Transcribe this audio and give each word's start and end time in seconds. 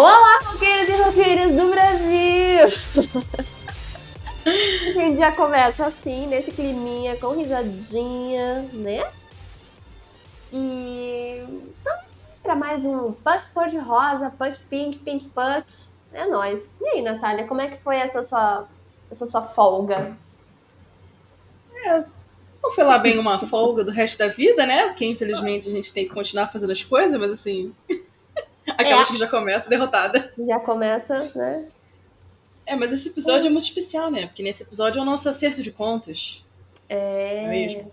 Olá, 0.00 0.38
roqueiros 0.42 0.88
e 0.88 1.02
roqueiras 1.02 1.54
do 1.54 1.70
Brasil! 1.70 3.04
A 4.46 4.92
gente 4.92 5.18
já 5.18 5.30
começa 5.30 5.84
assim, 5.84 6.26
nesse 6.26 6.50
climinha, 6.52 7.16
com 7.16 7.36
risadinha, 7.36 8.62
né? 8.72 9.04
E 10.50 11.44
para 12.42 12.56
mais 12.56 12.82
um 12.82 13.12
Punk 13.12 13.42
Cor 13.52 13.68
de 13.68 13.76
Rosa, 13.76 14.30
Punk 14.30 14.58
Pink, 14.70 15.00
Pink 15.00 15.28
Punk. 15.28 15.66
É 16.14 16.26
nóis. 16.26 16.80
E 16.80 16.86
aí, 16.86 17.02
Natália, 17.02 17.46
como 17.46 17.60
é 17.60 17.68
que 17.68 17.76
foi 17.82 17.96
essa 17.96 18.22
sua, 18.22 18.66
essa 19.10 19.26
sua 19.26 19.42
folga? 19.42 20.16
É, 21.84 22.02
não 22.62 22.72
foi 22.72 22.84
lá 22.84 22.96
bem 22.96 23.18
uma 23.18 23.38
folga 23.38 23.84
do 23.84 23.90
resto 23.90 24.16
da 24.16 24.28
vida, 24.28 24.64
né? 24.64 24.86
Porque 24.86 25.04
infelizmente 25.04 25.68
a 25.68 25.70
gente 25.70 25.92
tem 25.92 26.08
que 26.08 26.14
continuar 26.14 26.48
fazendo 26.48 26.72
as 26.72 26.82
coisas, 26.82 27.20
mas 27.20 27.32
assim. 27.32 27.74
Aquelas 28.80 29.08
é. 29.08 29.12
que 29.12 29.18
já 29.18 29.26
começa 29.26 29.68
derrotada. 29.68 30.32
Já 30.38 30.60
começa, 30.60 31.20
né? 31.34 31.68
É, 32.66 32.76
mas 32.76 32.92
esse 32.92 33.08
episódio 33.08 33.46
é. 33.46 33.48
é 33.48 33.50
muito 33.50 33.64
especial, 33.64 34.10
né? 34.10 34.26
Porque 34.26 34.42
nesse 34.42 34.62
episódio 34.62 34.98
é 34.98 35.02
o 35.02 35.04
nosso 35.04 35.28
acerto 35.28 35.62
de 35.62 35.70
contas. 35.70 36.44
É. 36.88 37.44
é 37.44 37.48
mesmo. 37.48 37.92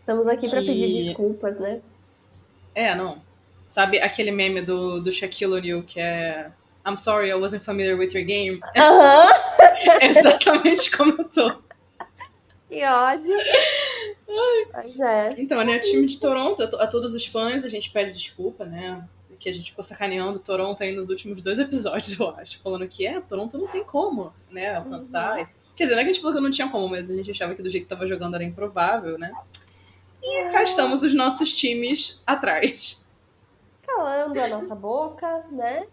Estamos 0.00 0.28
aqui 0.28 0.46
que... 0.46 0.50
para 0.50 0.60
pedir 0.60 1.04
desculpas, 1.04 1.58
né? 1.58 1.80
É, 2.74 2.94
não. 2.94 3.22
Sabe 3.66 4.00
aquele 4.00 4.30
meme 4.30 4.60
do, 4.62 5.00
do 5.00 5.10
Shaquille 5.10 5.54
O'Neal 5.54 5.82
que 5.82 6.00
é 6.00 6.50
I'm 6.86 6.98
sorry, 6.98 7.30
I 7.30 7.34
wasn't 7.34 7.64
familiar 7.64 7.96
with 7.96 8.12
your 8.12 8.24
game. 8.24 8.60
Aham. 8.76 9.24
Uh 9.24 9.62
-huh. 9.62 10.02
é 10.02 10.06
exatamente 10.06 10.94
como 10.94 11.12
eu 11.18 11.24
tô. 11.24 11.64
Que 12.68 12.84
ódio. 12.84 13.36
Mas 14.72 15.00
é. 15.00 15.28
Então, 15.38 15.64
né, 15.64 15.76
o 15.76 15.80
time 15.80 16.06
de 16.06 16.18
Toronto, 16.18 16.62
a, 16.62 16.86
todos 16.86 17.14
os 17.14 17.24
fãs, 17.24 17.64
a 17.64 17.68
gente 17.68 17.90
pede 17.90 18.12
desculpa, 18.12 18.64
né? 18.64 19.02
Que 19.44 19.50
a 19.50 19.52
gente 19.52 19.68
ficou 19.68 19.84
sacaneando 19.84 20.38
Toronto 20.38 20.82
aí 20.82 20.96
nos 20.96 21.10
últimos 21.10 21.42
dois 21.42 21.58
episódios, 21.58 22.16
eu 22.18 22.30
acho. 22.30 22.58
Falando 22.62 22.88
que 22.88 23.06
é, 23.06 23.20
Toronto 23.20 23.58
não 23.58 23.68
tem 23.68 23.84
como, 23.84 24.32
né, 24.50 24.74
alcançar. 24.74 25.38
Uhum. 25.38 25.46
Quer 25.76 25.84
dizer, 25.84 25.96
não 25.96 26.00
é 26.00 26.04
que 26.04 26.10
a 26.10 26.12
gente 26.14 26.22
falou 26.22 26.34
que 26.34 26.42
não 26.42 26.50
tinha 26.50 26.66
como, 26.70 26.88
mas 26.88 27.10
a 27.10 27.14
gente 27.14 27.30
achava 27.30 27.54
que 27.54 27.60
do 27.60 27.68
jeito 27.68 27.84
que 27.84 27.90
tava 27.90 28.06
jogando 28.06 28.36
era 28.36 28.42
improvável, 28.42 29.18
né? 29.18 29.34
E 30.22 30.38
é. 30.38 30.48
cá 30.50 30.62
estamos 30.62 31.02
os 31.02 31.12
nossos 31.12 31.52
times 31.52 32.22
atrás. 32.26 33.04
Calando 33.82 34.40
a 34.40 34.48
nossa 34.48 34.74
boca, 34.74 35.44
né? 35.52 35.86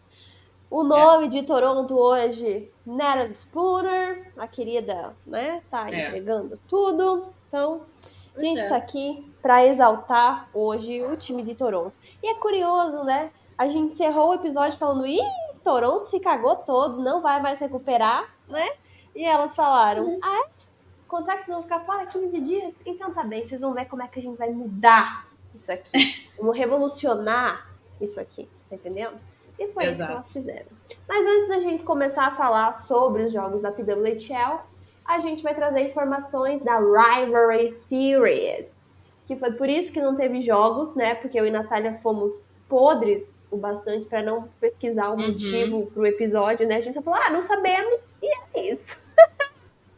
O 0.70 0.86
nome 0.86 1.26
é. 1.26 1.28
de 1.28 1.44
Toronto 1.44 1.94
hoje, 1.94 2.72
Natalie 2.86 3.36
Spooner, 3.36 4.32
a 4.38 4.48
querida, 4.48 5.14
né? 5.28 5.62
Tá 5.70 5.92
é. 5.92 6.08
entregando 6.08 6.58
tudo. 6.70 7.34
Então, 7.50 7.82
a 8.34 8.42
gente 8.42 8.60
está 8.60 8.76
é. 8.76 8.78
aqui 8.78 9.30
para 9.42 9.68
exaltar 9.68 10.50
hoje 10.54 11.04
o 11.04 11.18
time 11.18 11.44
de 11.44 11.54
Toronto. 11.54 12.00
E 12.24 12.30
é 12.30 12.36
curioso, 12.36 13.04
né? 13.04 13.30
A 13.62 13.68
gente 13.68 13.94
encerrou 13.94 14.30
o 14.30 14.34
episódio 14.34 14.76
falando: 14.76 15.06
ih, 15.06 15.22
Toronto 15.64 16.06
se 16.06 16.20
cagou 16.20 16.56
todo, 16.56 17.00
não 17.00 17.22
vai 17.22 17.40
mais 17.40 17.60
recuperar, 17.60 18.28
né? 18.48 18.68
E 19.16 19.24
elas 19.24 19.56
falaram: 19.56 20.04
uhum. 20.04 20.20
ah, 20.24 20.40
é? 20.40 20.50
Contratos 21.08 21.46
vão 21.46 21.62
ficar 21.62 21.82
fora 21.82 22.08
15 22.08 22.42
dias? 22.42 22.82
Então 22.88 23.14
tá 23.14 23.24
bem, 23.24 23.46
vocês 23.46 23.62
vão 23.62 23.72
ver 23.72 23.86
como 23.86 24.02
é 24.02 24.08
que 24.08 24.18
a 24.18 24.22
gente 24.22 24.36
vai 24.36 24.50
mudar 24.50 25.28
isso 25.54 25.72
aqui. 25.72 25.92
Vamos 26.40 26.58
revolucionar 26.58 27.70
isso 28.02 28.20
aqui, 28.20 28.50
tá 28.68 28.78
entendendo? 28.78 29.20
E 29.60 29.68
foi 29.68 29.86
Exato. 29.86 29.92
isso 29.92 30.06
que 30.08 30.12
elas 30.12 30.34
fizeram. 30.34 30.72
Mas 31.08 31.24
antes 31.24 31.48
da 31.50 31.60
gente 31.60 31.84
começar 31.84 32.26
a 32.26 32.32
falar 32.32 32.74
sobre 32.74 33.26
os 33.26 33.34
jogos 33.34 33.62
da 33.62 33.72
PWHL, 33.72 34.62
a 35.06 35.20
gente 35.20 35.44
vai 35.44 35.54
trazer 35.54 35.82
informações 35.82 36.64
da 36.64 36.80
Rivalry 36.80 37.72
Series. 37.88 38.72
Que 39.28 39.36
foi 39.36 39.52
por 39.52 39.70
isso 39.70 39.94
que 39.94 40.02
não 40.02 40.16
teve 40.16 40.42
jogos, 40.42 40.96
né? 40.96 41.14
Porque 41.14 41.40
eu 41.40 41.46
e 41.46 41.52
Natália 41.52 41.94
fomos 42.02 42.64
podres 42.68 43.40
o 43.52 43.58
bastante 43.58 44.06
para 44.06 44.24
não 44.24 44.48
pesquisar 44.60 45.10
o 45.10 45.16
uhum. 45.16 45.28
motivo 45.28 45.92
pro 45.94 46.08
episódio, 46.08 46.68
né? 46.68 46.78
A 46.78 46.82
gente 46.82 46.96
só 46.96 47.02
falou, 47.02 47.20
ah, 47.22 47.30
não 47.30 47.42
sabemos, 47.42 48.00
e 48.24 48.28
é 48.56 48.74
isso. 48.74 49.02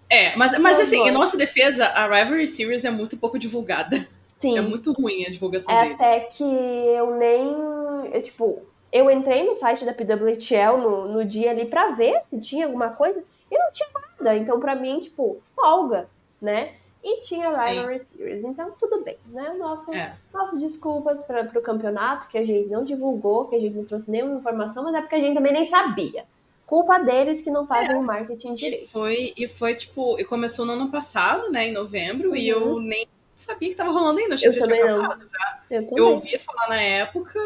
É, 0.10 0.36
mas, 0.36 0.58
mas 0.60 0.80
assim, 0.80 1.08
em 1.08 1.12
nossa 1.12 1.38
defesa, 1.38 1.86
a 1.86 2.04
Rivalry 2.06 2.48
Series 2.48 2.86
é 2.86 2.92
muito 2.92 3.18
pouco 3.18 3.40
divulgada. 3.40 4.08
Sim. 4.40 4.58
É 4.58 4.62
muito 4.62 4.92
ruim 4.92 5.26
a 5.26 5.30
divulgação 5.30 5.74
é 5.74 5.84
dele. 5.84 5.94
Até 5.96 6.20
que 6.20 6.44
eu 6.44 7.16
nem. 7.16 8.14
Eu, 8.14 8.22
tipo, 8.22 8.62
eu 8.92 9.10
entrei 9.10 9.44
no 9.44 9.56
site 9.56 9.86
da 9.86 9.94
PWHL 9.94 10.78
no, 10.78 11.08
no 11.08 11.26
dia 11.26 11.50
ali 11.50 11.66
para 11.66 11.92
ver 11.92 12.22
se 12.30 12.40
tinha 12.40 12.66
alguma 12.66 12.90
coisa 12.90 13.24
e 13.50 13.58
não 13.58 13.72
tinha 13.72 13.90
nada. 14.20 14.38
Então, 14.38 14.60
para 14.60 14.76
mim, 14.76 15.00
tipo, 15.00 15.38
folga, 15.56 16.08
né? 16.42 16.74
E 17.04 17.20
tinha 17.20 17.50
Rivalry 17.50 18.00
Series, 18.00 18.46
então 18.46 18.72
tudo 18.80 19.04
bem, 19.04 19.18
né? 19.28 19.54
Nossa, 19.60 19.94
é. 19.94 20.16
Desculpas 20.58 21.26
para 21.26 21.50
o 21.54 21.62
campeonato, 21.62 22.30
que 22.30 22.38
a 22.38 22.46
gente 22.46 22.70
não 22.70 22.86
divulgou, 22.86 23.48
que 23.48 23.56
a 23.56 23.60
gente 23.60 23.76
não 23.76 23.84
trouxe 23.84 24.10
nenhuma 24.10 24.40
informação, 24.40 24.84
mas 24.86 24.96
é 24.96 25.02
porque 25.02 25.16
a 25.16 25.20
gente 25.20 25.36
também 25.36 25.52
nem 25.52 25.66
sabia. 25.66 26.24
Culpa 26.66 27.00
deles 27.00 27.42
que 27.42 27.52
não 27.52 27.68
fazem 27.68 27.96
é. 27.96 27.98
o 27.98 28.02
marketing 28.02 28.54
direito. 28.54 28.86
E 28.86 28.88
foi, 28.88 29.34
e 29.36 29.48
foi, 29.50 29.76
tipo, 29.76 30.18
e 30.18 30.24
começou 30.24 30.66
no 30.66 30.74
ano 30.74 30.90
passado, 30.90 31.52
né, 31.52 31.68
em 31.68 31.74
novembro, 31.74 32.30
uhum. 32.30 32.36
e 32.38 32.48
eu 32.48 32.76
uhum. 32.76 32.80
nem 32.80 33.06
sabia 33.36 33.70
que 33.70 33.76
tava 33.76 33.92
rolando 33.92 34.20
ainda. 34.20 34.36
Achei 34.36 34.48
eu 34.48 34.54
que 34.54 34.60
já 34.60 34.66
tinha 34.66 34.86
acabado, 34.86 35.30
já. 35.30 35.62
Eu, 35.70 35.88
eu 35.92 36.08
ouvia 36.12 36.40
falar 36.40 36.70
na 36.70 36.82
época, 36.82 37.40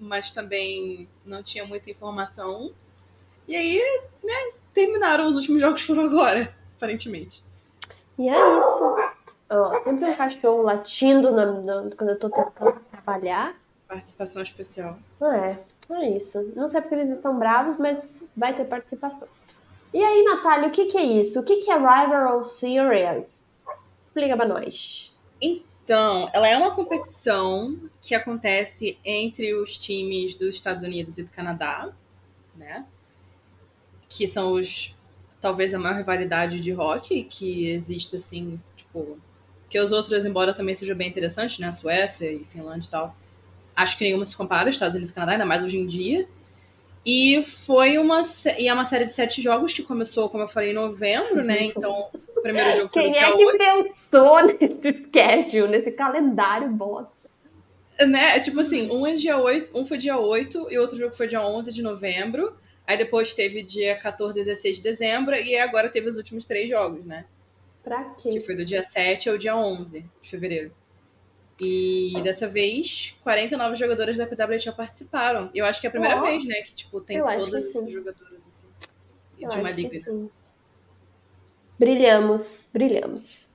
mas 0.00 0.32
também 0.32 1.08
não 1.24 1.44
tinha 1.44 1.64
muita 1.64 1.90
informação. 1.90 2.72
E 3.46 3.54
aí, 3.54 3.80
né, 4.24 4.52
terminaram 4.74 5.28
os 5.28 5.36
últimos 5.36 5.60
jogos 5.60 5.82
foram 5.82 6.02
agora, 6.02 6.52
aparentemente. 6.76 7.45
E 8.18 8.28
é 8.28 8.58
isso. 8.58 8.96
Ó, 9.48 9.84
sempre 9.84 10.04
um 10.06 10.14
cachorro 10.14 10.62
latindo 10.62 11.30
no, 11.30 11.62
no, 11.62 11.96
quando 11.96 12.10
eu 12.10 12.18
tô 12.18 12.30
tentando 12.30 12.80
trabalhar. 12.90 13.54
Participação 13.86 14.42
especial. 14.42 14.98
É, 15.22 15.58
é 15.90 16.10
isso. 16.10 16.52
Não 16.56 16.68
sei 16.68 16.80
porque 16.80 16.94
eles 16.96 17.16
estão 17.16 17.38
bravos, 17.38 17.78
mas 17.78 18.16
vai 18.36 18.54
ter 18.54 18.64
participação. 18.64 19.28
E 19.94 20.02
aí, 20.02 20.24
Natália, 20.24 20.68
o 20.68 20.72
que, 20.72 20.86
que 20.86 20.98
é 20.98 21.04
isso? 21.04 21.40
O 21.40 21.44
que, 21.44 21.56
que 21.58 21.70
é 21.70 21.74
Rival 21.74 22.42
Series? 22.42 23.24
Explica 24.06 24.36
pra 24.36 24.46
nós. 24.46 25.16
Então, 25.40 26.28
ela 26.32 26.48
é 26.48 26.56
uma 26.56 26.74
competição 26.74 27.78
que 28.02 28.14
acontece 28.14 28.98
entre 29.04 29.54
os 29.54 29.78
times 29.78 30.34
dos 30.34 30.56
Estados 30.56 30.82
Unidos 30.82 31.16
e 31.18 31.22
do 31.22 31.30
Canadá, 31.30 31.92
né? 32.56 32.84
Que 34.08 34.26
são 34.26 34.52
os 34.52 34.95
talvez 35.46 35.72
a 35.72 35.78
maior 35.78 35.96
rivalidade 35.96 36.58
de 36.58 36.72
hockey 36.72 37.22
que 37.22 37.68
existe 37.68 38.16
assim, 38.16 38.60
tipo, 38.76 39.16
que 39.70 39.78
as 39.78 39.92
outras, 39.92 40.26
embora 40.26 40.52
também 40.52 40.74
seja 40.74 40.92
bem 40.92 41.08
interessante, 41.08 41.60
né? 41.60 41.68
A 41.68 41.72
Suécia 41.72 42.32
e 42.32 42.42
Finlândia 42.46 42.88
e 42.88 42.90
tal. 42.90 43.16
Acho 43.76 43.96
que 43.96 44.02
nenhuma 44.02 44.26
se 44.26 44.36
compara, 44.36 44.68
Estados 44.68 44.96
Unidos 44.96 45.12
e 45.12 45.14
Canadá, 45.14 45.32
ainda 45.34 45.46
mais 45.46 45.62
hoje 45.62 45.78
em 45.78 45.86
dia. 45.86 46.26
E 47.04 47.44
foi 47.44 47.96
uma, 47.96 48.22
e 48.58 48.66
é 48.66 48.74
uma 48.74 48.84
série 48.84 49.04
de 49.04 49.12
sete 49.12 49.40
jogos 49.40 49.72
que 49.72 49.84
começou, 49.84 50.28
como 50.28 50.42
eu 50.42 50.48
falei, 50.48 50.72
em 50.72 50.74
novembro, 50.74 51.44
né? 51.44 51.62
Então, 51.66 52.08
o 52.36 52.40
primeiro 52.40 52.74
jogo 52.74 52.92
foi 52.92 53.02
Quem 53.04 53.16
é 53.16 53.30
que 53.30 53.44
8. 53.44 53.58
pensou 53.58 54.42
nesse 54.50 55.04
schedule, 55.04 55.68
nesse 55.68 55.92
calendário 55.92 56.68
bosta? 56.70 57.12
Né? 58.00 58.40
Tipo 58.40 58.62
assim, 58.62 58.90
um, 58.90 59.06
é 59.06 59.14
dia 59.14 59.38
8, 59.38 59.78
um 59.78 59.86
foi 59.86 59.96
dia 59.96 60.18
8 60.18 60.66
e 60.72 60.76
outro 60.76 60.96
jogo 60.96 61.14
foi 61.14 61.28
dia 61.28 61.40
11 61.40 61.72
de 61.72 61.82
novembro. 61.82 62.52
Aí 62.86 62.96
depois 62.96 63.34
teve 63.34 63.62
dia 63.62 63.96
14 63.96 64.40
e 64.40 64.44
16 64.44 64.76
de 64.76 64.82
dezembro 64.82 65.34
e 65.34 65.58
agora 65.58 65.88
teve 65.88 66.08
os 66.08 66.16
últimos 66.16 66.44
três 66.44 66.70
jogos, 66.70 67.04
né? 67.04 67.24
Pra 67.82 68.04
quê? 68.16 68.30
Que 68.30 68.40
foi 68.40 68.54
do 68.54 68.64
dia 68.64 68.82
7 68.82 69.28
ao 69.28 69.36
dia 69.36 69.56
11 69.56 70.04
de 70.22 70.30
fevereiro. 70.30 70.72
E 71.58 72.12
dessa 72.22 72.46
vez, 72.46 73.16
49 73.22 73.76
jogadoras 73.76 74.18
da 74.18 74.26
PWHL 74.26 74.72
participaram. 74.76 75.50
Eu 75.54 75.64
acho 75.64 75.80
que 75.80 75.86
é 75.86 75.88
a 75.88 75.90
primeira 75.90 76.20
oh. 76.20 76.22
vez, 76.22 76.44
né, 76.44 76.60
que 76.62 76.74
tipo, 76.74 77.00
tem 77.00 77.18
todas 77.18 77.54
essas 77.54 77.90
jogadoras 77.90 78.46
assim. 78.46 78.68
Eu 79.38 79.48
de 79.48 79.58
uma 79.58 79.70
liga. 79.70 79.98
Brilhamos, 81.78 82.70
brilhamos. 82.72 83.50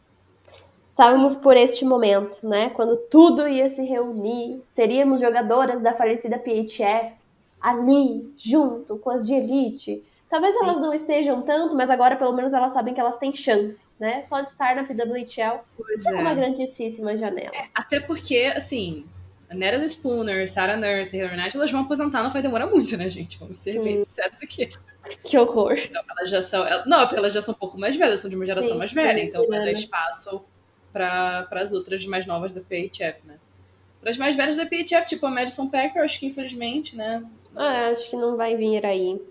Estávamos 0.89 1.35
por 1.35 1.57
este 1.57 1.85
momento, 1.85 2.38
né? 2.47 2.69
Quando 2.71 2.97
tudo 2.97 3.47
ia 3.47 3.69
se 3.69 3.83
reunir, 3.83 4.61
teríamos 4.75 5.21
jogadoras 5.21 5.81
da 5.81 5.94
falecida 5.94 6.38
PHF 6.38 7.20
ali, 7.61 8.33
junto 8.37 8.97
com 8.97 9.09
as 9.09 9.25
de 9.25 9.33
elite, 9.33 10.03
Talvez 10.31 10.57
Sim. 10.57 10.63
elas 10.63 10.79
não 10.79 10.93
estejam 10.93 11.41
tanto, 11.41 11.75
mas 11.75 11.89
agora 11.89 12.15
pelo 12.15 12.31
menos 12.31 12.53
elas 12.53 12.71
sabem 12.71 12.93
que 12.93 13.01
elas 13.01 13.17
têm 13.17 13.35
chance, 13.35 13.89
né? 13.99 14.23
Só 14.23 14.39
de 14.39 14.47
estar 14.47 14.73
na 14.77 14.85
PWHL 14.85 15.59
pois 15.75 16.05
é, 16.05 16.09
é 16.09 16.15
uma 16.15 16.33
grandíssima 16.33 17.17
janela. 17.17 17.53
É, 17.53 17.67
até 17.75 17.99
porque, 17.99 18.49
assim, 18.55 19.05
a 19.49 19.53
Natalie 19.53 19.89
Spooner, 19.89 20.49
Sarah 20.49 20.77
Nurse, 20.77 21.17
Heather 21.17 21.35
Knight, 21.35 21.57
elas 21.57 21.69
vão 21.69 21.81
aposentar, 21.81 22.23
não 22.23 22.29
vai 22.29 22.41
demorar 22.41 22.65
muito, 22.67 22.95
né, 22.95 23.09
gente? 23.09 23.37
Vamos 23.37 23.57
ser 23.57 23.73
Sim. 23.73 23.83
bem 23.83 23.97
sinceros 24.05 24.41
aqui. 24.41 24.69
Que 25.25 25.37
horror. 25.37 25.73
Então, 25.77 26.01
elas 26.09 26.29
já 26.29 26.41
são. 26.41 26.65
Não, 26.85 26.99
porque 27.01 27.17
elas 27.17 27.33
já 27.33 27.41
são 27.41 27.53
um 27.53 27.57
pouco 27.57 27.77
mais 27.77 27.97
velhas, 27.97 28.21
são 28.21 28.29
de 28.29 28.37
uma 28.37 28.45
geração 28.45 28.71
Sim, 28.71 28.77
mais 28.77 28.93
velha, 28.93 29.21
então 29.21 29.45
vai 29.49 29.59
dar 29.59 29.71
espaço 29.73 30.41
para 30.93 31.45
as 31.51 31.73
outras 31.73 32.05
mais 32.05 32.25
novas 32.25 32.53
da 32.53 32.61
PHF, 32.61 33.27
né? 33.27 33.37
Para 33.99 34.11
as 34.11 34.17
mais 34.17 34.37
velhas 34.37 34.55
da 34.55 34.65
PHF, 34.65 35.07
tipo 35.07 35.25
a 35.25 35.29
Madison 35.29 35.69
Packer, 35.69 36.01
acho 36.01 36.17
que 36.21 36.27
infelizmente, 36.27 36.95
né? 36.95 37.21
Ah, 37.56 37.89
acho 37.89 38.09
que 38.09 38.15
não 38.15 38.38
vai 38.38 38.56
vir 38.56 38.86
aí. 38.86 39.21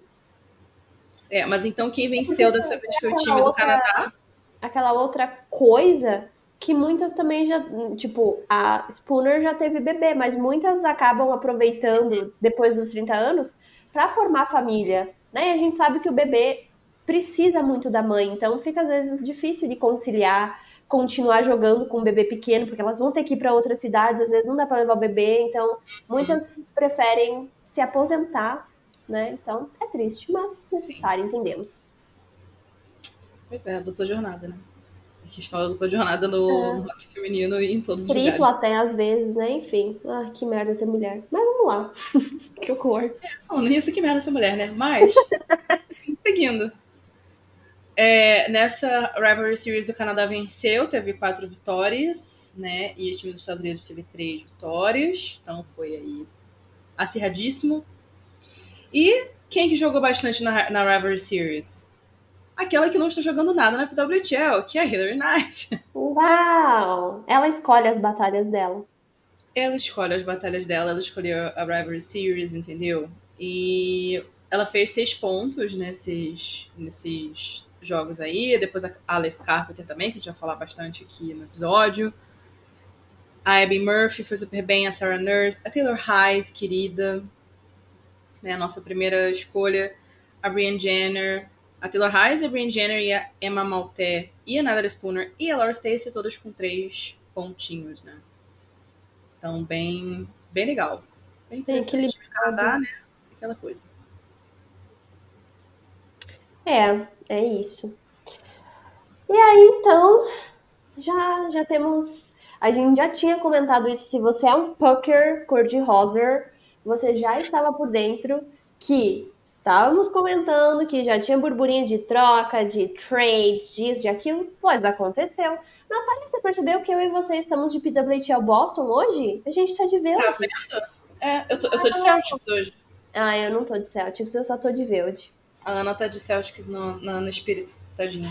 É, 1.31 1.47
mas 1.47 1.65
então 1.65 1.91
quem 1.91 2.11
venceu 2.11 2.51
dessa 2.51 2.77
vez 2.77 2.97
foi 3.01 3.13
o 3.13 3.17
time 3.17 3.43
do 3.43 3.53
Canadá. 3.53 4.13
Aquela 4.61 4.93
outra 4.93 5.27
coisa 5.49 6.29
que 6.59 6.75
muitas 6.75 7.15
também 7.15 7.47
já, 7.47 7.65
tipo, 7.97 8.41
a 8.47 8.87
Spooner 8.91 9.41
já 9.41 9.55
teve 9.55 9.81
bebê, 9.81 10.15
mas 10.15 10.35
muitas 10.35 10.85
acabam 10.85 11.33
aproveitando 11.33 12.35
depois 12.39 12.77
dos 12.77 12.91
30 12.91 13.15
anos 13.15 13.57
para 13.91 14.09
formar 14.09 14.45
família, 14.45 15.09
né? 15.33 15.49
E 15.49 15.53
a 15.55 15.57
gente 15.57 15.79
sabe 15.79 16.01
que 16.01 16.09
o 16.09 16.13
bebê 16.13 16.67
precisa 17.07 17.63
muito 17.63 17.89
da 17.89 18.03
mãe, 18.03 18.31
então 18.31 18.59
fica 18.59 18.83
às 18.83 18.89
vezes 18.89 19.25
difícil 19.25 19.69
de 19.69 19.75
conciliar, 19.75 20.61
continuar 20.87 21.43
jogando 21.43 21.87
com 21.87 21.99
o 21.99 22.03
bebê 22.03 22.25
pequeno, 22.25 22.67
porque 22.67 22.83
elas 22.83 22.99
vão 22.99 23.11
ter 23.11 23.25
que 23.25 23.35
ir 23.35 23.37
para 23.39 23.55
outras 23.55 23.81
cidades, 23.81 24.21
às 24.21 24.29
vezes 24.29 24.47
não 24.47 24.55
dá 24.55 24.67
para 24.67 24.81
levar 24.81 24.95
o 24.95 25.01
bebê, 25.01 25.41
então 25.41 25.79
muitas 26.07 26.69
preferem 26.75 27.49
se 27.73 27.81
aposentar, 27.81 28.69
né? 29.09 29.33
Então 29.33 29.71
é 29.81 29.87
triste, 29.87 30.33
mas 30.33 30.69
necessário, 30.73 31.27
entendemos. 31.27 31.91
Pois 33.49 33.65
é, 33.67 33.77
a 33.77 33.81
dupla 33.81 34.07
jornada, 34.07 34.49
né? 34.49 34.57
A 35.25 35.29
questão 35.29 35.61
da 35.61 35.69
dupla 35.69 35.89
jornada 35.89 36.27
no, 36.27 36.51
é. 36.51 36.75
no 36.75 36.83
rock 36.83 37.07
feminino 37.09 37.61
e 37.61 37.73
em 37.73 37.81
todos 37.81 38.07
Triplo 38.07 38.33
os 38.33 38.33
lugares. 38.33 38.57
até 38.57 38.75
às 38.75 38.95
vezes, 38.95 39.37
né? 39.37 39.51
Enfim. 39.53 40.01
Ah, 40.05 40.31
que 40.35 40.45
merda 40.45 40.75
ser 40.75 40.87
mulher. 40.87 41.17
Mas 41.17 41.31
vamos 41.31 41.67
lá. 41.67 41.93
que 42.61 42.73
horror. 42.73 43.05
É, 43.05 43.31
falando 43.47 43.69
nisso, 43.69 43.93
que 43.93 44.01
merda 44.01 44.21
ser 44.21 44.31
mulher, 44.31 44.57
né? 44.57 44.73
Mas, 44.75 45.15
seguindo. 46.27 46.73
É, 47.97 48.51
nessa 48.51 49.13
Rivalry 49.15 49.57
Series 49.57 49.89
o 49.89 49.95
Canadá 49.95 50.27
venceu, 50.27 50.89
teve 50.89 51.13
quatro 51.13 51.47
vitórias, 51.47 52.53
né? 52.57 52.95
E 52.97 53.13
o 53.13 53.17
time 53.17 53.33
dos 53.33 53.43
Estados 53.43 53.61
Unidos 53.61 53.87
teve 53.87 54.03
três 54.05 54.43
vitórias. 54.43 55.41
Então 55.43 55.65
foi 55.77 55.95
aí 55.95 56.27
acirradíssimo. 57.03 57.85
E 58.93 59.29
quem 59.49 59.69
que 59.69 59.77
jogou 59.77 60.01
bastante 60.01 60.43
na, 60.43 60.71
na 60.71 60.81
Rivalry 60.81 61.19
Series? 61.19 61.97
Aquela 62.57 62.91
que 62.91 62.99
não 62.99 63.09
está 63.09 63.23
jogando 63.23 63.55
nada 63.55 63.77
na 63.77 63.87
PWHL, 63.87 64.65
que 64.69 64.79
é 64.79 64.83
a 64.83 64.85
Hillary 64.85 65.17
Knight. 65.17 65.83
Uau! 65.95 67.25
Ela 67.27 67.49
escolhe 67.49 67.89
as 67.89 67.99
batalhas 67.99 68.47
dela. 68.47 68.85
Ela 69.55 69.75
escolhe 69.75 70.15
as 70.15 70.23
batalhas 70.23 70.67
dela, 70.67 70.91
ela 70.91 71.01
escolheu 71.01 71.49
a 71.57 71.65
Rivalry 71.65 72.01
Series, 72.01 72.55
entendeu? 72.55 73.09
E 73.39 74.23
ela 74.51 74.67
fez 74.67 74.91
seis 74.91 75.15
pontos 75.15 75.75
nesses, 75.75 76.71
nesses 76.77 77.65
jogos 77.81 78.21
aí. 78.21 78.59
Depois 78.61 78.85
a 78.85 78.93
Alex 79.09 79.41
Carpenter 79.41 79.87
também, 79.87 80.11
que 80.11 80.19
a 80.19 80.21
gente 80.21 80.31
vai 80.31 80.39
falar 80.39 80.57
bastante 80.57 81.03
aqui 81.03 81.33
no 81.33 81.45
episódio. 81.45 82.13
A 83.45 83.63
Abby 83.63 83.79
Murphy 83.79 84.23
foi 84.23 84.37
super 84.37 84.63
bem, 84.63 84.87
a 84.87 84.93
Sarah 84.93 85.19
Nurse, 85.19 85.67
a 85.67 85.71
Taylor 85.71 85.99
Hayes, 86.09 86.51
querida, 86.51 87.25
né, 88.43 88.57
nossa 88.57 88.81
primeira 88.81 89.31
escolha, 89.31 89.95
a 90.43 90.49
Brian 90.49 90.79
Jenner, 90.79 91.49
a 91.81 91.89
Taylor 91.89 92.15
Hayes, 92.15 92.43
a 92.43 92.49
Brian 92.49 92.71
Jenner 92.71 93.01
e 93.01 93.13
a 93.13 93.31
Emma 93.41 93.65
Malté 93.65 94.31
e 94.47 94.59
a 94.59 94.63
Natalie 94.63 94.91
Spooner 94.91 95.33
e 95.39 95.51
a 95.51 95.57
Laura 95.57 95.73
Stacey, 95.73 96.13
todas 96.13 96.37
com 96.37 96.53
três 96.53 97.19
pontinhos, 97.35 98.03
né? 98.03 98.19
Então, 99.39 99.65
bem, 99.65 100.29
bem 100.53 100.67
legal. 100.67 101.03
Bem 101.49 101.61
interessante. 101.61 102.19
Canadá, 102.29 102.79
né? 102.79 102.89
Aquela 103.35 103.55
coisa. 103.55 103.89
É, 106.67 107.07
é 107.29 107.45
isso. 107.45 107.97
E 109.29 109.33
aí, 109.33 109.71
então, 109.79 110.29
já, 110.99 111.51
já 111.51 111.65
temos. 111.65 112.37
A 112.61 112.71
gente 112.71 112.97
já 112.97 113.09
tinha 113.09 113.39
comentado 113.39 113.89
isso. 113.89 114.05
Se 114.05 114.19
você 114.19 114.47
é 114.47 114.55
um 114.55 114.75
pucker 114.75 115.47
cor-de-rosa, 115.47 116.45
você 116.85 117.15
já 117.15 117.41
estava 117.41 117.73
por 117.73 117.89
dentro 117.89 118.41
que 118.79 119.33
estávamos 119.59 120.09
comentando 120.09 120.87
que 120.87 121.03
já 121.03 121.19
tinha 121.19 121.39
burburinho 121.39 121.87
de 121.87 121.99
troca, 121.99 122.65
de 122.65 122.89
trades, 122.89 123.75
disso, 123.75 124.03
de 124.03 124.09
aquilo. 124.09 124.53
Pois 124.61 124.85
aconteceu. 124.85 125.59
Natália, 125.89 126.29
você 126.31 126.41
percebeu 126.41 126.81
que 126.81 126.93
eu 126.93 127.01
e 127.01 127.09
você 127.09 127.37
estamos 127.37 127.73
de 127.73 127.81
PWTL 127.81 128.43
Boston 128.43 128.83
hoje? 128.83 129.43
A 129.47 129.51
gente 129.51 129.77
tá 129.77 129.87
de 129.87 129.99
verde. 129.99 130.23
Tá 130.23 130.37
vendo? 130.39 130.87
É, 131.21 131.45
eu 131.51 131.59
tô, 131.59 131.67
eu 131.69 131.81
tô 131.81 131.91
de 131.91 131.97
Celtics 131.97 132.49
hoje. 132.49 132.75
Ah, 133.13 133.37
eu 133.37 133.51
não 133.51 133.65
tô 133.65 133.79
de 133.79 133.87
Celtics, 133.87 134.35
eu 134.35 134.45
só 134.45 134.57
tô 134.57 134.71
de 134.71 134.85
verde. 134.85 135.33
A 135.65 135.73
Ana 135.73 135.95
tá 135.95 136.07
de 136.07 136.19
Celtics 136.19 136.69
no, 136.69 136.99
no, 136.99 137.21
no 137.21 137.29
espírito, 137.29 137.73
tadinha. 137.97 138.31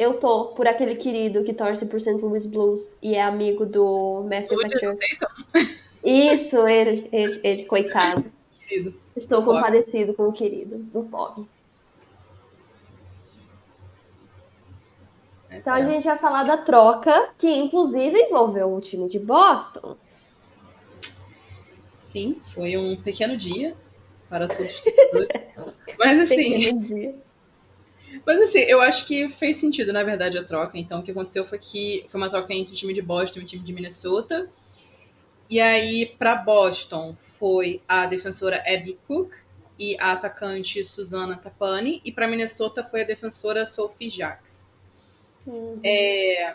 Eu 0.00 0.14
tô 0.14 0.46
por 0.54 0.66
aquele 0.66 0.96
querido 0.96 1.44
que 1.44 1.52
torce 1.52 1.84
por 1.84 2.00
St. 2.00 2.22
Louis 2.22 2.46
Blues 2.46 2.88
e 3.02 3.14
é 3.14 3.20
amigo 3.20 3.66
do 3.66 4.22
Matthew 4.22 4.56
Couture. 4.58 4.98
Isso, 6.02 6.66
ele, 6.66 7.06
ele, 7.12 7.40
ele, 7.44 7.64
coitado. 7.66 8.24
Querido. 8.66 8.98
Estou 9.14 9.44
compadecido 9.44 10.14
com 10.14 10.26
o 10.26 10.32
querido, 10.32 10.88
o 10.94 11.04
pobre. 11.04 11.46
Então 15.50 15.74
a 15.74 15.82
gente 15.82 16.06
vai 16.06 16.16
falar 16.16 16.44
da 16.44 16.56
troca, 16.56 17.34
que 17.36 17.50
inclusive 17.50 18.18
envolveu 18.18 18.72
o 18.72 18.80
time 18.80 19.06
de 19.06 19.18
Boston. 19.18 19.98
Sim, 21.92 22.40
foi 22.54 22.74
um 22.74 22.96
pequeno 22.96 23.36
dia 23.36 23.76
para 24.30 24.48
todos 24.48 24.82
os 24.82 24.82
Mas 25.98 26.18
assim. 26.20 27.20
Mas 28.24 28.40
assim, 28.40 28.60
eu 28.60 28.80
acho 28.80 29.06
que 29.06 29.28
fez 29.28 29.56
sentido, 29.56 29.92
na 29.92 30.02
verdade, 30.02 30.38
a 30.38 30.44
troca. 30.44 30.78
Então, 30.78 31.00
o 31.00 31.02
que 31.02 31.10
aconteceu 31.10 31.44
foi 31.44 31.58
que 31.58 32.04
foi 32.08 32.20
uma 32.20 32.28
troca 32.28 32.52
entre 32.52 32.72
o 32.72 32.76
time 32.76 32.92
de 32.92 33.02
Boston 33.02 33.40
e 33.40 33.42
o 33.42 33.46
time 33.46 33.62
de 33.62 33.72
Minnesota. 33.72 34.48
E 35.48 35.60
aí, 35.60 36.06
para 36.06 36.36
Boston, 36.36 37.16
foi 37.20 37.82
a 37.88 38.06
defensora 38.06 38.62
Abby 38.66 38.98
Cook 39.06 39.32
e 39.78 39.96
a 39.98 40.12
atacante 40.12 40.84
Susana 40.84 41.36
Tapani. 41.36 42.00
E 42.04 42.12
para 42.12 42.28
Minnesota 42.28 42.84
foi 42.84 43.02
a 43.02 43.04
defensora 43.04 43.66
Sophie 43.66 44.10
Jacques. 44.10 44.68
Uhum. 45.46 45.80
É, 45.82 46.54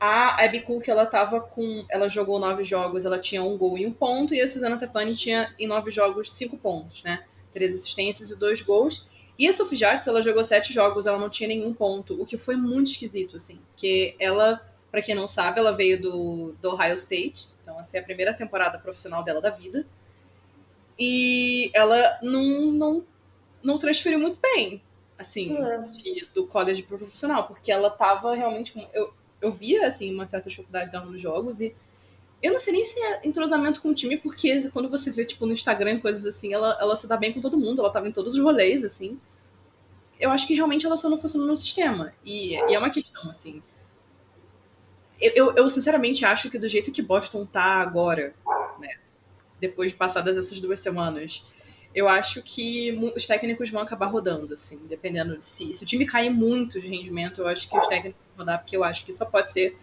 a 0.00 0.42
Abby 0.42 0.60
Cook, 0.62 0.88
ela 0.88 1.04
tava 1.04 1.40
com. 1.42 1.84
Ela 1.90 2.08
jogou 2.08 2.38
nove 2.38 2.64
jogos, 2.64 3.04
ela 3.04 3.18
tinha 3.18 3.42
um 3.42 3.58
gol 3.58 3.76
e 3.76 3.86
um 3.86 3.92
ponto, 3.92 4.34
e 4.34 4.40
a 4.40 4.46
Susana 4.46 4.78
Tapani 4.78 5.14
tinha 5.14 5.54
em 5.58 5.66
nove 5.66 5.90
jogos 5.90 6.32
cinco 6.32 6.56
pontos, 6.56 7.02
né? 7.02 7.24
Três 7.52 7.74
assistências 7.74 8.30
e 8.30 8.38
dois 8.38 8.62
gols. 8.62 9.06
E 9.40 9.48
a 9.48 9.54
Sophie 9.54 9.74
Jacques, 9.74 10.06
ela 10.06 10.20
jogou 10.20 10.44
sete 10.44 10.70
jogos, 10.70 11.06
ela 11.06 11.16
não 11.16 11.30
tinha 11.30 11.48
nenhum 11.48 11.72
ponto, 11.72 12.12
o 12.20 12.26
que 12.26 12.36
foi 12.36 12.56
muito 12.56 12.90
esquisito, 12.90 13.36
assim. 13.36 13.58
Porque 13.70 14.14
ela, 14.20 14.60
para 14.90 15.00
quem 15.00 15.14
não 15.14 15.26
sabe, 15.26 15.58
ela 15.58 15.72
veio 15.72 15.98
do, 15.98 16.54
do 16.60 16.74
Ohio 16.74 16.92
State, 16.92 17.48
então 17.62 17.80
essa 17.80 17.96
é 17.96 18.00
a 18.00 18.02
primeira 18.02 18.34
temporada 18.34 18.78
profissional 18.78 19.24
dela 19.24 19.40
da 19.40 19.48
vida. 19.48 19.86
E 20.98 21.70
ela 21.72 22.18
não, 22.22 22.70
não, 22.70 23.04
não 23.62 23.78
transferiu 23.78 24.18
muito 24.18 24.38
bem, 24.42 24.82
assim, 25.18 25.56
de, 25.92 26.28
do 26.34 26.46
college 26.46 26.82
pro 26.82 26.98
profissional, 26.98 27.46
porque 27.46 27.72
ela 27.72 27.88
tava 27.88 28.34
realmente. 28.34 28.74
Eu, 28.92 29.10
eu 29.40 29.50
via, 29.50 29.86
assim, 29.86 30.12
uma 30.12 30.26
certa 30.26 30.50
dificuldade 30.50 30.92
dela 30.92 31.06
nos 31.06 31.18
jogos 31.18 31.62
e 31.62 31.74
eu 32.42 32.52
não 32.52 32.58
sei 32.58 32.74
nem 32.74 32.84
se 32.84 33.00
é 33.00 33.20
entrosamento 33.24 33.80
com 33.80 33.88
o 33.88 33.94
time, 33.94 34.18
porque 34.18 34.68
quando 34.68 34.90
você 34.90 35.10
vê, 35.10 35.24
tipo, 35.24 35.46
no 35.46 35.54
Instagram 35.54 35.98
coisas 35.98 36.26
assim, 36.26 36.52
ela, 36.52 36.76
ela 36.78 36.94
se 36.94 37.06
dá 37.06 37.16
bem 37.16 37.32
com 37.32 37.40
todo 37.40 37.56
mundo, 37.56 37.80
ela 37.80 37.90
tava 37.90 38.06
em 38.06 38.12
todos 38.12 38.34
os 38.34 38.40
rolês, 38.40 38.84
assim. 38.84 39.18
Eu 40.20 40.30
acho 40.30 40.46
que 40.46 40.54
realmente 40.54 40.84
ela 40.84 40.96
só 40.96 41.08
não 41.08 41.18
funciona 41.18 41.46
no 41.46 41.56
sistema. 41.56 42.12
E, 42.22 42.54
e 42.54 42.74
é 42.74 42.78
uma 42.78 42.90
questão, 42.90 43.28
assim. 43.30 43.62
Eu, 45.20 45.32
eu, 45.34 45.54
eu, 45.56 45.70
sinceramente 45.70 46.24
acho 46.24 46.50
que 46.50 46.58
do 46.58 46.68
jeito 46.68 46.92
que 46.92 47.02
Boston 47.02 47.44
tá 47.44 47.62
agora, 47.62 48.34
né, 48.78 48.96
depois 49.60 49.90
de 49.90 49.96
passadas 49.96 50.36
essas 50.36 50.60
duas 50.60 50.80
semanas, 50.80 51.42
eu 51.94 52.08
acho 52.08 52.42
que 52.42 52.92
os 53.14 53.26
técnicos 53.26 53.70
vão 53.70 53.82
acabar 53.82 54.06
rodando, 54.06 54.54
assim, 54.54 54.86
dependendo 54.86 55.36
de. 55.36 55.44
Se 55.44 55.82
o 55.82 55.86
time 55.86 56.06
cair 56.06 56.30
muito 56.30 56.80
de 56.80 56.88
rendimento, 56.88 57.40
eu 57.40 57.48
acho 57.48 57.68
que 57.68 57.76
os 57.76 57.86
técnicos 57.86 58.20
vão 58.28 58.44
rodar, 58.44 58.60
porque 58.60 58.76
eu 58.76 58.84
acho 58.84 59.04
que 59.04 59.12
só 59.12 59.24
pode 59.24 59.50
ser, 59.50 59.76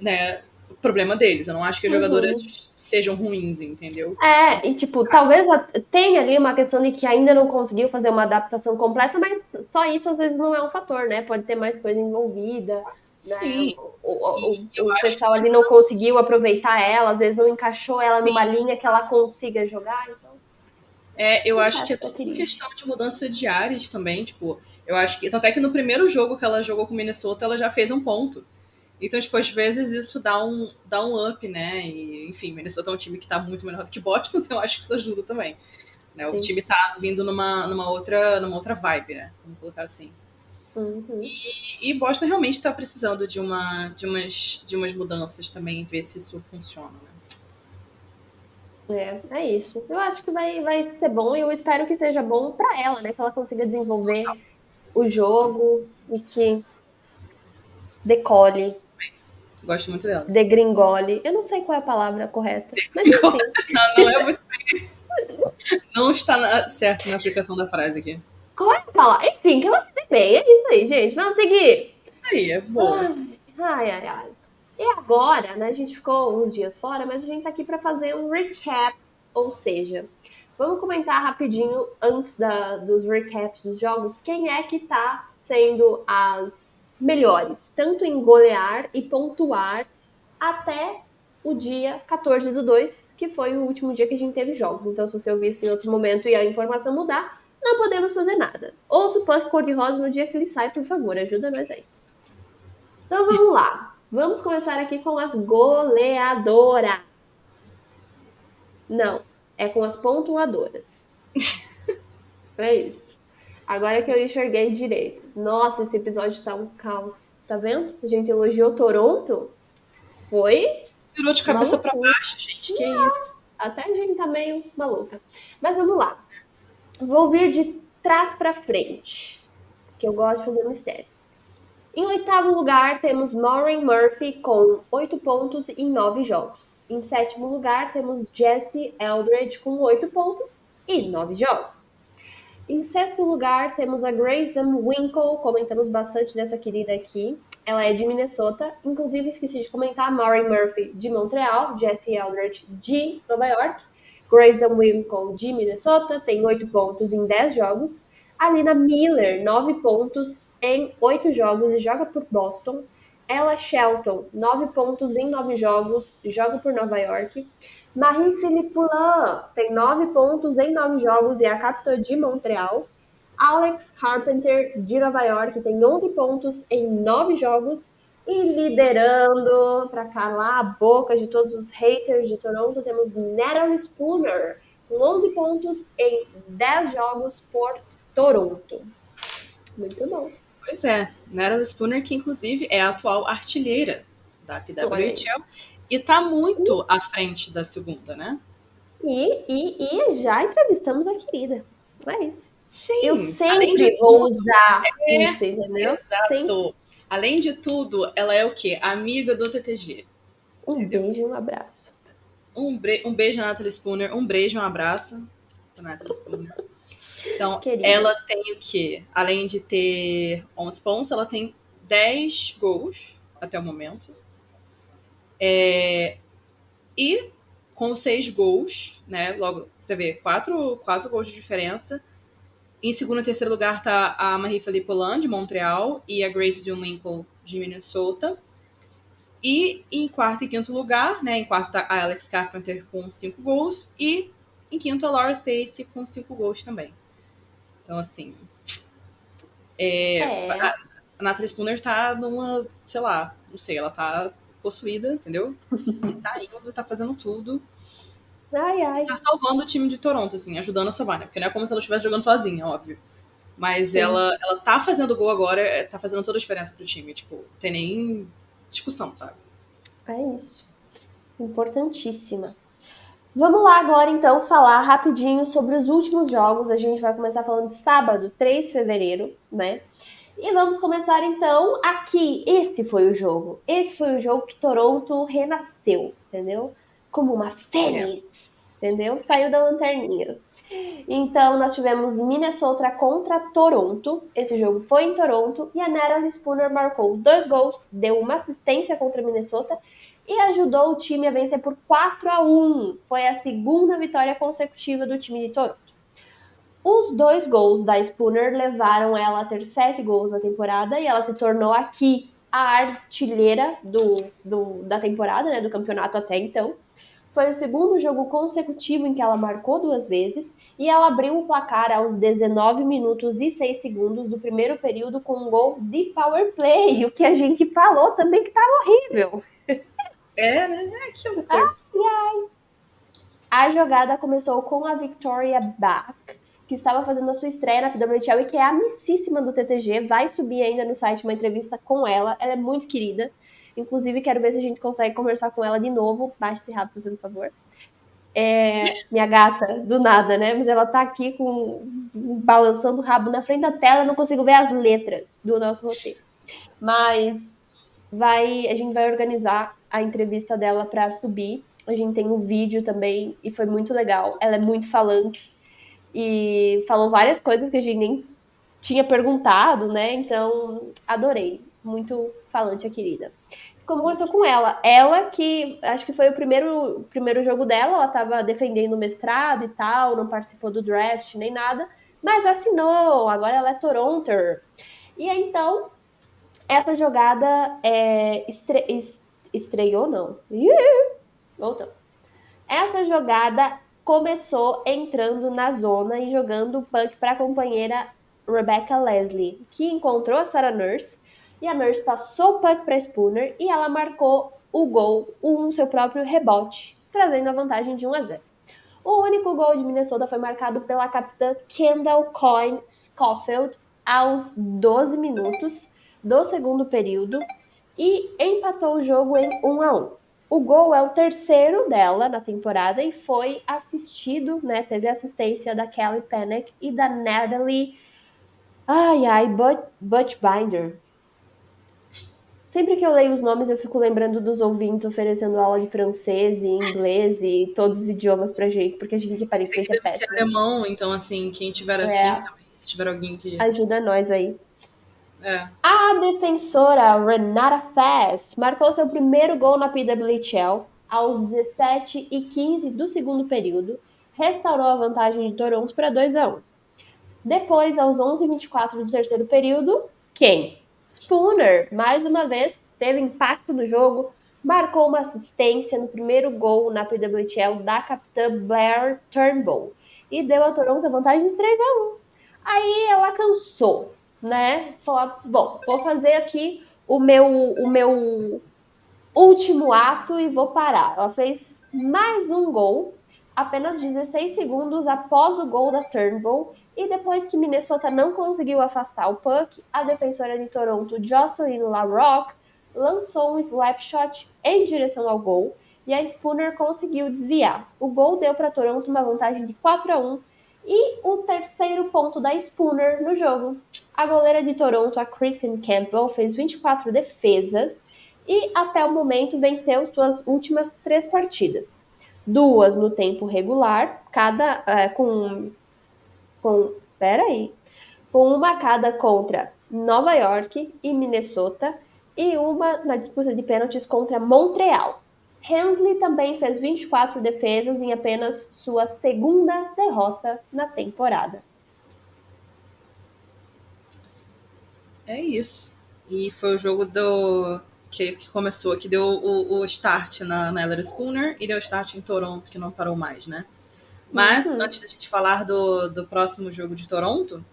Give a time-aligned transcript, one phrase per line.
[0.00, 0.42] né,
[0.80, 1.48] problema deles.
[1.48, 2.00] Eu não acho que as uhum.
[2.00, 4.16] jogadoras sejam ruins, entendeu?
[4.22, 5.46] É, e tipo, talvez
[5.90, 9.40] tenha ali uma questão de que ainda não conseguiu fazer uma adaptação completa, mas
[9.72, 11.22] só isso às vezes não é um fator, né?
[11.22, 12.82] Pode ter mais coisa envolvida.
[13.26, 13.36] Né?
[13.38, 13.74] Sim.
[14.02, 18.28] O, o, o pessoal ali não conseguiu aproveitar ela, às vezes não encaixou ela Sim.
[18.28, 20.34] numa linha que ela consiga jogar, então.
[21.16, 25.18] É, eu acho que é tudo questão de mudança de áreas também, tipo, eu acho
[25.18, 25.30] que.
[25.30, 28.00] Tanto é que no primeiro jogo que ela jogou com Minnesota, ela já fez um
[28.02, 28.44] ponto.
[29.00, 31.86] Então, tipo, às vezes isso dá um, dá um up, né?
[31.86, 34.62] E, enfim, Minnesota é um time que tá muito melhor do que Boston, então eu
[34.62, 35.56] acho que isso ajuda também.
[36.14, 36.26] Né?
[36.28, 39.32] O time tá vindo numa, numa, outra, numa outra vibe, né?
[39.44, 40.12] Vamos colocar assim.
[40.76, 41.20] Uhum.
[41.22, 46.02] E, e, Boston realmente tá precisando de, uma, de, umas, de umas mudanças também, ver
[46.02, 47.14] se isso funciona, né?
[48.88, 49.84] É, é isso.
[49.88, 53.00] Eu acho que vai, vai ser bom e eu espero que seja bom para ela,
[53.00, 53.12] né?
[53.12, 54.24] Que ela consiga desenvolver
[54.94, 56.64] o jogo e que
[58.04, 58.76] decole.
[59.64, 60.24] Gosto muito dela.
[60.28, 61.20] Degringole.
[61.24, 62.74] Eu não sei qual é a palavra correta.
[62.94, 63.20] Mas enfim.
[63.72, 64.90] não, não é muito bem.
[65.94, 68.20] Não está na, certo na aplicação da frase aqui.
[68.56, 69.26] Qual é a palavra?
[69.28, 70.36] Enfim, que ela se dê bem.
[70.36, 71.14] É isso aí, gente.
[71.14, 71.94] Vamos seguir.
[72.06, 73.16] Isso aí, é boa.
[73.58, 74.28] Ai, ai, ai.
[74.78, 75.68] E agora, né?
[75.68, 78.96] A gente ficou uns dias fora, mas a gente tá aqui para fazer um recap.
[79.32, 80.06] Ou seja,
[80.58, 86.94] vamos comentar rapidinho, antes da, dos recaps dos jogos, quem é que tá sendo as
[87.00, 89.86] melhores, tanto em golear e pontuar
[90.38, 91.02] até
[91.42, 94.86] o dia 14 do 2, que foi o último dia que a gente teve jogos.
[94.86, 98.36] Então, se você ouvir isso em outro momento e a informação mudar, não podemos fazer
[98.36, 98.74] nada.
[98.88, 102.14] Ouça o Punk Cor-de-Rosa no dia que ele sai, por favor, ajuda nós a isso.
[103.06, 103.94] Então, vamos lá.
[104.10, 107.00] Vamos começar aqui com as goleadoras.
[108.88, 109.22] Não,
[109.56, 111.08] é com as pontuadoras.
[112.58, 113.18] é isso.
[113.66, 115.22] Agora que eu enxerguei direito.
[115.34, 117.34] Nossa, esse episódio tá um caos.
[117.46, 117.94] Tá vendo?
[118.02, 119.50] A gente elogiou Toronto.
[120.28, 120.84] Foi
[121.14, 122.74] Virou de cabeça para baixo, gente.
[122.74, 123.34] Que é isso?
[123.58, 125.20] Até a gente tá meio maluca.
[125.60, 126.22] Mas vamos lá.
[127.00, 129.40] Vou vir de trás para frente,
[129.98, 131.06] que eu gosto de fazer mistério.
[131.96, 136.84] Em oitavo lugar, temos Maureen Murphy com 8 pontos em 9 jogos.
[136.90, 141.88] Em sétimo lugar, temos Jesse Eldredge com 8 pontos e 9 jogos.
[142.68, 148.04] Em sexto lugar, temos a Grayson Winkle, comentamos bastante dessa querida aqui, ela é de
[148.04, 148.74] Minnesota.
[148.84, 153.84] Inclusive, esqueci de comentar, Maureen Murphy de Montreal, Jesse Eldridge de Nova York,
[154.28, 158.12] Grayson Winkle de Minnesota, tem 8 pontos em 10 jogos.
[158.44, 162.82] Alina Miller, 9 pontos em 8 jogos e joga por Boston.
[163.26, 167.48] Ella Shelton, 9 pontos em 9 jogos, joga por Nova York.
[167.96, 172.86] Marie-Philippe Poulain tem 9 pontos em 9 jogos e é a capitã de Montreal.
[173.38, 177.92] Alex Carpenter, de Nova York, tem 11 pontos em 9 jogos.
[178.26, 184.60] E liderando, para calar a boca de todos os haters de Toronto, temos Natalie Spooner,
[184.86, 187.80] com 11 pontos em 10 jogos por
[188.14, 188.82] Toronto.
[189.76, 190.30] Muito bom.
[190.64, 194.04] Pois é, Natalie Spooner, que inclusive é a atual artilheira
[194.46, 195.42] da PWHL
[195.90, 196.86] e tá muito uh.
[196.88, 198.38] à frente da segunda, né?
[199.02, 201.64] E, e, e já entrevistamos a querida.
[202.06, 202.54] É isso.
[202.68, 205.92] Sim, eu sempre vou tudo, usar é, isso, entendeu?
[205.92, 206.28] Exato.
[206.28, 206.74] Sempre.
[207.08, 208.78] Além de tudo, ela é o quê?
[208.82, 210.06] Amiga do TTG.
[210.66, 211.02] Um entendeu?
[211.02, 211.94] beijo e um abraço.
[212.56, 214.16] Um, um beijo, Natalie Spooner.
[214.16, 215.24] Um beijo, um abraço.
[215.76, 216.54] Natalie Spooner.
[217.34, 217.86] Então, Querida.
[217.86, 219.02] ela tem o quê?
[219.14, 224.14] Além de ter 11 pontos, ela tem 10 gols até o momento.
[225.40, 226.18] É...
[226.96, 227.30] E
[227.74, 229.32] com 6 gols, né?
[229.32, 232.02] Logo, você vê, 4, quatro gols de diferença
[232.84, 237.24] em segundo e terceiro lugar está a Marie-Philippe Polan, de Montreal, e a Grace Winkle,
[237.42, 238.38] de Minnesota.
[239.42, 241.38] E em quarto e quinto lugar, né?
[241.38, 243.90] Em quarto está a Alex Carpenter com cinco gols.
[243.98, 244.30] E
[244.74, 246.92] em quinto a Laura Stacy com cinco gols também.
[247.82, 248.34] Então, assim.
[249.78, 250.60] É, é.
[250.60, 250.74] A,
[251.18, 255.54] a Natalie Spooner tá numa, sei lá, não sei, ela tá possuída, entendeu?
[256.22, 257.62] tá indo, tá fazendo tudo.
[258.52, 259.04] Ai, ai.
[259.04, 261.26] Tá salvando o time de Toronto, assim, ajudando a salvar, né?
[261.26, 262.98] Porque não é como se ela estivesse jogando sozinha, óbvio.
[263.56, 267.14] Mas ela, ela tá fazendo gol agora, é, tá fazendo toda a diferença pro time.
[267.14, 268.28] Tipo, tem nem
[268.70, 269.34] discussão, sabe?
[270.06, 270.66] É isso.
[271.38, 272.56] Importantíssima.
[273.34, 276.70] Vamos lá agora, então, falar rapidinho sobre os últimos jogos.
[276.70, 279.80] A gente vai começar falando de sábado, 3 de fevereiro, né?
[280.38, 282.44] E vamos começar então aqui.
[282.46, 283.60] Este foi o jogo.
[283.66, 286.74] Esse foi o jogo que Toronto renasceu, entendeu?
[287.14, 289.20] como uma fênix, entendeu?
[289.20, 290.36] Saiu da lanterninha.
[291.06, 294.22] Então, nós tivemos Minnesota contra Toronto.
[294.34, 298.96] Esse jogo foi em Toronto e a Natalie Spooner marcou dois gols, deu uma assistência
[298.96, 299.78] contra Minnesota
[300.26, 302.98] e ajudou o time a vencer por 4 a 1.
[303.08, 305.84] Foi a segunda vitória consecutiva do time de Toronto.
[306.82, 311.22] Os dois gols da Spooner levaram ela a ter sete gols na temporada e ela
[311.22, 316.74] se tornou aqui a artilheira do, do da temporada, né, do campeonato até então.
[317.34, 321.46] Foi o segundo jogo consecutivo em que ela marcou duas vezes e ela abriu o
[321.46, 326.52] placar aos 19 minutos e 6 segundos do primeiro período com um gol de power
[326.52, 329.42] play, o que a gente falou também que estava horrível.
[330.36, 330.92] É, né?
[330.92, 331.76] É aquilo coisa.
[331.94, 332.44] Ai, ai.
[333.50, 336.14] A jogada começou com a Victoria Bach,
[336.68, 340.28] que estava fazendo a sua estreia na PWHL e que é amicíssima do TTG, vai
[340.28, 343.32] subir ainda no site uma entrevista com ela, ela é muito querida.
[343.76, 346.32] Inclusive, quero ver se a gente consegue conversar com ela de novo.
[346.38, 347.50] Baixe esse rabo, fazendo favor.
[348.34, 350.54] É, minha gata, do nada, né?
[350.54, 351.82] Mas ela tá aqui com
[352.14, 355.86] balançando o rabo na frente da tela, eu não consigo ver as letras do nosso
[355.86, 356.18] roteiro.
[356.80, 357.40] Mas
[358.10, 362.38] vai, a gente vai organizar a entrevista dela para subir A gente tem o um
[362.38, 364.36] vídeo também e foi muito legal.
[364.40, 365.54] Ela é muito falante
[366.12, 368.24] e falou várias coisas que a gente nem
[368.80, 370.14] tinha perguntado, né?
[370.14, 371.60] Então, adorei.
[371.84, 373.30] Muito falante a querida.
[373.86, 374.80] Como aconteceu com ela?
[374.82, 379.64] Ela que acho que foi o primeiro, primeiro jogo dela, ela estava defendendo o mestrado
[379.64, 381.86] e tal, não participou do draft nem nada,
[382.22, 384.30] mas assinou, agora ela é Toronto.
[385.18, 385.90] E então,
[386.66, 388.86] essa jogada é, estre,
[389.52, 390.38] estreou, não.
[391.58, 391.92] Voltando.
[392.66, 398.08] Essa jogada começou entrando na zona e jogando o puck para a companheira
[398.48, 401.22] Rebecca Leslie, que encontrou a Sarah Nurse
[401.64, 405.86] e a Nurse passou o puck para Spooner e ela marcou o gol, um seu
[405.86, 408.42] próprio rebote, trazendo a vantagem de 1 a 0.
[409.02, 415.90] O único gol de Minnesota foi marcado pela capitã Kendall Coyne Schofield aos 12 minutos
[416.22, 417.38] do segundo período
[417.96, 420.10] e empatou o jogo em 1 a 1.
[420.50, 424.82] O gol é o terceiro dela na temporada e foi assistido, né?
[424.82, 427.98] Teve assistência da Kelly Panic e da Natalie
[428.86, 430.98] Ai, ai, But, Butchbinder.
[432.74, 436.60] Sempre que eu leio os nomes, eu fico lembrando dos ouvintes oferecendo aula de francês
[436.60, 440.26] e inglês e todos os idiomas pra gente, porque a gente aparentemente é péssimo.
[440.26, 442.30] Ser alemão, então, assim, quem tiver é.
[442.30, 443.62] afim também, se tiver alguém que.
[443.62, 444.56] Ajuda nós aí.
[445.40, 445.68] É.
[445.80, 453.06] A defensora Renata Fast marcou seu primeiro gol na PWHL aos 17 e 15 do
[453.06, 454.00] segundo período,
[454.32, 456.58] restaurou a vantagem de Toronto para 2 a 1.
[457.44, 460.82] Depois, aos 11h24 do terceiro período, quem?
[461.06, 464.32] Spooner, mais uma vez, teve impacto no jogo,
[464.62, 469.92] marcou uma assistência no primeiro gol na PWHL da capitã Blair Turnbull
[470.30, 472.14] e deu a Toronto a vantagem de 3 a 1.
[472.64, 474.94] Aí ela cansou, né?
[474.98, 478.62] Falou: bom, vou fazer aqui o meu, o meu
[479.34, 481.14] último ato e vou parar.
[481.16, 483.14] Ela fez mais um gol,
[483.54, 489.28] apenas 16 segundos após o gol da Turnbull e depois que Minnesota não conseguiu afastar
[489.28, 492.54] o puck, a defensora de Toronto, Jocelyn LaRocque,
[492.94, 495.76] lançou um slap shot em direção ao gol
[496.06, 497.88] e a Spooner conseguiu desviar.
[497.98, 500.40] O gol deu para Toronto uma vantagem de 4 a 1
[500.86, 503.78] e o terceiro ponto da Spooner no jogo.
[504.14, 507.98] A goleira de Toronto, a Kristen Campbell, fez 24 defesas
[508.46, 512.06] e até o momento venceu suas últimas três partidas.
[512.46, 515.70] Duas no tempo regular, cada é, com
[516.64, 516.94] com.
[517.18, 517.72] Peraí.
[518.32, 521.94] Com uma cada contra Nova York e Minnesota
[522.36, 525.22] e uma na disputa de pênaltis contra Montreal.
[525.62, 531.62] Hensley também fez 24 defesas em apenas sua segunda derrota na temporada.
[535.26, 535.94] É isso.
[536.28, 540.82] E foi o jogo do que, que começou, que deu o, o start na, na
[540.82, 543.64] Ella Spooner e deu start em Toronto, que não parou mais, né?
[544.34, 544.82] Mas, uhum.
[544.82, 547.64] antes da gente falar do, do próximo jogo de Toronto,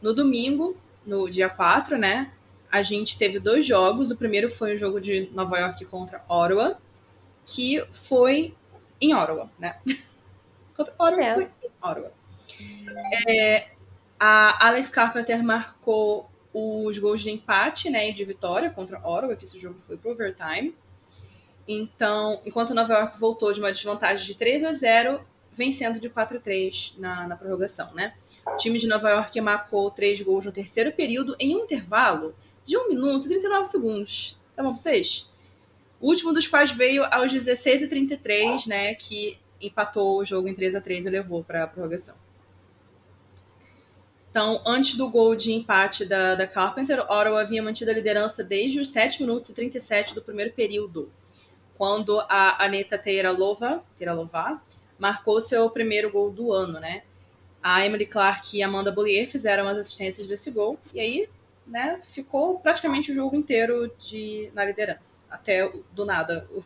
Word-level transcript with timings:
no 0.00 0.14
domingo, 0.14 0.74
no 1.04 1.28
dia 1.28 1.50
4, 1.50 1.98
né? 1.98 2.32
A 2.72 2.80
gente 2.80 3.18
teve 3.18 3.38
dois 3.38 3.66
jogos. 3.66 4.10
O 4.10 4.16
primeiro 4.16 4.50
foi 4.50 4.72
o 4.72 4.78
jogo 4.78 4.98
de 4.98 5.28
Nova 5.34 5.58
York 5.58 5.84
contra 5.84 6.24
Ottawa, 6.26 6.78
que 7.44 7.84
foi 7.92 8.54
em 8.98 9.14
Ottawa, 9.14 9.50
né? 9.58 9.78
contra 10.74 10.94
Ottawa, 10.94 11.22
é. 11.22 11.34
foi 11.34 11.44
em 11.44 11.70
Ottawa. 11.82 12.12
É, 13.28 13.68
a 14.18 14.68
Alex 14.68 14.88
Carpenter 14.88 15.44
marcou 15.44 16.30
os 16.54 16.96
gols 16.96 17.20
de 17.20 17.30
empate, 17.30 17.90
né, 17.90 18.08
e 18.08 18.14
de 18.14 18.24
vitória 18.24 18.70
contra 18.70 18.98
Ottawa, 19.00 19.36
que 19.36 19.44
esse 19.44 19.58
jogo 19.58 19.78
foi 19.86 19.98
pro 19.98 20.12
overtime. 20.12 20.74
Então, 21.68 22.40
enquanto 22.46 22.72
Nova 22.72 22.94
York 22.94 23.20
voltou 23.20 23.52
de 23.52 23.60
uma 23.60 23.70
desvantagem 23.70 24.24
de 24.24 24.34
3 24.34 24.64
a 24.64 24.72
0, 24.72 25.20
vencendo 25.52 26.00
de 26.00 26.08
4 26.08 26.38
a 26.38 26.40
3 26.40 26.94
na, 26.98 27.28
na 27.28 27.36
prorrogação, 27.36 27.92
né? 27.94 28.14
O 28.46 28.56
time 28.56 28.78
de 28.78 28.86
Nova 28.86 29.10
York 29.10 29.40
marcou 29.40 29.90
três 29.90 30.20
gols 30.22 30.44
no 30.44 30.52
terceiro 30.52 30.92
período 30.92 31.36
em 31.38 31.56
um 31.56 31.64
intervalo 31.64 32.34
de 32.64 32.76
1 32.76 32.88
minuto 32.88 33.26
e 33.26 33.28
39 33.28 33.64
segundos. 33.64 34.38
Tá 34.54 34.62
bom 34.62 34.72
pra 34.72 34.76
vocês? 34.76 35.28
O 36.00 36.08
último 36.08 36.32
dos 36.32 36.48
quais 36.48 36.70
veio 36.70 37.04
aos 37.04 37.32
16 37.32 37.82
e 37.82 37.88
33, 37.88 38.66
né? 38.66 38.94
Que 38.94 39.38
empatou 39.60 40.18
o 40.18 40.24
jogo 40.24 40.48
em 40.48 40.54
3 40.54 40.74
a 40.74 40.80
3 40.80 41.06
e 41.06 41.10
levou 41.10 41.44
para 41.44 41.64
a 41.64 41.66
prorrogação. 41.66 42.14
Então, 44.30 44.62
antes 44.64 44.96
do 44.96 45.10
gol 45.10 45.34
de 45.34 45.52
empate 45.52 46.04
da, 46.04 46.36
da 46.36 46.46
Carpenter, 46.46 47.00
Ottawa 47.00 47.40
havia 47.40 47.60
mantido 47.60 47.90
a 47.90 47.94
liderança 47.94 48.44
desde 48.44 48.80
os 48.80 48.88
7 48.88 49.22
minutos 49.22 49.50
e 49.50 49.54
37 49.54 50.14
do 50.14 50.22
primeiro 50.22 50.52
período, 50.52 51.10
quando 51.76 52.20
a 52.28 52.64
Aneta 52.64 52.96
Teiralova, 52.96 53.82
Teiralova 53.96 54.62
marcou 55.00 55.40
seu 55.40 55.68
primeiro 55.70 56.12
gol 56.12 56.30
do 56.30 56.52
ano, 56.52 56.78
né? 56.78 57.02
A 57.62 57.84
Emily 57.84 58.06
Clark 58.06 58.56
e 58.56 58.62
a 58.62 58.68
Amanda 58.68 58.92
Bollier 58.92 59.28
fizeram 59.28 59.66
as 59.66 59.78
assistências 59.78 60.28
desse 60.28 60.50
gol, 60.50 60.78
e 60.94 61.00
aí, 61.00 61.28
né, 61.66 62.00
ficou 62.04 62.58
praticamente 62.60 63.10
o 63.10 63.14
jogo 63.14 63.34
inteiro 63.34 63.92
de, 63.98 64.50
na 64.54 64.64
liderança. 64.64 65.22
Até 65.30 65.70
do 65.92 66.04
nada 66.04 66.46
o 66.50 66.62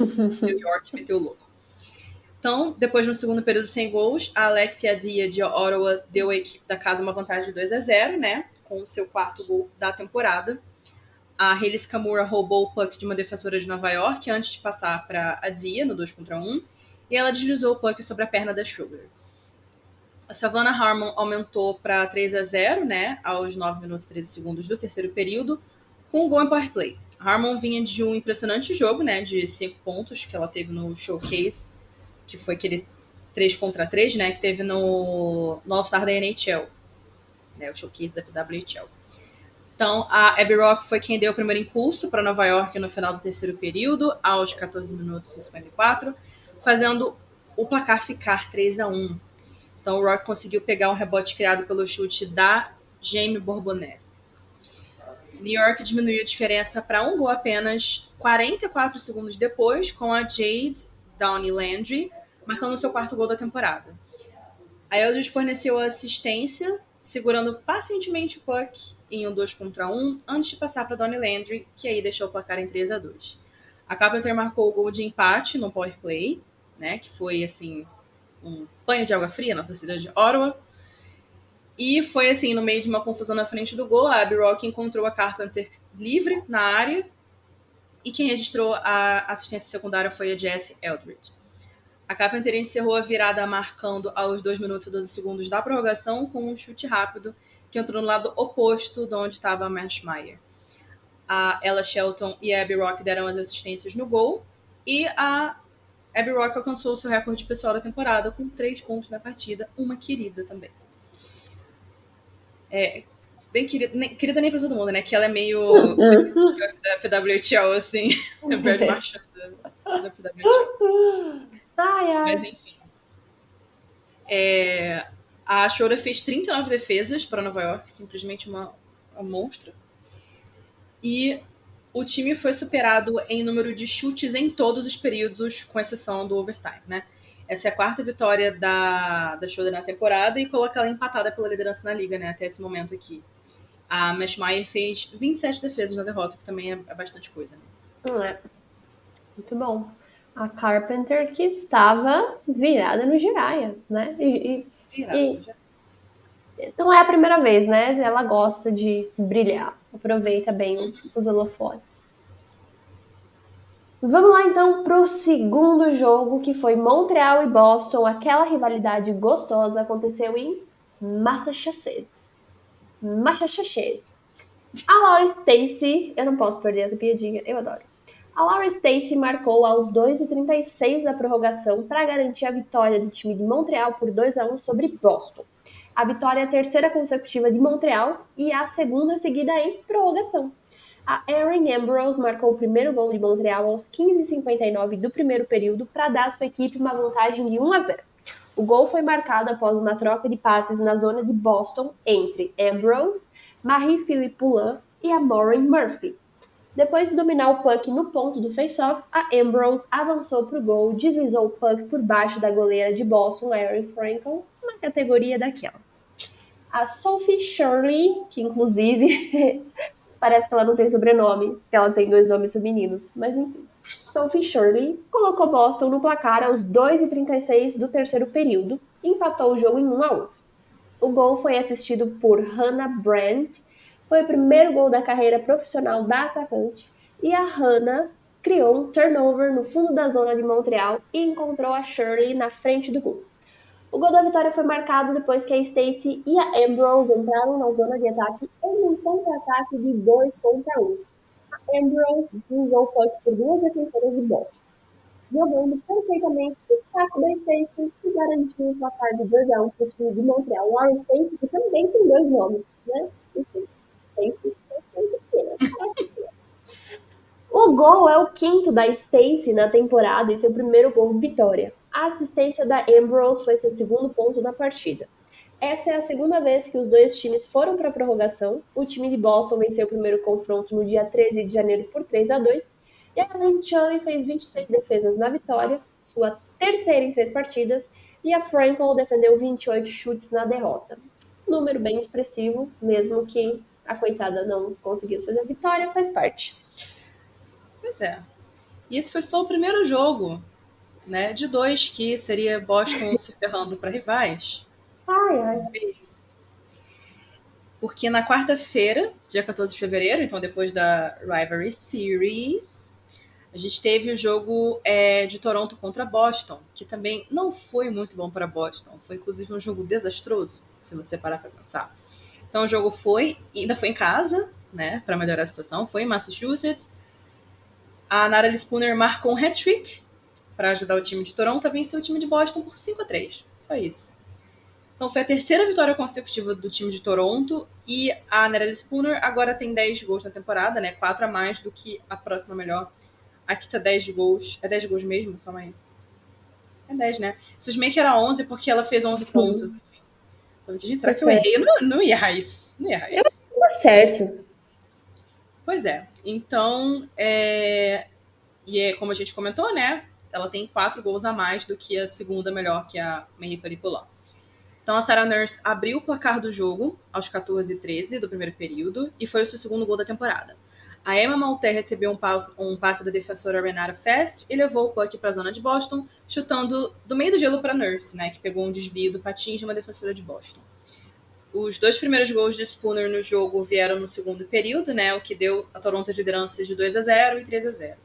New 0.44 0.58
York 0.58 0.94
meteu 0.94 1.18
louco. 1.18 1.48
Então, 2.38 2.74
depois 2.78 3.06
no 3.06 3.14
segundo 3.14 3.42
período 3.42 3.66
sem 3.66 3.90
gols, 3.90 4.30
a 4.34 4.46
Alexia 4.46 4.96
Dia 4.96 5.28
de 5.28 5.42
Ottawa 5.42 6.04
deu 6.10 6.30
à 6.30 6.36
equipe 6.36 6.64
da 6.68 6.76
casa 6.76 7.02
uma 7.02 7.12
vantagem 7.12 7.46
de 7.46 7.52
2 7.52 7.72
a 7.72 7.80
0, 7.80 8.18
né? 8.18 8.46
Com 8.64 8.82
o 8.82 8.86
seu 8.86 9.06
quarto 9.08 9.46
gol 9.46 9.70
da 9.78 9.92
temporada. 9.92 10.60
A 11.38 11.52
Hayley 11.54 11.76
Skamura 11.76 12.22
roubou 12.22 12.64
o 12.64 12.70
puck 12.70 12.98
de 12.98 13.06
uma 13.06 13.14
defensora 13.14 13.58
de 13.58 13.66
Nova 13.66 13.90
York 13.90 14.30
antes 14.30 14.50
de 14.50 14.58
passar 14.58 15.06
para 15.06 15.38
a 15.42 15.48
Dia 15.48 15.86
no 15.86 15.94
2 15.96 16.12
contra 16.12 16.36
1 16.36 16.62
e 17.10 17.16
ela 17.16 17.30
deslizou 17.30 17.74
o 17.74 17.76
puck 17.76 18.02
sobre 18.02 18.24
a 18.24 18.26
perna 18.26 18.52
da 18.52 18.64
Sugar. 18.64 19.00
A 20.28 20.32
Savannah 20.32 20.70
Harmon 20.70 21.12
aumentou 21.16 21.74
para 21.74 22.06
3 22.06 22.34
a 22.34 22.42
0, 22.42 22.84
né, 22.84 23.18
aos 23.22 23.56
9 23.56 23.80
minutos 23.80 24.06
e 24.06 24.08
13 24.10 24.32
segundos 24.32 24.66
do 24.66 24.76
terceiro 24.76 25.10
período, 25.10 25.60
com 26.10 26.26
um 26.26 26.28
gol 26.28 26.42
em 26.42 26.48
power 26.48 26.72
play. 26.72 26.98
Harmon 27.18 27.58
vinha 27.58 27.82
de 27.84 28.02
um 28.02 28.14
impressionante 28.14 28.74
jogo, 28.74 29.02
né, 29.02 29.22
de 29.22 29.46
5 29.46 29.78
pontos 29.84 30.24
que 30.24 30.34
ela 30.34 30.48
teve 30.48 30.72
no 30.72 30.94
showcase, 30.96 31.70
que 32.26 32.38
foi 32.38 32.54
aquele 32.54 32.86
3 33.34 33.56
contra 33.56 33.86
3, 33.86 34.14
né, 34.14 34.32
que 34.32 34.40
teve 34.40 34.62
no, 34.62 35.60
no 35.64 35.74
All-Star 35.74 36.06
da 36.06 36.12
NHL, 36.12 36.66
né, 37.58 37.70
o 37.70 37.74
showcase 37.74 38.14
da 38.14 38.22
WHL. 38.22 38.88
Então, 39.74 40.06
a 40.08 40.40
Abby 40.40 40.54
Rock 40.54 40.88
foi 40.88 41.00
quem 41.00 41.18
deu 41.18 41.32
o 41.32 41.34
primeiro 41.34 41.60
impulso 41.60 42.08
para 42.08 42.22
Nova 42.22 42.46
York 42.46 42.78
no 42.78 42.88
final 42.88 43.12
do 43.12 43.20
terceiro 43.20 43.58
período, 43.58 44.16
aos 44.22 44.54
14 44.54 44.94
minutos 44.94 45.36
e 45.36 45.40
54, 45.40 46.14
fazendo 46.64 47.16
o 47.56 47.66
placar 47.66 48.04
ficar 48.04 48.50
3 48.50 48.80
a 48.80 48.88
1 48.88 49.20
Então, 49.80 49.98
o 49.98 50.02
Rock 50.02 50.24
conseguiu 50.24 50.60
pegar 50.60 50.90
um 50.90 50.94
rebote 50.94 51.36
criado 51.36 51.66
pelo 51.66 51.86
chute 51.86 52.26
da 52.26 52.72
Jamie 53.00 53.38
Bourbonnais. 53.38 54.00
New 55.34 55.60
York 55.60 55.84
diminuiu 55.84 56.22
a 56.22 56.24
diferença 56.24 56.80
para 56.80 57.02
um 57.02 57.18
gol 57.18 57.28
apenas 57.28 58.08
44 58.18 58.98
segundos 58.98 59.36
depois, 59.36 59.92
com 59.92 60.12
a 60.12 60.22
Jade 60.22 60.88
Downey 61.18 61.50
Landry 61.50 62.10
marcando 62.46 62.76
seu 62.76 62.90
quarto 62.90 63.16
gol 63.16 63.26
da 63.26 63.36
temporada. 63.36 63.94
A 64.90 64.98
Eldridge 64.98 65.30
forneceu 65.30 65.78
assistência, 65.78 66.80
segurando 67.00 67.58
pacientemente 67.58 68.38
o 68.38 68.40
puck 68.40 68.94
em 69.10 69.26
um 69.26 69.34
2 69.34 69.54
contra 69.54 69.88
1, 69.88 70.18
antes 70.26 70.50
de 70.50 70.56
passar 70.56 70.86
para 70.86 70.96
Donnie 70.96 71.18
Landry, 71.18 71.66
que 71.76 71.88
aí 71.88 72.00
deixou 72.00 72.28
o 72.28 72.30
placar 72.30 72.58
em 72.58 72.68
3 72.68 72.90
a 72.92 72.98
2 72.98 73.38
A 73.88 73.96
Carpenter 73.96 74.34
marcou 74.34 74.68
o 74.68 74.72
gol 74.72 74.90
de 74.90 75.04
empate 75.04 75.58
no 75.58 75.70
power 75.70 75.98
play, 76.00 76.40
né, 76.84 76.98
que 76.98 77.08
foi 77.08 77.42
assim 77.42 77.86
um 78.42 78.66
banho 78.86 79.06
de 79.06 79.14
água 79.14 79.30
fria 79.30 79.54
na 79.54 79.64
torcida 79.64 79.98
de 79.98 80.10
Ottawa. 80.10 80.54
E 81.78 82.02
foi 82.02 82.28
assim, 82.28 82.52
no 82.52 82.60
meio 82.60 82.82
de 82.82 82.90
uma 82.90 83.00
confusão 83.00 83.34
na 83.34 83.46
frente 83.46 83.74
do 83.74 83.86
gol, 83.86 84.06
a 84.06 84.20
Abby 84.20 84.36
Rock 84.36 84.66
encontrou 84.66 85.06
a 85.06 85.10
Carpenter 85.10 85.70
livre 85.96 86.44
na 86.46 86.60
área 86.60 87.08
e 88.04 88.12
quem 88.12 88.28
registrou 88.28 88.74
a 88.74 89.20
assistência 89.20 89.66
secundária 89.70 90.10
foi 90.10 90.30
a 90.30 90.36
Jessie 90.36 90.76
Eldridge. 90.82 91.32
A 92.06 92.14
Carpenter 92.14 92.54
encerrou 92.54 92.94
a 92.94 93.00
virada 93.00 93.46
marcando 93.46 94.12
aos 94.14 94.42
2 94.42 94.58
minutos 94.58 94.86
e 94.86 94.90
12 94.90 95.08
segundos 95.08 95.48
da 95.48 95.62
prorrogação 95.62 96.26
com 96.26 96.52
um 96.52 96.54
chute 96.54 96.86
rápido 96.86 97.34
que 97.70 97.78
entrou 97.78 98.02
no 98.02 98.06
lado 98.06 98.30
oposto 98.36 99.06
de 99.06 99.14
onde 99.14 99.34
estava 99.34 99.64
a 99.64 99.70
Meyer. 99.70 100.38
A 101.26 101.58
Ella 101.62 101.82
Shelton 101.82 102.36
e 102.42 102.52
a 102.52 102.60
Abby 102.60 102.74
Rock 102.74 103.02
deram 103.02 103.26
as 103.26 103.38
assistências 103.38 103.94
no 103.94 104.04
gol 104.04 104.44
e 104.86 105.08
a 105.16 105.56
Abby 106.14 106.30
Rock 106.30 106.56
alcançou 106.56 106.96
seu 106.96 107.10
recorde 107.10 107.44
pessoal 107.44 107.74
da 107.74 107.80
temporada 107.80 108.30
com 108.30 108.48
3 108.48 108.80
pontos 108.82 109.10
na 109.10 109.18
partida, 109.18 109.68
uma 109.76 109.96
querida 109.96 110.44
também. 110.44 110.70
É, 112.70 113.04
bem 113.52 113.66
querida, 113.66 113.92
nem, 113.94 114.14
querida 114.14 114.40
nem 114.40 114.50
pra 114.50 114.60
todo 114.60 114.74
mundo, 114.74 114.92
né? 114.92 115.02
Que 115.02 115.14
ela 115.14 115.26
é 115.26 115.28
meio 115.28 115.60
uhum. 115.60 115.96
da 116.82 116.98
PWHL, 117.00 117.72
assim. 117.76 118.10
Brad 118.62 118.80
Marchand 118.80 119.20
da, 119.34 119.50
da 120.08 120.30
ai. 121.76 122.22
Mas 122.24 122.42
enfim. 122.42 122.76
É, 124.28 125.06
a 125.44 125.68
Schroeder 125.68 126.00
fez 126.00 126.22
39 126.22 126.70
defesas 126.70 127.26
para 127.26 127.42
Nova 127.42 127.62
York, 127.62 127.92
simplesmente 127.92 128.48
uma, 128.48 128.74
uma 129.12 129.22
monstra. 129.22 129.74
E 131.02 131.42
o 131.94 132.04
time 132.04 132.34
foi 132.34 132.52
superado 132.52 133.18
em 133.28 133.42
número 133.42 133.74
de 133.74 133.86
chutes 133.86 134.34
em 134.34 134.50
todos 134.50 134.84
os 134.84 134.96
períodos, 134.96 135.64
com 135.64 135.80
exceção 135.80 136.28
do 136.28 136.36
overtime, 136.36 136.82
né? 136.86 137.04
Essa 137.48 137.68
é 137.68 137.70
a 137.70 137.74
quarta 137.74 138.02
vitória 138.02 138.52
da, 138.58 139.36
da 139.36 139.46
Schroeder 139.46 139.72
na 139.72 139.82
temporada 139.82 140.40
e 140.40 140.46
coloca 140.46 140.80
ela 140.80 140.88
empatada 140.88 141.30
pela 141.30 141.48
liderança 141.48 141.82
na 141.84 141.94
liga, 141.94 142.18
né? 142.18 142.28
Até 142.28 142.46
esse 142.46 142.60
momento 142.60 142.94
aqui. 142.94 143.22
A 143.88 144.12
Meshmeyer 144.12 144.66
fez 144.66 145.10
27 145.14 145.62
defesas 145.62 145.96
na 145.96 146.02
derrota, 146.02 146.36
que 146.36 146.44
também 146.44 146.72
é, 146.72 146.78
é 146.88 146.94
bastante 146.94 147.30
coisa. 147.30 147.56
Né? 148.04 148.30
É. 148.30 148.38
Muito 149.36 149.54
bom 149.54 149.88
a 150.34 150.48
Carpenter 150.48 151.32
que 151.32 151.44
estava 151.44 152.38
virada 152.46 153.06
no 153.06 153.16
Jiraya, 153.18 153.76
né? 153.88 154.16
E, 154.18 154.66
virada 154.90 155.16
e, 155.16 155.42
não 156.76 156.92
é 156.92 157.00
a 157.00 157.04
primeira 157.04 157.38
vez, 157.38 157.66
né? 157.66 157.98
Ela 158.00 158.22
gosta 158.24 158.70
de 158.70 159.08
brilhar, 159.16 159.76
aproveita 159.94 160.52
bem 160.52 160.94
os 161.14 161.26
holofotes. 161.26 161.94
Vamos 164.06 164.30
lá 164.30 164.46
então 164.46 164.84
pro 164.84 165.06
segundo 165.06 165.90
jogo, 165.92 166.40
que 166.40 166.52
foi 166.52 166.76
Montreal 166.76 167.42
e 167.42 167.46
Boston. 167.46 168.04
Aquela 168.04 168.44
rivalidade 168.44 169.10
gostosa 169.12 169.80
aconteceu 169.80 170.36
em 170.36 170.62
Massachusetts. 171.00 172.06
Massachusetts. 173.00 174.04
A 174.86 174.92
Laura 174.92 175.34
Stacy, 175.40 176.12
eu 176.16 176.24
não 176.26 176.36
posso 176.36 176.60
perder 176.60 176.80
essa 176.80 176.96
piadinha, 176.96 177.42
eu 177.46 177.56
adoro. 177.56 177.80
A 178.34 178.42
Laura 178.42 178.68
Stacey 178.68 179.16
marcou 179.16 179.64
aos 179.64 179.90
2,36 179.92 181.04
da 181.04 181.14
prorrogação 181.14 181.84
para 181.84 182.04
garantir 182.04 182.44
a 182.44 182.50
vitória 182.50 182.98
do 182.98 183.08
time 183.08 183.34
de 183.36 183.42
Montreal 183.42 183.94
por 183.94 184.10
2 184.10 184.36
a 184.36 184.46
1 184.46 184.58
sobre 184.58 184.88
Boston. 185.00 185.44
A 185.94 186.04
vitória 186.04 186.40
é 186.40 186.42
a 186.42 186.48
terceira 186.48 186.90
consecutiva 186.90 187.52
de 187.52 187.58
Montreal 187.58 188.26
e 188.36 188.52
a 188.52 188.68
segunda 188.70 189.16
seguida 189.16 189.52
em 189.60 189.80
prorrogação. 189.86 190.50
A 191.06 191.22
Erin 191.28 191.72
Ambrose 191.72 192.20
marcou 192.20 192.50
o 192.50 192.56
primeiro 192.56 192.92
gol 192.92 193.12
de 193.12 193.18
Montreal 193.20 193.66
aos 193.66 193.88
15h59 193.88 195.00
do 195.00 195.08
primeiro 195.08 195.44
período 195.44 195.86
para 195.86 196.08
dar 196.08 196.26
à 196.26 196.30
sua 196.32 196.46
equipe 196.46 196.78
uma 196.78 196.94
vantagem 196.94 197.46
de 197.46 197.60
1 197.60 197.72
a 197.72 197.80
0. 197.80 198.02
O 198.56 198.64
gol 198.64 198.88
foi 198.88 199.02
marcado 199.02 199.52
após 199.52 199.76
uma 199.76 199.94
troca 199.94 200.28
de 200.28 200.36
passes 200.36 200.76
na 200.80 200.96
zona 200.96 201.24
de 201.24 201.32
Boston 201.32 201.94
entre 202.04 202.52
Ambrose, 202.58 203.22
Marie-Philippe 203.62 204.34
Poulin 204.34 204.78
e 205.00 205.12
a 205.12 205.20
Maureen 205.20 205.62
Murphy. 205.62 206.16
Depois 206.74 207.10
de 207.10 207.16
dominar 207.16 207.50
o 207.50 207.62
puck 207.62 207.88
no 207.88 208.06
ponto 208.06 208.40
do 208.40 208.50
face-off, 208.50 209.06
a 209.12 209.28
Ambrose 209.32 209.86
avançou 209.92 210.46
para 210.46 210.58
o 210.58 210.62
gol, 210.62 210.92
deslizou 210.92 211.46
o 211.46 211.50
puck 211.50 211.84
por 211.84 212.02
baixo 212.02 212.40
da 212.40 212.50
goleira 212.50 212.92
de 212.92 213.04
Boston, 213.04 213.54
Erin 213.54 213.84
Frankel, 213.92 214.44
uma 214.64 214.78
categoria 214.78 215.38
daquela. 215.38 215.80
A 216.72 216.86
Sophie 216.86 217.38
Shirley, 217.38 218.22
que 218.30 218.42
inclusive 218.42 219.62
parece 220.18 220.48
que 220.48 220.54
ela 220.54 220.64
não 220.64 220.74
tem 220.74 220.88
sobrenome, 220.88 221.58
que 221.70 221.76
ela 221.76 221.90
tem 221.90 222.10
dois 222.10 222.28
nomes 222.28 222.52
femininos, 222.52 223.14
mas 223.16 223.36
enfim. 223.36 223.68
Sophie 224.12 224.42
Shirley 224.42 224.98
colocou 225.10 225.48
Boston 225.48 225.90
no 225.90 226.00
placar 226.00 226.42
aos 226.42 226.64
2h36 226.64 227.78
do 227.78 227.88
terceiro 227.88 228.26
período 228.26 228.80
e 229.02 229.10
empatou 229.10 229.52
o 229.52 229.58
jogo 229.58 229.78
em 229.78 229.86
1 229.86 230.02
a 230.02 230.12
1. 230.14 230.26
O 231.00 231.10
gol 231.10 231.36
foi 231.36 231.58
assistido 231.58 232.06
por 232.20 232.40
Hannah 232.40 232.88
Brandt, 232.88 233.62
foi 234.08 234.22
o 234.22 234.26
primeiro 234.26 234.72
gol 234.72 234.88
da 234.88 235.02
carreira 235.02 235.38
profissional 235.38 236.04
da 236.04 236.24
atacante 236.24 236.88
e 237.22 237.32
a 237.32 237.44
Hannah 237.44 238.08
criou 238.42 238.76
um 238.76 238.92
turnover 238.92 239.52
no 239.52 239.64
fundo 239.64 239.94
da 239.94 240.08
zona 240.08 240.34
de 240.36 240.42
Montreal 240.42 241.00
e 241.12 241.20
encontrou 241.20 241.72
a 241.72 241.82
Shirley 241.82 242.34
na 242.34 242.50
frente 242.50 242.90
do 242.90 243.00
gol. 243.00 243.22
O 243.94 243.98
gol 244.00 244.10
da 244.10 244.22
vitória 244.22 244.50
foi 244.50 244.64
marcado 244.64 245.14
depois 245.14 245.44
que 245.44 245.54
a 245.54 245.56
Stacy 245.58 246.20
e 246.26 246.36
a 246.36 246.66
Ambrose 246.66 247.16
entraram 247.16 247.58
na 247.58 247.70
zona 247.70 247.96
de 247.96 248.08
ataque 248.08 248.50
em 248.64 248.88
um 248.88 248.96
contra-ataque 248.96 249.78
de 249.78 249.92
2 249.92 250.38
contra 250.38 250.80
1. 250.80 250.84
Um. 250.84 250.98
A 251.52 251.78
Ambrose 251.78 252.42
usou 252.50 252.82
o 252.82 252.86
puck 252.88 253.22
por 253.22 253.36
duas 253.36 253.60
defensoras 253.60 254.16
de 254.16 254.22
Boston, 254.22 254.58
jogando 255.30 255.80
perfeitamente 255.86 256.56
o 256.68 256.74
taco 256.92 257.20
da 257.20 257.30
Stacy 257.34 257.92
e 258.02 258.10
garantiu 258.10 258.70
o 258.70 258.74
placar 258.74 259.14
de 259.14 259.26
2 259.26 259.50
a 259.52 259.62
1 259.62 259.70
para 259.70 259.84
o 259.84 259.88
time 259.88 260.12
de 260.12 260.22
Montreal. 260.22 260.72
Lauren 260.72 260.94
Stacy, 260.94 261.38
que 261.38 261.46
também 261.46 261.86
tem 261.86 262.08
dois 262.08 262.28
nomes, 262.30 262.72
né? 262.88 263.08
Enfim. 263.36 263.64
O 267.56 267.70
gol 267.70 268.08
é 268.08 268.18
o 268.18 268.32
quinto 268.32 268.72
da 268.72 268.92
Stacey 268.92 269.52
na 269.52 269.68
temporada 269.68 270.32
e 270.32 270.38
seu 270.38 270.52
primeiro 270.52 270.92
gol 270.92 271.20
vitória. 271.20 271.72
A 271.92 272.08
assistência 272.08 272.66
da 272.66 272.84
Ambrose 272.90 273.44
foi 273.44 273.56
seu 273.56 273.72
segundo 273.76 274.08
ponto 274.08 274.42
na 274.42 274.52
partida. 274.52 275.08
Essa 275.60 275.90
é 275.90 275.94
a 275.94 276.02
segunda 276.02 276.40
vez 276.40 276.68
que 276.68 276.76
os 276.76 276.88
dois 276.88 277.16
times 277.16 277.46
foram 277.46 277.76
para 277.76 277.90
a 277.90 277.92
prorrogação. 277.92 278.60
O 278.74 278.84
time 278.84 279.08
de 279.08 279.16
Boston 279.16 279.58
venceu 279.58 279.86
o 279.86 279.88
primeiro 279.88 280.20
confronto 280.22 280.74
no 280.74 280.84
dia 280.84 281.04
13 281.04 281.44
de 281.44 281.54
janeiro 281.54 281.84
por 281.92 282.02
3 282.02 282.28
a 282.32 282.40
2 282.40 282.80
e 283.14 283.20
a 283.20 283.28
Lynn 283.38 283.62
Chully 283.62 284.00
fez 284.00 284.26
26 284.26 284.66
defesas 284.66 285.16
na 285.16 285.28
vitória, 285.28 285.80
sua 286.02 286.40
terceira 286.58 287.04
em 287.04 287.12
três 287.12 287.30
partidas, 287.30 287.92
e 288.24 288.34
a 288.34 288.40
Frankel 288.40 288.96
defendeu 288.96 289.38
28 289.38 289.86
chutes 289.86 290.28
na 290.32 290.44
derrota. 290.44 290.98
Número 291.46 291.78
bem 291.78 292.00
expressivo, 292.00 292.68
mesmo 292.82 293.24
que 293.24 293.62
a 293.86 293.96
coitada 293.96 294.44
não 294.44 294.74
conseguiu 294.82 295.22
fazer 295.22 295.38
a 295.38 295.44
vitória, 295.44 295.92
faz 295.92 296.08
parte. 296.08 296.63
Pois 297.84 298.00
é. 298.00 298.18
E 298.88 298.96
esse 298.96 299.12
foi 299.12 299.20
só 299.20 299.42
o 299.42 299.46
primeiro 299.46 299.84
jogo, 299.84 300.42
né? 301.06 301.34
De 301.34 301.46
dois 301.46 301.90
que 301.90 302.16
seria 302.16 302.58
Boston 302.58 303.14
se 303.18 303.34
ferrando 303.36 303.76
para 303.76 303.90
rivais. 303.90 304.66
Ai, 305.06 305.38
ai. 305.38 305.94
Porque 307.78 308.08
na 308.08 308.26
quarta-feira, 308.26 309.12
dia 309.28 309.42
14 309.42 309.74
de 309.74 309.78
fevereiro, 309.78 310.22
então 310.22 310.40
depois 310.40 310.72
da 310.72 311.18
Rivalry 311.20 311.70
Series, 311.70 312.94
a 313.52 313.58
gente 313.58 313.82
teve 313.82 314.10
o 314.10 314.16
jogo 314.16 314.80
é, 314.82 315.26
de 315.26 315.38
Toronto 315.38 315.76
contra 315.76 316.06
Boston, 316.06 316.62
que 316.74 316.86
também 316.86 317.26
não 317.30 317.52
foi 317.52 317.90
muito 317.90 318.16
bom 318.16 318.30
para 318.30 318.46
Boston. 318.46 318.98
Foi 319.04 319.16
inclusive 319.16 319.52
um 319.52 319.60
jogo 319.60 319.84
desastroso, 319.84 320.62
se 320.80 320.96
você 320.96 321.18
parar 321.18 321.36
para 321.36 321.50
pensar. 321.50 321.94
Então 322.48 322.64
o 322.64 322.68
jogo 322.68 322.90
foi, 322.90 323.36
ainda 323.54 323.74
foi 323.76 323.90
em 323.90 323.94
casa, 323.94 324.48
né, 324.72 325.02
para 325.04 325.18
melhorar 325.18 325.42
a 325.42 325.46
situação, 325.46 325.86
foi 325.86 326.04
em 326.04 326.06
Massachusetts. 326.06 326.90
A 328.08 328.28
Natalie 328.28 328.56
Spooner 328.56 328.96
marcou 328.96 329.32
um 329.32 329.36
hat-trick 329.36 330.02
para 330.56 330.70
ajudar 330.70 330.94
o 330.96 331.02
time 331.02 331.24
de 331.24 331.34
Toronto 331.34 331.66
a 331.66 331.70
vencer 331.70 331.98
o 331.98 332.02
time 332.02 332.18
de 332.18 332.26
Boston 332.26 332.62
por 332.62 332.76
5 332.76 333.02
a 333.02 333.04
3. 333.04 333.44
Só 333.60 333.74
isso. 333.74 334.14
Então 334.94 335.10
foi 335.10 335.22
a 335.22 335.24
terceira 335.24 335.66
vitória 335.66 335.94
consecutiva 335.94 336.54
do 336.54 336.70
time 336.70 336.90
de 336.90 337.00
Toronto 337.00 337.66
e 337.86 338.14
a 338.30 338.48
Nerely 338.48 338.76
Spooner 338.76 339.18
agora 339.22 339.54
tem 339.54 339.74
10 339.74 340.04
gols 340.04 340.22
na 340.22 340.30
temporada, 340.30 340.80
né? 340.80 340.92
4 340.92 341.24
a 341.24 341.28
mais 341.28 341.60
do 341.60 341.72
que 341.72 342.00
a 342.08 342.16
próxima 342.16 342.54
melhor. 342.54 342.90
Aqui 343.46 343.68
tá 343.68 343.78
10 343.78 344.10
gols. 344.10 344.58
É 344.62 344.68
10 344.68 344.86
gols 344.86 345.02
mesmo? 345.02 345.38
Calma 345.44 345.60
aí. 345.60 345.74
É 346.88 346.94
10, 346.94 347.18
né? 347.18 347.36
Susmei 347.58 347.90
que 347.90 347.98
era 347.98 348.18
11 348.18 348.44
porque 348.44 348.70
ela 348.70 348.84
fez 348.84 349.04
11 349.04 349.26
pontos. 349.26 349.72
Então, 350.62 350.78
gente, 350.78 351.00
será 351.00 351.14
que 351.14 351.24
eu 351.24 351.28
errei? 351.28 351.56
Eu 351.56 351.60
não, 351.60 351.88
não 351.96 352.02
ia 352.02 352.14
errar 352.14 352.32
isso. 352.32 352.76
Não 352.78 352.88
ia 352.88 352.96
errar 352.96 353.10
isso. 353.12 353.42
Tá 353.58 353.68
certo. 353.70 354.43
Pois 355.64 355.84
é. 355.84 356.08
Então, 356.24 357.08
é... 357.16 358.06
e 358.66 358.80
é, 358.80 358.92
como 358.94 359.12
a 359.12 359.14
gente 359.14 359.34
comentou, 359.34 359.74
né? 359.74 360.04
Ela 360.32 360.48
tem 360.48 360.66
4 360.66 361.02
gols 361.02 361.24
a 361.24 361.32
mais 361.32 361.64
do 361.64 361.76
que 361.76 361.98
a 361.98 362.06
segunda 362.06 362.50
melhor, 362.50 362.86
que 362.86 362.98
é 362.98 363.02
a 363.02 363.26
Marie 363.38 363.56
Felipolan. 363.56 364.06
Então 364.84 364.96
a 364.96 365.02
Sarah 365.02 365.24
Nurse 365.24 365.60
abriu 365.64 365.96
o 365.96 366.00
placar 366.02 366.38
do 366.40 366.52
jogo 366.52 366.98
aos 367.10 367.28
14 367.28 367.72
e 367.72 367.76
13 367.76 368.18
do 368.18 368.28
primeiro 368.28 368.54
período 368.54 369.10
e 369.18 369.26
foi 369.26 369.40
o 369.40 369.46
seu 369.46 369.58
segundo 369.58 369.86
gol 369.86 369.96
da 369.96 370.04
temporada. 370.04 370.56
A 371.02 371.18
Emma 371.18 371.38
Malter 371.38 371.74
recebeu 371.74 372.10
um 372.10 372.16
passe, 372.16 372.52
um 372.58 372.76
passe 372.76 373.02
da 373.02 373.10
defensora 373.10 373.62
Renata 373.62 373.94
Fest 373.94 374.44
e 374.48 374.54
levou 374.54 374.86
o 374.86 374.90
puck 374.90 375.16
para 375.16 375.30
a 375.30 375.32
zona 375.32 375.50
de 375.50 375.60
Boston, 375.60 376.06
chutando 376.28 376.94
do 377.06 377.16
meio 377.16 377.32
do 377.32 377.38
gelo 377.38 377.62
para 377.62 377.72
Nurse, 377.72 378.14
né, 378.14 378.28
que 378.28 378.38
pegou 378.38 378.66
um 378.66 378.72
desvio 378.72 379.10
do 379.10 379.20
patins 379.20 379.58
de 379.58 379.64
uma 379.64 379.74
defensora 379.74 380.12
de 380.12 380.22
Boston. 380.22 380.60
Os 381.54 381.78
dois 381.78 381.96
primeiros 381.96 382.32
gols 382.32 382.56
de 382.56 382.66
Spooner 382.66 383.08
no 383.08 383.22
jogo 383.22 383.62
vieram 383.62 384.00
no 384.00 384.08
segundo 384.08 384.44
período, 384.44 384.92
né, 384.92 385.14
o 385.14 385.20
que 385.20 385.36
deu 385.36 385.68
a 385.72 385.78
Toronto 385.78 386.10
de 386.10 386.18
liderança 386.18 386.64
de 386.64 386.74
2 386.74 386.96
a 386.96 387.00
0 387.00 387.38
e 387.38 387.44
3 387.44 387.66
a 387.66 387.70
0. 387.70 387.96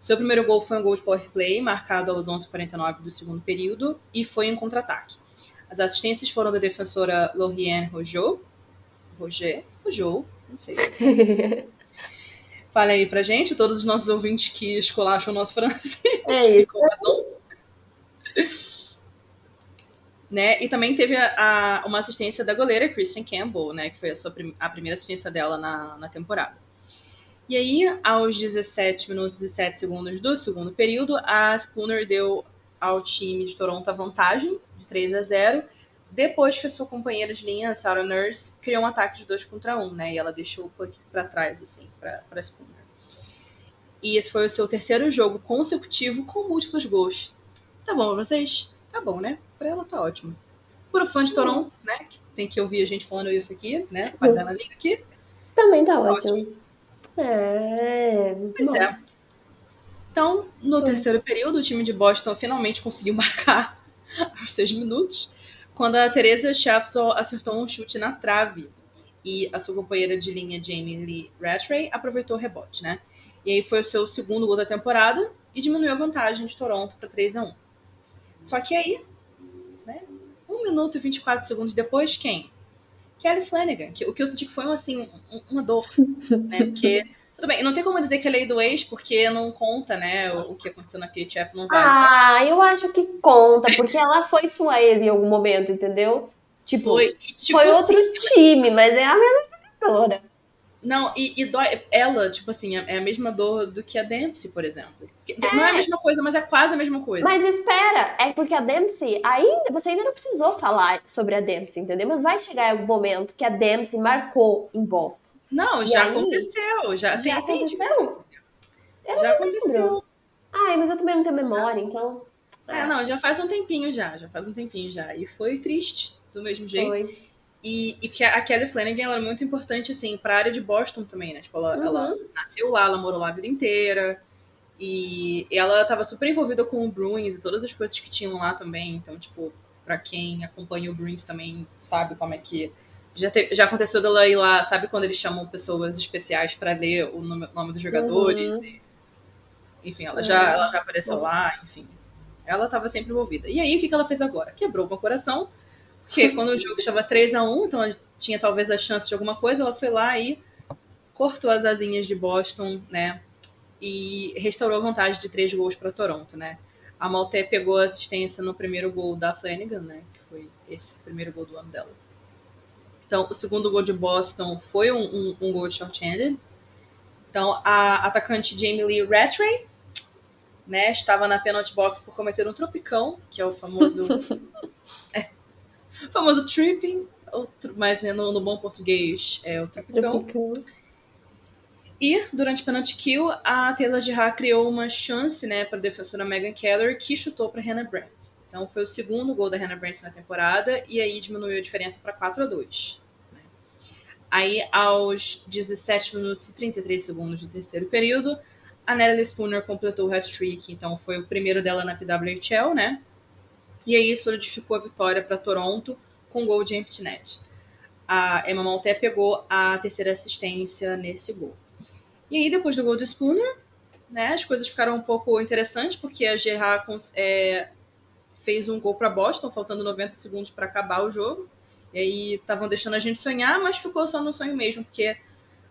Seu 0.00 0.16
primeiro 0.16 0.46
gol 0.46 0.60
foi 0.60 0.78
um 0.78 0.82
gol 0.82 0.94
de 0.94 1.02
power 1.02 1.28
play, 1.30 1.60
marcado 1.60 2.12
aos 2.12 2.28
11:49 2.28 3.02
do 3.02 3.10
segundo 3.10 3.40
período, 3.40 4.00
e 4.14 4.24
foi 4.24 4.46
em 4.46 4.54
contra-ataque. 4.54 5.16
As 5.68 5.80
assistências 5.80 6.30
foram 6.30 6.52
da 6.52 6.58
defensora 6.58 7.32
Lauriane 7.34 7.88
Rojo. 7.88 8.40
Roger? 9.18 9.64
Rojo, 9.84 10.24
não 10.48 10.56
sei. 10.56 10.76
Fale 12.72 12.92
aí 12.92 13.06
pra 13.06 13.22
gente, 13.22 13.56
todos 13.56 13.78
os 13.78 13.84
nossos 13.84 14.08
ouvintes 14.08 14.50
que 14.56 14.78
escolacham 14.78 15.32
o 15.32 15.34
nosso 15.34 15.52
francês. 15.52 16.22
É 16.28 16.60
isso. 16.60 16.68
Né? 20.30 20.62
E 20.62 20.68
também 20.68 20.94
teve 20.94 21.16
a, 21.16 21.80
a, 21.82 21.86
uma 21.86 21.98
assistência 21.98 22.44
da 22.44 22.54
goleira 22.54 22.88
Kristen 22.88 23.24
Campbell, 23.24 23.72
né? 23.72 23.90
Que 23.90 23.98
foi 23.98 24.10
a, 24.10 24.14
sua, 24.14 24.34
a 24.60 24.68
primeira 24.68 24.94
assistência 24.94 25.30
dela 25.30 25.56
na, 25.56 25.96
na 25.96 26.08
temporada. 26.08 26.56
E 27.48 27.56
aí, 27.56 27.98
aos 28.04 28.36
17 28.38 29.08
minutos 29.08 29.40
e 29.40 29.48
7 29.48 29.80
segundos 29.80 30.20
do 30.20 30.36
segundo 30.36 30.70
período, 30.70 31.16
a 31.22 31.56
Spooner 31.56 32.06
deu 32.06 32.44
ao 32.78 33.02
time 33.02 33.46
de 33.46 33.56
Toronto 33.56 33.88
a 33.88 33.92
vantagem 33.92 34.58
de 34.76 34.86
3 34.86 35.14
a 35.14 35.22
0 35.22 35.64
depois 36.10 36.58
que 36.58 36.66
a 36.66 36.70
sua 36.70 36.86
companheira 36.86 37.34
de 37.34 37.44
linha, 37.44 37.74
Sarah 37.74 38.02
Nurse, 38.02 38.58
criou 38.60 38.82
um 38.82 38.86
ataque 38.86 39.18
de 39.18 39.26
2 39.26 39.44
contra 39.44 39.78
1, 39.78 39.82
um, 39.82 39.92
né? 39.92 40.12
E 40.14 40.18
ela 40.18 40.32
deixou 40.32 40.66
o 40.66 40.70
puck 40.70 40.96
para 41.12 41.24
trás, 41.24 41.60
assim, 41.60 41.88
para 42.00 42.42
Spooner. 42.42 42.74
E 44.02 44.16
esse 44.16 44.30
foi 44.30 44.46
o 44.46 44.50
seu 44.50 44.66
terceiro 44.66 45.10
jogo 45.10 45.38
consecutivo 45.38 46.24
com 46.24 46.48
múltiplos 46.48 46.86
gols. 46.86 47.34
Tá 47.84 47.94
bom 47.94 48.14
pra 48.14 48.24
vocês? 48.24 48.74
Tá 48.98 49.04
bom, 49.04 49.20
né? 49.20 49.38
Pra 49.56 49.68
ela 49.68 49.84
tá 49.84 50.02
ótimo. 50.02 50.36
Por 50.90 51.06
fã 51.06 51.22
de 51.22 51.32
Toronto, 51.32 51.72
né? 51.84 51.98
Que 51.98 52.18
tem 52.34 52.48
que 52.48 52.60
ouvir 52.60 52.82
a 52.82 52.86
gente 52.86 53.06
falando 53.06 53.30
isso 53.30 53.52
aqui, 53.52 53.86
né? 53.92 54.12
Vai 54.18 54.32
dar 54.32 54.44
na 54.44 54.52
liga 54.52 54.74
aqui. 54.74 55.04
Também 55.54 55.84
tá, 55.84 55.92
tá 55.92 56.00
ótimo. 56.00 56.32
ótimo. 56.32 56.56
É, 57.16 58.34
pois 58.56 58.68
bom. 58.68 58.76
é. 58.76 58.98
Então, 60.10 60.48
no 60.60 60.82
terceiro 60.82 61.22
período, 61.22 61.58
o 61.58 61.62
time 61.62 61.84
de 61.84 61.92
Boston 61.92 62.34
finalmente 62.34 62.82
conseguiu 62.82 63.14
marcar 63.14 63.80
aos 64.40 64.50
seis 64.50 64.72
minutos, 64.72 65.30
quando 65.76 65.94
a 65.94 66.10
Teresa 66.10 66.52
Schaffsol 66.52 67.12
acertou 67.12 67.54
um 67.54 67.68
chute 67.68 67.98
na 67.98 68.10
trave 68.10 68.68
e 69.24 69.48
a 69.52 69.60
sua 69.60 69.76
companheira 69.76 70.18
de 70.18 70.32
linha, 70.32 70.58
Jamie 70.58 70.96
Lee 70.96 71.30
Rattray, 71.40 71.88
aproveitou 71.92 72.36
o 72.36 72.40
rebote, 72.40 72.82
né? 72.82 72.98
E 73.46 73.52
aí 73.52 73.62
foi 73.62 73.78
o 73.78 73.84
seu 73.84 74.08
segundo 74.08 74.44
gol 74.44 74.56
da 74.56 74.66
temporada 74.66 75.30
e 75.54 75.60
diminuiu 75.60 75.92
a 75.92 75.94
vantagem 75.94 76.46
de 76.46 76.56
Toronto 76.56 76.96
para 76.96 77.08
3 77.08 77.36
a 77.36 77.44
1 77.44 77.67
Só 78.48 78.58
que 78.62 78.74
aí, 78.74 78.98
né, 79.86 80.00
1 80.48 80.62
minuto 80.64 80.96
e 80.96 81.00
24 81.00 81.46
segundos 81.46 81.74
depois, 81.74 82.16
quem? 82.16 82.50
Kelly 83.20 83.44
Flanagan, 83.44 83.92
que, 83.92 84.06
o 84.06 84.14
que 84.14 84.22
eu 84.22 84.26
senti 84.26 84.46
que 84.46 84.52
foi 84.52 84.64
assim, 84.72 85.06
uma 85.50 85.62
dor, 85.62 85.86
né? 86.30 86.64
Porque 86.64 87.04
tudo 87.36 87.46
bem, 87.46 87.62
não 87.62 87.74
tem 87.74 87.84
como 87.84 88.00
dizer 88.00 88.18
que 88.18 88.26
é 88.26 88.30
lei 88.30 88.46
do 88.46 88.58
ex, 88.58 88.82
porque 88.84 89.28
não 89.30 89.52
conta, 89.52 89.96
né, 89.96 90.32
o, 90.32 90.52
o 90.52 90.56
que 90.56 90.68
aconteceu 90.70 90.98
na 90.98 91.06
PHF, 91.06 91.54
não 91.54 91.68
vai. 91.68 91.82
Ah, 91.84 92.44
eu 92.44 92.60
acho 92.62 92.88
que 92.88 93.04
conta, 93.20 93.68
porque 93.76 93.96
ela 93.96 94.22
foi 94.24 94.48
sua 94.48 94.82
ex 94.82 95.02
em 95.02 95.08
algum 95.08 95.28
momento, 95.28 95.70
entendeu? 95.70 96.30
Tipo, 96.64 96.90
foi, 96.90 97.16
tipo 97.36 97.58
foi 97.58 97.68
outro 97.68 97.96
assim, 97.96 98.12
time, 98.34 98.70
mas 98.70 98.94
é 98.94 99.04
a 99.04 99.14
mesma 99.14 99.58
jogadora. 99.80 100.22
Não, 100.88 101.12
e, 101.14 101.34
e 101.36 101.44
dói, 101.44 101.82
ela, 101.90 102.30
tipo 102.30 102.50
assim, 102.50 102.78
é, 102.78 102.94
é 102.94 102.96
a 102.96 103.00
mesma 103.02 103.30
dor 103.30 103.66
do 103.66 103.82
que 103.82 103.98
a 103.98 104.02
Dempsey, 104.02 104.50
por 104.50 104.64
exemplo. 104.64 105.06
É. 105.28 105.54
Não 105.54 105.62
é 105.62 105.68
a 105.68 105.72
mesma 105.74 105.98
coisa, 105.98 106.22
mas 106.22 106.34
é 106.34 106.40
quase 106.40 106.72
a 106.72 106.78
mesma 106.78 107.02
coisa. 107.02 107.22
Mas 107.22 107.44
espera, 107.44 108.16
é 108.18 108.32
porque 108.32 108.54
a 108.54 108.60
Dempsey, 108.62 109.20
ainda, 109.22 109.64
você 109.70 109.90
ainda 109.90 110.04
não 110.04 110.12
precisou 110.12 110.58
falar 110.58 111.02
sobre 111.06 111.34
a 111.34 111.42
Dempsey, 111.42 111.82
entendeu? 111.82 112.08
Mas 112.08 112.22
vai 112.22 112.38
chegar 112.38 112.70
algum 112.70 112.86
momento 112.86 113.34
que 113.34 113.44
a 113.44 113.50
Dempsey 113.50 114.00
marcou 114.00 114.70
em 114.72 114.82
Boston. 114.82 115.28
Não, 115.52 115.84
já 115.84 116.04
aí, 116.04 116.08
aconteceu. 116.08 116.96
Já, 116.96 117.18
já 117.18 117.42
tem, 117.42 117.64
aconteceu? 117.64 118.24
Tem, 119.04 119.18
já 119.18 119.30
aconteceu. 119.32 120.04
Ai, 120.50 120.78
mas 120.78 120.88
eu 120.88 120.96
também 120.96 121.16
não 121.16 121.22
tenho 121.22 121.36
memória, 121.36 121.82
então. 121.82 122.22
É, 122.66 122.86
não, 122.86 123.04
já 123.04 123.18
faz 123.18 123.38
um 123.38 123.46
tempinho 123.46 123.92
já. 123.92 124.16
Já 124.16 124.30
faz 124.30 124.48
um 124.48 124.54
tempinho 124.54 124.90
já. 124.90 125.14
E 125.14 125.26
foi 125.26 125.58
triste, 125.58 126.18
do 126.32 126.42
mesmo 126.42 126.66
jeito. 126.66 126.88
Foi. 126.88 127.27
E, 127.62 127.96
e 128.00 128.08
porque 128.08 128.22
a 128.22 128.40
Kelly 128.40 128.66
Flanagan 128.66 129.04
ela 129.04 129.16
é 129.16 129.20
muito 129.20 129.42
importante, 129.42 129.90
assim, 129.90 130.16
pra 130.16 130.36
área 130.36 130.52
de 130.52 130.60
Boston 130.60 131.04
também, 131.04 131.34
né? 131.34 131.40
Tipo, 131.40 131.58
ela, 131.58 131.76
uhum. 131.76 131.86
ela 131.86 132.16
nasceu 132.34 132.70
lá, 132.70 132.84
ela 132.84 132.98
morou 132.98 133.18
lá 133.18 133.28
a 133.28 133.32
vida 133.32 133.46
inteira. 133.46 134.22
E 134.80 135.46
ela 135.50 135.84
tava 135.84 136.04
super 136.04 136.28
envolvida 136.28 136.64
com 136.64 136.86
o 136.86 136.90
Bruins 136.90 137.34
e 137.34 137.42
todas 137.42 137.64
as 137.64 137.72
coisas 137.72 137.98
que 137.98 138.08
tinham 138.08 138.38
lá 138.38 138.54
também. 138.54 138.94
Então, 138.94 139.18
tipo, 139.18 139.52
pra 139.84 139.98
quem 139.98 140.44
acompanha 140.44 140.90
o 140.90 140.94
Bruins 140.94 141.24
também 141.24 141.66
sabe 141.82 142.14
como 142.14 142.32
é 142.32 142.38
que 142.38 142.72
já, 143.14 143.30
te, 143.30 143.52
já 143.52 143.64
aconteceu 143.64 144.00
dela 144.00 144.26
ir 144.28 144.36
lá, 144.36 144.62
sabe 144.62 144.86
quando 144.86 145.04
eles 145.04 145.16
chamam 145.16 145.46
pessoas 145.46 145.98
especiais 145.98 146.54
para 146.54 146.72
ler 146.72 147.10
o 147.12 147.20
nome, 147.20 147.48
nome 147.52 147.72
dos 147.72 147.82
jogadores? 147.82 148.56
Uhum. 148.56 148.64
E, 148.64 148.82
enfim, 149.84 150.04
ela, 150.04 150.22
já, 150.22 150.52
ela 150.52 150.68
já 150.68 150.78
apareceu 150.78 151.16
uhum. 151.16 151.22
lá, 151.22 151.58
enfim. 151.64 151.88
Ela 152.46 152.66
estava 152.66 152.88
sempre 152.88 153.10
envolvida. 153.10 153.48
E 153.48 153.58
aí, 153.58 153.76
o 153.76 153.80
que, 153.80 153.88
que 153.88 153.94
ela 153.94 154.04
fez 154.04 154.20
agora? 154.20 154.52
Quebrou 154.52 154.86
o 154.86 154.88
meu 154.88 154.98
coração, 154.98 155.48
porque 156.08 156.30
quando 156.30 156.48
o 156.48 156.58
jogo 156.58 156.76
estava 156.78 157.02
3 157.02 157.34
a 157.34 157.42
1 157.42 157.66
então 157.66 157.96
tinha 158.18 158.38
talvez 158.38 158.70
a 158.70 158.78
chance 158.78 159.06
de 159.06 159.14
alguma 159.14 159.36
coisa, 159.36 159.62
ela 159.62 159.74
foi 159.74 159.90
lá 159.90 160.18
e 160.18 160.42
cortou 161.12 161.50
as 161.50 161.66
asinhas 161.66 162.06
de 162.06 162.14
Boston, 162.14 162.80
né? 162.88 163.20
E 163.80 164.32
restaurou 164.40 164.78
a 164.78 164.80
vantagem 164.80 165.20
de 165.20 165.28
três 165.28 165.52
gols 165.52 165.74
para 165.74 165.92
Toronto, 165.92 166.34
né? 166.36 166.58
A 166.98 167.08
Malté 167.08 167.42
pegou 167.42 167.76
a 167.76 167.84
assistência 167.84 168.42
no 168.42 168.54
primeiro 168.54 168.90
gol 168.90 169.14
da 169.14 169.34
Flanagan, 169.34 169.80
né? 169.80 170.02
Que 170.14 170.20
foi 170.30 170.48
esse 170.66 170.98
primeiro 171.00 171.30
gol 171.30 171.44
do 171.44 171.56
ano 171.56 171.68
dela. 171.68 171.90
Então, 173.06 173.28
o 173.30 173.34
segundo 173.34 173.70
gol 173.70 173.82
de 173.82 173.92
Boston 173.92 174.58
foi 174.58 174.90
um, 174.90 175.02
um, 175.02 175.36
um 175.40 175.52
gol 175.52 175.68
de 175.68 175.74
short-handed. 175.74 176.38
Então, 177.30 177.60
a 177.62 178.06
atacante 178.06 178.58
Jamie 178.58 178.84
Lee 178.84 179.04
Rattray, 179.04 179.66
né, 180.66 180.90
estava 180.90 181.28
na 181.28 181.38
penalty 181.38 181.74
box 181.74 182.02
por 182.02 182.14
cometer 182.14 182.48
um 182.48 182.52
tropicão, 182.52 183.20
que 183.30 183.40
é 183.40 183.46
o 183.46 183.52
famoso... 183.52 184.08
o 186.06 186.10
famoso 186.10 186.46
tripping, 186.46 187.06
mas 187.76 188.02
no, 188.02 188.32
no, 188.32 188.40
bom 188.40 188.56
português 188.58 189.40
é 189.44 189.60
o 189.60 189.68
tropicão. 189.68 190.22
tropicão. 190.22 190.52
E, 192.00 192.24
durante 192.32 192.62
o 192.62 192.64
penalty 192.64 192.96
kill, 192.96 193.30
a 193.42 193.72
Taylor 193.72 194.00
Gerard 194.00 194.36
criou 194.36 194.68
uma 194.68 194.88
chance 194.88 195.46
né, 195.46 195.64
para 195.64 195.78
a 195.78 195.80
defensora 195.80 196.24
Megan 196.24 196.52
Keller, 196.52 196.96
que 196.96 197.16
chutou 197.16 197.48
para 197.48 197.60
Hannah 197.60 197.84
Brandt. 197.84 198.38
Então 198.48 198.66
foi 198.68 198.84
o 198.84 198.86
segundo 198.86 199.34
gol 199.34 199.50
da 199.50 199.58
Hannah 199.58 199.76
Brandt 199.76 200.02
na 200.02 200.10
temporada 200.10 200.82
e 200.88 201.00
aí 201.00 201.20
diminuiu 201.20 201.58
a 201.58 201.60
diferença 201.60 201.98
para 202.00 202.12
4 202.12 202.44
a 202.44 202.46
2. 202.46 203.00
Né? 203.32 203.40
Aí, 204.30 204.66
aos 204.72 205.44
17 205.48 206.16
minutos 206.16 206.48
e 206.48 206.54
33 206.54 207.02
segundos 207.02 207.40
do 207.42 207.48
terceiro 207.48 207.86
período, 207.86 208.38
a 208.86 208.94
Natalie 208.94 209.24
Spooner 209.24 209.62
completou 209.62 210.08
o 210.08 210.14
hat-trick, 210.14 210.72
então 210.72 210.96
foi 210.96 211.18
o 211.18 211.26
primeiro 211.26 211.62
dela 211.62 211.84
na 211.84 211.94
PWHL, 211.94 212.74
né? 212.74 213.02
E 213.88 213.96
aí 213.96 214.14
solidificou 214.14 214.76
a 214.76 214.80
vitória 214.80 215.24
para 215.24 215.38
Toronto 215.38 215.98
com 216.28 216.44
gol 216.44 216.62
de 216.62 216.76
empty 216.76 217.02
net. 217.02 217.40
A 218.06 218.44
Emma 218.46 218.62
Malté 218.62 218.92
pegou 218.92 219.46
a 219.48 219.78
terceira 219.78 220.12
assistência 220.12 220.94
nesse 220.94 221.32
gol. 221.32 221.56
E 222.30 222.36
aí, 222.36 222.50
depois 222.50 222.76
do 222.76 222.84
gol 222.84 222.96
de 222.96 223.06
Spooner, 223.06 223.56
né, 224.10 224.34
as 224.34 224.44
coisas 224.44 224.68
ficaram 224.68 224.94
um 224.94 225.00
pouco 225.00 225.40
interessantes, 225.40 225.96
porque 225.96 226.26
a 226.26 226.36
Gerard 226.36 226.84
é, 227.16 227.70
fez 228.34 228.68
um 228.68 228.78
gol 228.78 228.94
para 228.94 229.08
Boston, 229.08 229.50
faltando 229.50 229.82
90 229.82 230.14
segundos 230.16 230.50
para 230.50 230.66
acabar 230.66 231.02
o 231.02 231.08
jogo. 231.08 231.48
E 231.94 231.98
aí 231.98 232.34
estavam 232.34 232.68
deixando 232.68 232.92
a 232.92 232.98
gente 232.98 233.18
sonhar, 233.18 233.58
mas 233.58 233.78
ficou 233.78 234.06
só 234.06 234.22
no 234.22 234.34
sonho 234.34 234.54
mesmo, 234.54 234.84
porque 234.84 235.16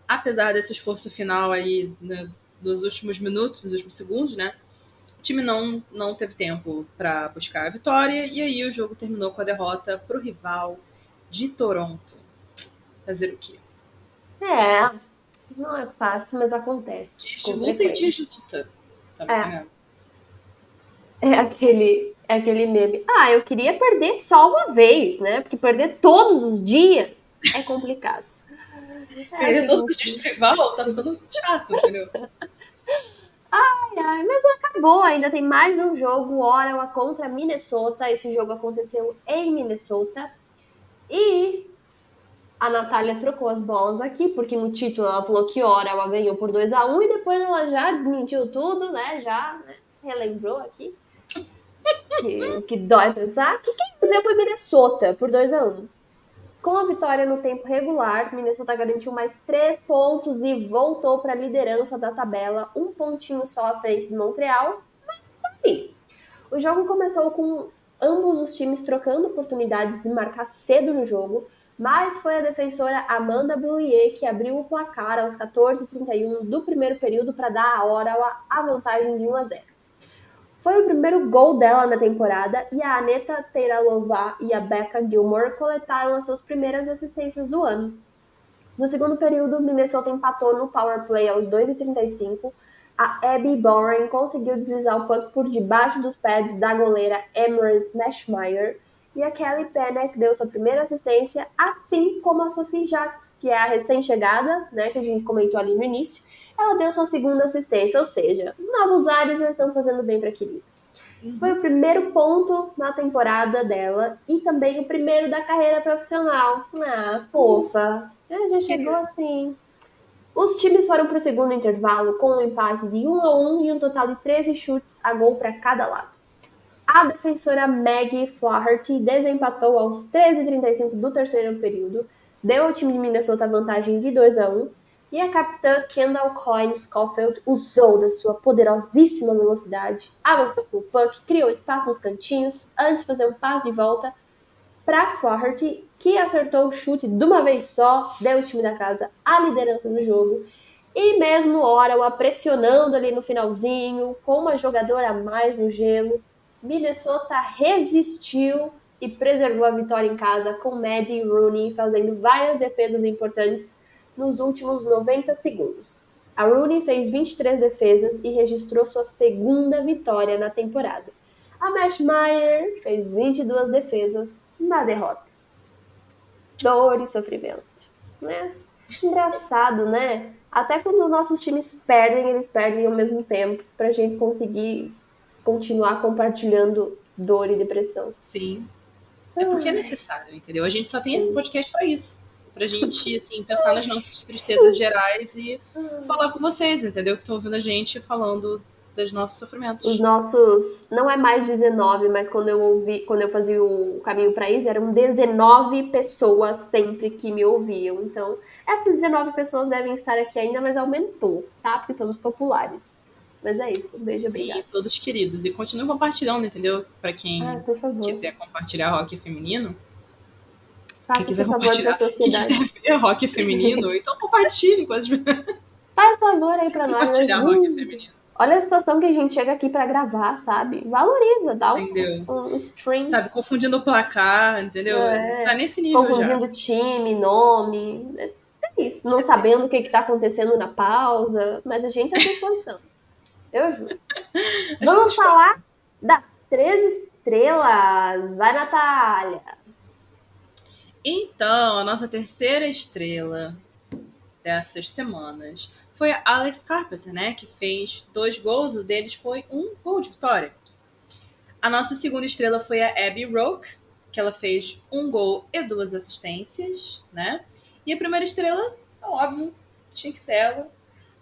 apesar 0.08 0.54
desse 0.54 0.72
esforço 0.72 1.12
final 1.12 1.52
aí 1.52 1.94
né, 2.02 2.28
dos 2.60 2.82
últimos 2.82 3.20
minutos, 3.20 3.62
dos 3.62 3.74
últimos 3.74 3.94
segundos, 3.94 4.36
né? 4.36 4.56
O 5.18 5.22
time 5.22 5.44
não, 5.44 5.84
não 5.92 6.16
teve 6.16 6.34
tempo 6.34 6.86
para 6.98 7.30
buscar 7.30 7.68
a 7.68 7.70
vitória 7.70 8.26
e 8.26 8.42
aí 8.42 8.64
o 8.64 8.72
jogo 8.72 8.96
terminou 8.96 9.32
com 9.32 9.42
a 9.42 9.46
derrota 9.46 9.98
para 9.98 10.18
o 10.18 10.22
rival 10.22 10.80
de 11.30 11.50
Toronto. 11.50 12.16
Fazer 13.06 13.34
o 13.34 13.38
quê? 13.38 13.56
É, 14.42 14.92
não 15.56 15.76
é 15.76 15.88
fácil, 15.98 16.40
mas 16.40 16.54
acontece. 16.54 17.10
Dias 17.18 17.42
de 17.42 17.54
luta 17.54 17.84
e 17.84 17.94
dias 17.94 18.14
de 18.16 18.22
luta. 18.24 18.70
Tá 19.18 19.66
é. 21.22 21.28
é 21.30 21.40
aquele, 21.40 22.14
é 22.28 22.36
aquele 22.36 22.68
meme. 22.68 23.04
Ah, 23.10 23.32
eu 23.32 23.42
queria 23.44 23.78
perder 23.78 24.16
só 24.16 24.50
uma 24.50 24.74
vez, 24.74 25.20
né? 25.20 25.42
Porque 25.42 25.58
perder 25.58 25.98
todos 26.02 26.54
os 26.54 26.64
dias 26.64 27.10
é 27.56 27.64
complicado. 27.64 28.26
Perder 29.30 29.66
todos 29.66 29.84
os 29.86 29.98
dias 29.98 30.18
pro 30.18 30.30
rival 30.32 30.76
tá 30.76 30.86
ficando 30.86 31.20
chato, 31.30 31.74
entendeu? 31.74 32.10
Ai, 33.52 33.98
ai, 33.98 34.24
mas 34.24 34.44
acabou, 34.58 35.02
ainda 35.02 35.30
tem 35.30 35.42
mais 35.42 35.78
um 35.80 35.96
jogo, 35.96 36.42
Ottawa 36.42 36.88
contra 36.88 37.30
Minnesota. 37.30 38.10
Esse 38.12 38.34
jogo 38.34 38.54
aconteceu 38.54 39.16
em 39.26 39.54
Minnesota. 39.54 40.32
E 41.10 41.70
a 42.60 42.70
Natália 42.70 43.20
trocou 43.20 43.48
as 43.48 43.62
bolas 43.62 44.02
aqui, 44.02 44.30
porque 44.30 44.58
no 44.58 44.72
título 44.72 45.08
ela 45.08 45.24
falou 45.24 45.48
que 45.48 45.64
Ottawa 45.64 46.10
ganhou 46.10 46.36
por 46.36 46.52
2 46.52 46.74
a 46.74 46.86
1 46.86 47.02
e 47.02 47.08
depois 47.08 47.42
ela 47.42 47.68
já 47.68 47.92
desmentiu 47.92 48.52
tudo, 48.52 48.92
né? 48.92 49.20
Já 49.20 49.60
né? 49.66 49.76
relembrou 50.04 50.58
aqui. 50.58 50.96
Que, 52.20 52.62
que 52.62 52.78
dói 52.78 53.14
pensar. 53.14 53.62
Que 53.62 53.74
quem 53.74 54.10
ganhou 54.10 54.24
foi 54.24 54.36
Minnesota 54.36 55.14
por 55.14 55.32
2 55.32 55.54
a 55.54 55.64
1 55.64 55.97
com 56.62 56.78
a 56.78 56.86
vitória 56.86 57.26
no 57.26 57.38
tempo 57.38 57.68
regular, 57.68 58.34
Minnesota 58.36 58.76
garantiu 58.76 59.12
mais 59.12 59.40
três 59.46 59.80
pontos 59.80 60.42
e 60.44 60.66
voltou 60.66 61.20
para 61.20 61.34
a 61.34 61.36
liderança 61.36 61.98
da 61.98 62.12
tabela, 62.12 62.70
um 62.76 62.88
pontinho 62.88 63.46
só 63.46 63.68
à 63.68 63.80
frente 63.80 64.08
de 64.08 64.16
Montreal, 64.16 64.82
mas 65.06 65.22
tá 65.42 65.54
aí. 65.64 65.96
O 66.52 66.60
jogo 66.60 66.86
começou 66.86 67.32
com 67.32 67.70
ambos 68.02 68.42
os 68.42 68.58
times 68.58 68.82
trocando 68.82 69.28
oportunidades 69.28 70.02
de 70.02 70.10
marcar 70.10 70.48
cedo 70.48 70.94
no 70.94 71.06
jogo, 71.06 71.48
mas 71.78 72.18
foi 72.22 72.38
a 72.38 72.42
defensora 72.42 73.06
Amanda 73.08 73.56
Boulier 73.56 74.14
que 74.16 74.26
abriu 74.26 74.58
o 74.58 74.66
placar 74.66 75.20
aos 75.20 75.36
14h31 75.36 76.44
do 76.44 76.64
primeiro 76.64 77.00
período 77.00 77.34
para 77.34 77.50
dar 77.50 77.78
a 77.78 77.86
hora 77.86 78.16
a 78.50 78.62
vantagem 78.64 79.18
de 79.18 79.28
1 79.28 79.36
a 79.36 79.44
0. 79.44 79.77
Foi 80.58 80.82
o 80.82 80.86
primeiro 80.86 81.30
gol 81.30 81.60
dela 81.60 81.86
na 81.86 81.98
temporada 81.98 82.66
e 82.72 82.82
a 82.82 82.98
Aneta 82.98 83.46
Teiralova 83.54 84.36
e 84.42 84.54
a 84.54 84.60
Becca 84.60 85.08
Gilmore 85.08 85.56
coletaram 85.56 86.16
as 86.16 86.26
suas 86.26 86.42
primeiras 86.42 86.90
assistências 86.90 87.48
do 87.48 87.64
ano. 87.64 87.94
No 88.76 88.88
segundo 88.88 89.18
período, 89.18 89.62
Minnesota 89.62 90.10
empatou 90.10 90.58
no 90.58 90.68
power 90.68 91.06
play 91.06 91.30
aos 91.30 91.48
2,35. 91.48 92.52
A 92.98 93.36
Abby 93.36 93.56
Boren 93.56 94.08
conseguiu 94.08 94.56
deslizar 94.56 94.98
o 94.98 95.08
puck 95.08 95.32
por 95.32 95.48
debaixo 95.48 96.02
dos 96.02 96.16
pés 96.16 96.52
da 96.60 96.74
goleira 96.74 97.24
Emery 97.36 97.78
Smashmeyer 97.78 98.80
e 99.16 99.24
a 99.24 99.32
Kelly 99.32 99.66
Penick 99.66 100.18
deu 100.18 100.36
sua 100.36 100.46
primeira 100.46 100.84
assistência, 100.84 101.48
assim 101.58 102.22
como 102.22 102.44
a 102.44 102.50
Sophie 102.50 102.86
Jacques, 102.86 103.36
que 103.40 103.50
é 103.50 103.58
a 103.58 103.66
recém-chegada, 103.66 104.68
né, 104.72 104.90
que 104.90 105.00
a 105.00 105.04
gente 105.04 105.24
comentou 105.24 105.60
ali 105.60 105.74
no 105.74 105.84
início, 105.84 106.24
ela 106.58 106.78
deu 106.78 106.92
sua 106.92 107.06
segunda 107.06 107.44
assistência, 107.44 108.00
ou 108.00 108.06
seja, 108.06 108.56
novos 108.58 109.08
ares 109.08 109.40
já 109.40 109.50
estão 109.50 109.74
fazendo 109.74 110.04
bem 110.04 110.20
para 110.20 110.30
a 110.30 110.34
querida. 110.34 110.62
Uhum. 111.24 111.38
Foi 111.40 111.52
o 111.52 111.62
primeiro 111.62 112.12
ponto 112.12 112.72
na 112.78 112.94
temporada 112.94 113.64
dela 113.64 114.18
e 114.28 114.40
também 114.42 114.80
o 114.80 114.86
primeiro 114.86 115.30
da 115.30 115.42
carreira 115.42 115.82
profissional. 115.82 116.66
Ah, 116.82 117.26
fofa. 117.32 118.12
Ela 118.30 118.48
já 118.50 118.62
chegou 118.62 118.96
assim. 118.96 119.56
Os 120.36 120.56
times 120.58 120.86
foram 120.86 121.08
para 121.08 121.18
o 121.18 121.22
segundo 121.22 121.54
intervalo 121.54 122.14
com 122.20 122.30
um 122.30 122.42
empate 122.42 122.88
de 122.88 123.08
1 123.08 123.22
a 123.22 123.40
1 123.40 123.66
e 123.66 123.72
um 123.72 123.80
total 123.80 124.08
de 124.08 124.16
13 124.18 124.54
chutes 124.54 125.04
a 125.04 125.14
gol 125.14 125.36
para 125.36 125.54
cada 125.54 125.88
lado. 125.88 126.10
A 126.86 127.06
defensora 127.06 127.68
Maggie 127.68 128.28
Flaherty 128.28 129.00
desempatou 129.00 129.78
aos 129.78 130.10
13h35 130.12 130.92
do 130.94 131.12
terceiro 131.12 131.60
período, 131.60 132.08
deu 132.42 132.66
ao 132.66 132.74
time 132.74 132.94
de 132.94 133.00
Minnesota 133.00 133.44
a 133.46 133.48
vantagem 133.48 134.00
de 134.00 134.12
2 134.12 134.38
a 134.38 134.50
1 134.50 134.70
e 135.12 135.20
a 135.20 135.32
capitã 135.32 135.84
Kendall 135.90 136.32
Coyne 136.32 136.76
Schofield 136.76 137.42
usou 137.46 137.98
da 137.98 138.12
sua 138.12 138.34
poderosíssima 138.34 139.34
velocidade, 139.34 140.12
avançou 140.24 140.66
com 140.66 140.78
o 140.78 140.82
puck, 140.82 141.22
criou 141.26 141.50
espaço 141.50 141.88
nos 141.88 142.00
cantinhos 142.00 142.72
antes 142.78 143.02
de 143.02 143.08
fazer 143.08 143.28
um 143.28 143.34
passo 143.34 143.66
de 143.68 143.72
volta 143.72 144.14
para 144.86 145.08
Flaherty, 145.08 145.86
que 146.00 146.18
acertou 146.18 146.68
o 146.68 146.72
chute 146.72 147.08
de 147.08 147.26
uma 147.26 147.44
vez 147.44 147.66
só, 147.68 148.16
deu 148.22 148.40
o 148.40 148.42
time 148.42 148.64
da 148.64 148.78
casa 148.78 149.12
a 149.24 149.42
liderança 149.42 149.90
do 149.90 150.02
jogo. 150.02 150.46
E 150.96 151.20
mesmo 151.20 151.60
Ottawa 151.60 152.10
pressionando 152.12 152.96
ali 152.96 153.12
no 153.12 153.22
finalzinho, 153.22 154.16
com 154.26 154.40
uma 154.40 154.58
jogadora 154.58 155.10
a 155.10 155.14
mais 155.14 155.58
no 155.58 155.70
gelo, 155.70 156.24
Minnesota 156.64 157.40
resistiu 157.40 158.72
e 159.00 159.10
preservou 159.10 159.66
a 159.66 159.72
vitória 159.72 160.08
em 160.08 160.18
casa 160.18 160.54
com 160.54 160.76
Maddie 160.76 161.24
Rooney 161.24 161.72
fazendo 161.72 162.16
várias 162.16 162.60
defesas 162.60 163.04
importantes 163.04 163.78
nos 164.18 164.40
últimos 164.40 164.84
90 164.84 165.36
segundos. 165.36 166.02
A 166.36 166.46
Rooney 166.46 166.82
fez 166.82 167.10
23 167.10 167.60
defesas 167.60 168.16
e 168.24 168.32
registrou 168.32 168.86
sua 168.86 169.04
segunda 169.04 169.84
vitória 169.84 170.38
na 170.38 170.50
temporada. 170.50 171.06
A 171.60 171.72
Mashmeyer 171.72 172.82
fez 172.84 173.08
22 173.08 173.70
defesas 173.72 174.30
na 174.60 174.84
derrota. 174.84 175.24
Dor 176.62 177.02
e 177.02 177.08
sofrimento, 177.08 177.64
né? 178.22 178.52
Engraçado, 179.02 179.86
né? 179.88 180.34
Até 180.52 180.80
quando 180.80 181.04
os 181.04 181.10
nossos 181.10 181.42
times 181.42 181.84
perdem, 181.86 182.30
eles 182.30 182.48
perdem 182.48 182.86
ao 182.86 182.94
mesmo 182.94 183.24
tempo, 183.24 183.64
pra 183.76 183.92
gente 183.92 184.18
conseguir 184.18 184.94
continuar 185.44 186.02
compartilhando 186.02 186.98
dor 187.18 187.50
e 187.50 187.56
depressão. 187.56 188.12
Sim. 188.12 188.68
É 189.36 189.46
porque 189.46 189.70
é 189.70 189.72
necessário, 189.72 190.36
entendeu? 190.36 190.64
A 190.64 190.70
gente 190.70 190.90
só 190.90 191.00
tem 191.00 191.16
esse 191.16 191.32
podcast 191.32 191.72
para 191.72 191.86
isso 191.86 192.27
pra 192.58 192.68
gente, 192.68 193.16
assim, 193.16 193.44
pensar 193.44 193.74
nas 193.74 193.88
nossas 193.88 194.24
tristezas 194.24 194.78
gerais 194.78 195.36
e 195.36 195.60
falar 196.06 196.32
com 196.32 196.40
vocês, 196.40 196.84
entendeu? 196.84 197.16
Que 197.16 197.24
estão 197.24 197.36
ouvindo 197.36 197.56
a 197.56 197.60
gente 197.60 198.00
falando 198.02 198.62
dos 198.96 199.12
nossos 199.12 199.38
sofrimentos. 199.38 199.86
Os 199.86 200.00
nossos, 200.00 200.88
não 200.92 201.10
é 201.10 201.16
mais 201.16 201.48
19, 201.48 202.10
mas 202.10 202.28
quando 202.28 202.50
eu 202.50 202.60
ouvi, 202.60 203.00
quando 203.02 203.22
eu 203.22 203.30
fazia 203.30 203.64
o 203.64 204.02
caminho 204.04 204.34
para 204.34 204.50
isso, 204.50 204.68
eram 204.68 204.92
19 204.92 205.84
pessoas 205.84 206.60
sempre 206.72 207.12
que 207.12 207.32
me 207.32 207.46
ouviam. 207.46 208.02
Então, 208.02 208.38
essas 208.68 208.96
19 208.96 209.34
pessoas 209.34 209.70
devem 209.70 209.94
estar 209.94 210.18
aqui 210.18 210.40
ainda, 210.40 210.60
mas 210.60 210.76
aumentou, 210.76 211.48
tá? 211.62 211.78
Porque 211.78 211.94
somos 211.94 212.18
populares. 212.18 212.82
Mas 213.44 213.60
é 213.60 213.72
isso. 213.72 214.04
Beijo, 214.04 214.24
Sim, 214.24 214.28
obrigada. 214.30 214.66
todos 214.70 214.98
queridos. 214.98 215.46
E 215.46 215.52
continue 215.52 215.86
compartilhando, 215.86 216.46
entendeu? 216.46 216.84
Para 217.00 217.14
quem 217.14 217.42
ah, 217.44 217.64
quiser 218.04 218.36
compartilhar 218.36 218.90
rock 218.90 219.16
feminino. 219.18 219.76
Faça 221.08 221.46
favor 221.46 221.82
pra 221.82 221.94
sociedade. 221.94 222.48
Quem 222.48 222.68
quiser 222.68 222.82
ver 222.82 222.96
rock 222.98 223.28
feminino, 223.30 223.96
então 223.96 224.18
compartilhe 224.20 224.86
com 224.86 224.94
as 224.94 225.08
Faz 225.96 226.20
favor 226.20 226.60
aí 226.60 226.70
pra 226.70 226.86
nós. 226.88 227.06
Compartilhar 227.06 227.40
rock 227.40 227.62
feminino. 227.62 228.18
Olha 228.40 228.58
a 228.58 228.62
situação 228.62 229.00
que 229.00 229.08
a 229.08 229.12
gente 229.12 229.34
chega 229.34 229.54
aqui 229.54 229.68
para 229.68 229.86
gravar, 229.88 230.38
sabe? 230.44 230.84
Valoriza, 230.86 231.56
dá 231.56 231.74
um, 231.74 231.90
um, 232.30 232.56
stream. 232.56 233.10
Sabe, 233.10 233.30
confundindo 233.30 233.78
o 233.78 233.82
placar, 233.82 234.64
entendeu? 234.64 235.00
É, 235.00 235.44
tá 235.44 235.56
nesse 235.56 235.82
nível 235.82 236.06
confundindo 236.06 236.46
já. 236.46 236.52
time, 236.52 237.16
nome. 237.16 238.06
É 238.20 238.32
isso. 238.78 239.10
Não 239.10 239.22
sabendo 239.22 239.66
o 239.66 239.70
que, 239.70 239.82
que 239.82 239.90
tá 239.90 240.00
acontecendo 240.00 240.56
na 240.56 240.68
pausa. 240.68 241.62
Mas 241.66 241.84
a 241.84 241.90
gente 241.90 242.12
tá 242.12 242.20
se 242.20 242.30
esforçando. 242.30 242.82
Eu 243.52 243.72
juro. 243.72 243.98
Vamos 244.86 245.16
falar 245.16 245.64
das 246.00 246.22
três 246.48 246.94
estrelas. 246.94 248.36
Vai, 248.36 248.54
Natália. 248.54 249.42
Então, 251.10 251.80
a 251.80 251.86
nossa 251.86 252.06
terceira 252.06 252.68
estrela 252.68 253.56
dessas 254.44 254.90
semanas 254.90 255.72
foi 255.94 256.12
a 256.12 256.22
Alex 256.26 256.62
Carpenter, 256.62 257.14
né? 257.14 257.34
Que 257.34 257.48
fez 257.48 258.06
dois 258.14 258.38
gols, 258.38 258.76
o 258.76 258.84
deles 258.84 259.14
foi 259.14 259.46
um 259.50 259.74
gol 259.82 260.02
de 260.02 260.10
vitória. 260.10 260.54
A 261.62 261.70
nossa 261.70 261.96
segunda 261.96 262.26
estrela 262.26 262.60
foi 262.60 262.82
a 262.82 262.90
Abby 263.08 263.24
Roque, 263.24 263.70
que 264.12 264.20
ela 264.20 264.34
fez 264.34 264.84
um 264.92 265.10
gol 265.10 265.48
e 265.54 265.64
duas 265.64 265.94
assistências, 265.94 267.02
né? 267.14 267.46
E 267.86 267.94
a 267.94 267.98
primeira 267.98 268.26
estrela, 268.26 268.76
óbvio, 269.02 269.56
tinha 269.94 270.12
que 270.12 270.20
ser 270.20 270.34
ela, 270.34 270.70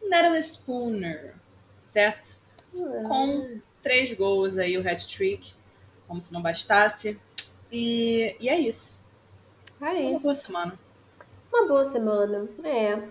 Natalie 0.01 0.41
Spooner, 0.41 1.36
certo? 1.84 2.39
Com 2.72 3.62
três 3.84 4.12
gols 4.18 4.57
aí, 4.57 4.80
o 4.80 4.82
hat-trick, 4.82 5.53
como 6.07 6.20
se 6.20 6.34
não 6.34 6.41
bastasse. 6.41 7.20
E, 7.72 8.36
e 8.39 8.49
é 8.49 8.60
isso. 8.60 9.05
É 9.94 10.02
isso. 10.02 10.14
Uma 10.14 10.20
boa 10.22 10.36
semana. 10.36 10.80
Uma 11.54 11.68
boa 11.68 11.86
semana, 11.86 12.50
é. 12.64 13.02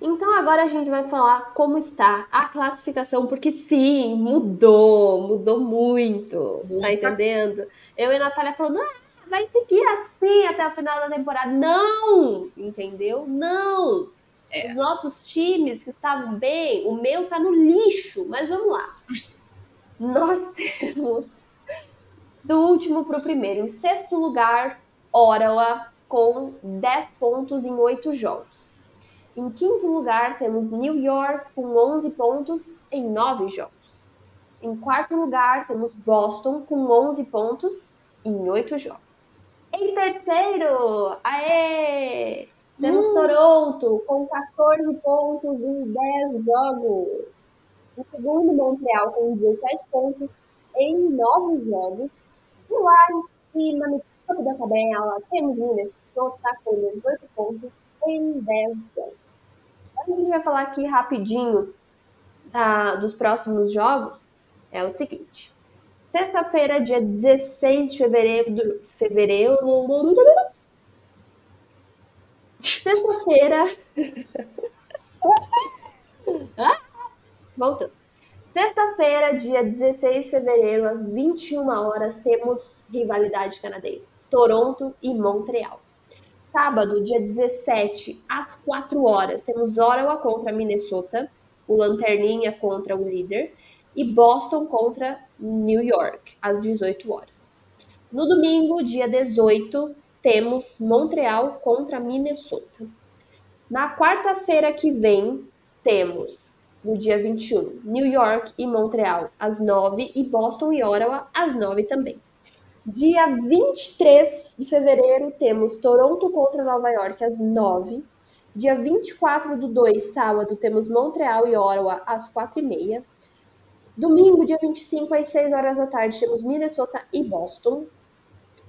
Então 0.00 0.36
agora 0.36 0.64
a 0.64 0.66
gente 0.66 0.90
vai 0.90 1.08
falar 1.08 1.54
como 1.54 1.78
está 1.78 2.26
a 2.30 2.46
classificação, 2.48 3.26
porque 3.26 3.50
sim, 3.50 4.14
mudou, 4.16 5.22
mudou 5.22 5.58
muito, 5.60 6.62
Muita. 6.68 6.82
tá 6.82 6.92
entendendo? 6.92 7.66
Eu 7.96 8.12
e 8.12 8.16
a 8.16 8.18
Natália 8.18 8.52
falando, 8.52 8.80
ah, 8.80 8.94
vai 9.28 9.46
seguir 9.46 9.82
assim 9.82 10.46
até 10.46 10.66
o 10.66 10.72
final 10.72 11.00
da 11.00 11.08
temporada. 11.08 11.50
Não! 11.50 12.50
Entendeu? 12.56 13.24
Não! 13.26 14.10
É. 14.50 14.66
Os 14.66 14.74
nossos 14.74 15.22
times 15.22 15.82
que 15.82 15.90
estavam 15.90 16.34
bem, 16.34 16.86
o 16.86 16.94
meu 16.94 17.26
tá 17.26 17.38
no 17.38 17.54
lixo, 17.54 18.26
mas 18.28 18.48
vamos 18.48 18.70
lá. 18.70 18.94
nós 19.98 20.42
temos 20.78 21.26
do 22.42 22.58
último 22.60 23.06
para 23.06 23.18
o 23.18 23.22
primeiro. 23.22 23.60
Em 23.60 23.68
sexto 23.68 24.14
lugar, 24.16 24.80
Ottawa 25.10 25.93
com 26.14 26.52
10 26.62 27.10
pontos 27.18 27.64
em 27.64 27.72
8 27.74 28.12
jogos. 28.12 28.88
Em 29.36 29.50
quinto 29.50 29.84
lugar, 29.84 30.38
temos 30.38 30.70
New 30.70 30.94
York 30.96 31.52
com 31.56 31.76
11 31.76 32.10
pontos 32.10 32.86
em 32.92 33.10
9 33.10 33.48
jogos. 33.48 34.12
Em 34.62 34.76
quarto 34.76 35.16
lugar, 35.16 35.66
temos 35.66 35.96
Boston 35.96 36.60
com 36.60 36.88
11 36.88 37.24
pontos 37.24 38.00
em 38.24 38.48
8 38.48 38.78
jogos. 38.78 39.02
Em 39.72 39.92
terceiro, 39.92 41.16
aê! 41.24 42.46
Temos 42.80 43.08
uh! 43.08 43.14
Toronto 43.14 44.04
com 44.06 44.28
14 44.28 44.94
pontos 44.98 45.60
em 45.64 45.82
10 46.30 46.44
jogos. 46.44 47.24
Em 47.98 48.04
segundo, 48.04 48.52
Montreal 48.52 49.12
com 49.14 49.34
17 49.34 49.80
pontos 49.90 50.30
em 50.76 51.10
9 51.10 51.64
jogos. 51.64 52.20
E 52.70 52.72
lá 52.72 53.08
em 53.10 53.24
cima, 53.52 53.88
no 53.88 54.00
topo 54.26 54.42
da 54.42 54.54
tabela, 54.54 55.20
temos 55.30 55.58
Minnesota 55.58 56.56
com 56.64 56.92
18 56.94 57.28
pontos 57.34 57.70
em 58.06 58.40
10 58.40 58.92
jogos. 58.94 59.14
A 59.98 60.04
gente 60.06 60.28
vai 60.28 60.42
falar 60.42 60.62
aqui 60.62 60.86
rapidinho 60.86 61.74
tá, 62.52 62.96
dos 62.96 63.14
próximos 63.14 63.72
jogos. 63.72 64.36
É 64.70 64.84
o 64.84 64.90
seguinte. 64.90 65.52
Sexta-feira, 66.10 66.80
dia 66.80 67.00
16 67.00 67.92
de 67.92 67.98
fevereiro. 67.98 68.80
Fevereiro. 68.82 69.58
Sexta-feira. 72.60 73.64
Voltando. 77.56 77.92
Sexta-feira, 78.52 79.36
dia 79.36 79.64
16 79.64 80.26
de 80.26 80.30
fevereiro, 80.30 80.88
às 80.88 81.04
21 81.04 81.68
horas, 81.68 82.20
temos 82.20 82.86
rivalidade 82.88 83.60
canadense. 83.60 84.13
Toronto 84.30 84.94
e 85.02 85.14
Montreal. 85.14 85.80
Sábado, 86.52 87.02
dia 87.02 87.20
17, 87.20 88.22
às 88.28 88.54
4 88.64 89.02
horas, 89.04 89.42
temos 89.42 89.76
Ottawa 89.76 90.16
contra 90.18 90.52
Minnesota, 90.52 91.30
o 91.66 91.76
Lanterninha 91.76 92.52
contra 92.52 92.96
o 92.96 93.08
líder, 93.08 93.52
e 93.96 94.04
Boston 94.04 94.66
contra 94.66 95.18
New 95.38 95.82
York, 95.82 96.36
às 96.40 96.60
18 96.60 97.12
horas. 97.12 97.64
No 98.12 98.26
domingo, 98.26 98.82
dia 98.82 99.08
18, 99.08 99.94
temos 100.22 100.78
Montreal 100.80 101.60
contra 101.62 101.98
Minnesota. 101.98 102.86
Na 103.68 103.96
quarta-feira 103.96 104.72
que 104.72 104.92
vem, 104.92 105.48
temos 105.82 106.54
no 106.84 106.96
dia 106.96 107.20
21, 107.20 107.80
New 107.82 108.06
York 108.06 108.52
e 108.58 108.66
Montreal 108.66 109.30
às 109.38 109.58
9 109.58 110.12
e 110.14 110.22
Boston 110.22 110.72
e 110.72 110.84
Ottawa 110.84 111.28
às 111.34 111.54
9 111.54 111.82
também. 111.84 112.20
Dia 112.86 113.26
23 113.26 114.58
de 114.58 114.66
fevereiro 114.66 115.32
temos 115.38 115.78
Toronto 115.78 116.28
contra 116.28 116.62
Nova 116.62 116.90
York 116.90 117.24
às 117.24 117.40
9. 117.40 118.04
Dia 118.54 118.74
24 118.74 119.56
do 119.56 119.68
2, 119.68 120.12
sábado, 120.12 120.54
temos 120.54 120.86
Montreal 120.90 121.48
e 121.48 121.56
Ottawa 121.56 122.02
às 122.04 122.30
4h30. 122.30 123.02
Domingo, 123.96 124.44
dia 124.44 124.58
25, 124.60 125.14
às 125.14 125.28
6 125.28 125.54
horas 125.54 125.78
da 125.78 125.86
tarde, 125.86 126.20
temos 126.20 126.42
Minnesota 126.42 127.00
e 127.10 127.24
Boston. 127.24 127.86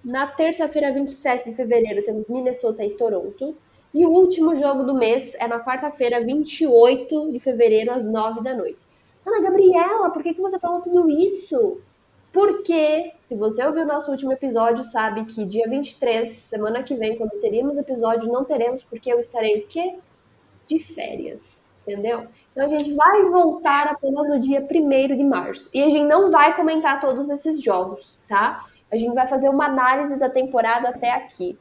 Na 0.01 0.25
terça-feira, 0.27 0.93
27 0.93 1.49
de 1.49 1.53
fevereiro, 1.53 2.01
temos 2.01 2.29
Minnesota 2.29 2.85
e 2.85 2.91
Toronto. 2.91 3.53
E 3.93 4.05
o 4.05 4.11
último 4.11 4.55
jogo 4.55 4.83
do 4.83 4.93
mês 4.93 5.35
é 5.35 5.47
na 5.47 5.59
quarta-feira, 5.59 6.23
28 6.23 7.33
de 7.33 7.39
fevereiro, 7.39 7.91
às 7.91 8.07
9 8.07 8.41
da 8.41 8.53
noite. 8.55 8.79
Ana 9.25 9.41
Gabriela, 9.41 10.09
por 10.09 10.23
que, 10.23 10.33
que 10.33 10.41
você 10.41 10.57
falou 10.57 10.79
tudo 10.79 11.09
isso? 11.09 11.81
Porque, 12.35 13.13
se 13.29 13.35
você 13.37 13.65
ouviu 13.65 13.83
o 13.83 13.87
nosso 13.87 14.11
último 14.11 14.33
episódio, 14.33 14.83
sabe 14.83 15.23
que 15.23 15.45
dia 15.45 15.69
23, 15.69 16.27
semana 16.27 16.83
que 16.83 16.93
vem, 16.93 17.17
quando 17.17 17.31
teríamos 17.39 17.77
episódio, 17.77 18.29
não 18.29 18.43
teremos, 18.43 18.83
porque 18.83 19.09
eu 19.09 19.17
estarei 19.17 19.59
o 19.59 19.67
quê? 19.67 19.95
De 20.67 20.77
férias. 20.77 21.71
Entendeu? 21.87 22.27
Então 22.51 22.65
a 22.65 22.67
gente 22.67 22.93
vai 22.93 23.23
voltar 23.29 23.87
apenas 23.87 24.29
no 24.29 24.37
dia 24.37 24.59
1 24.59 25.15
de 25.15 25.23
março. 25.23 25.69
E 25.73 25.81
a 25.81 25.89
gente 25.89 26.03
não 26.03 26.29
vai 26.29 26.53
comentar 26.57 26.99
todos 26.99 27.29
esses 27.29 27.63
jogos, 27.63 28.19
tá? 28.27 28.65
A 28.91 28.97
gente 28.97 29.15
vai 29.15 29.27
fazer 29.27 29.47
uma 29.47 29.67
análise 29.67 30.19
da 30.19 30.27
temporada 30.27 30.89
até 30.89 31.13
aqui. 31.13 31.57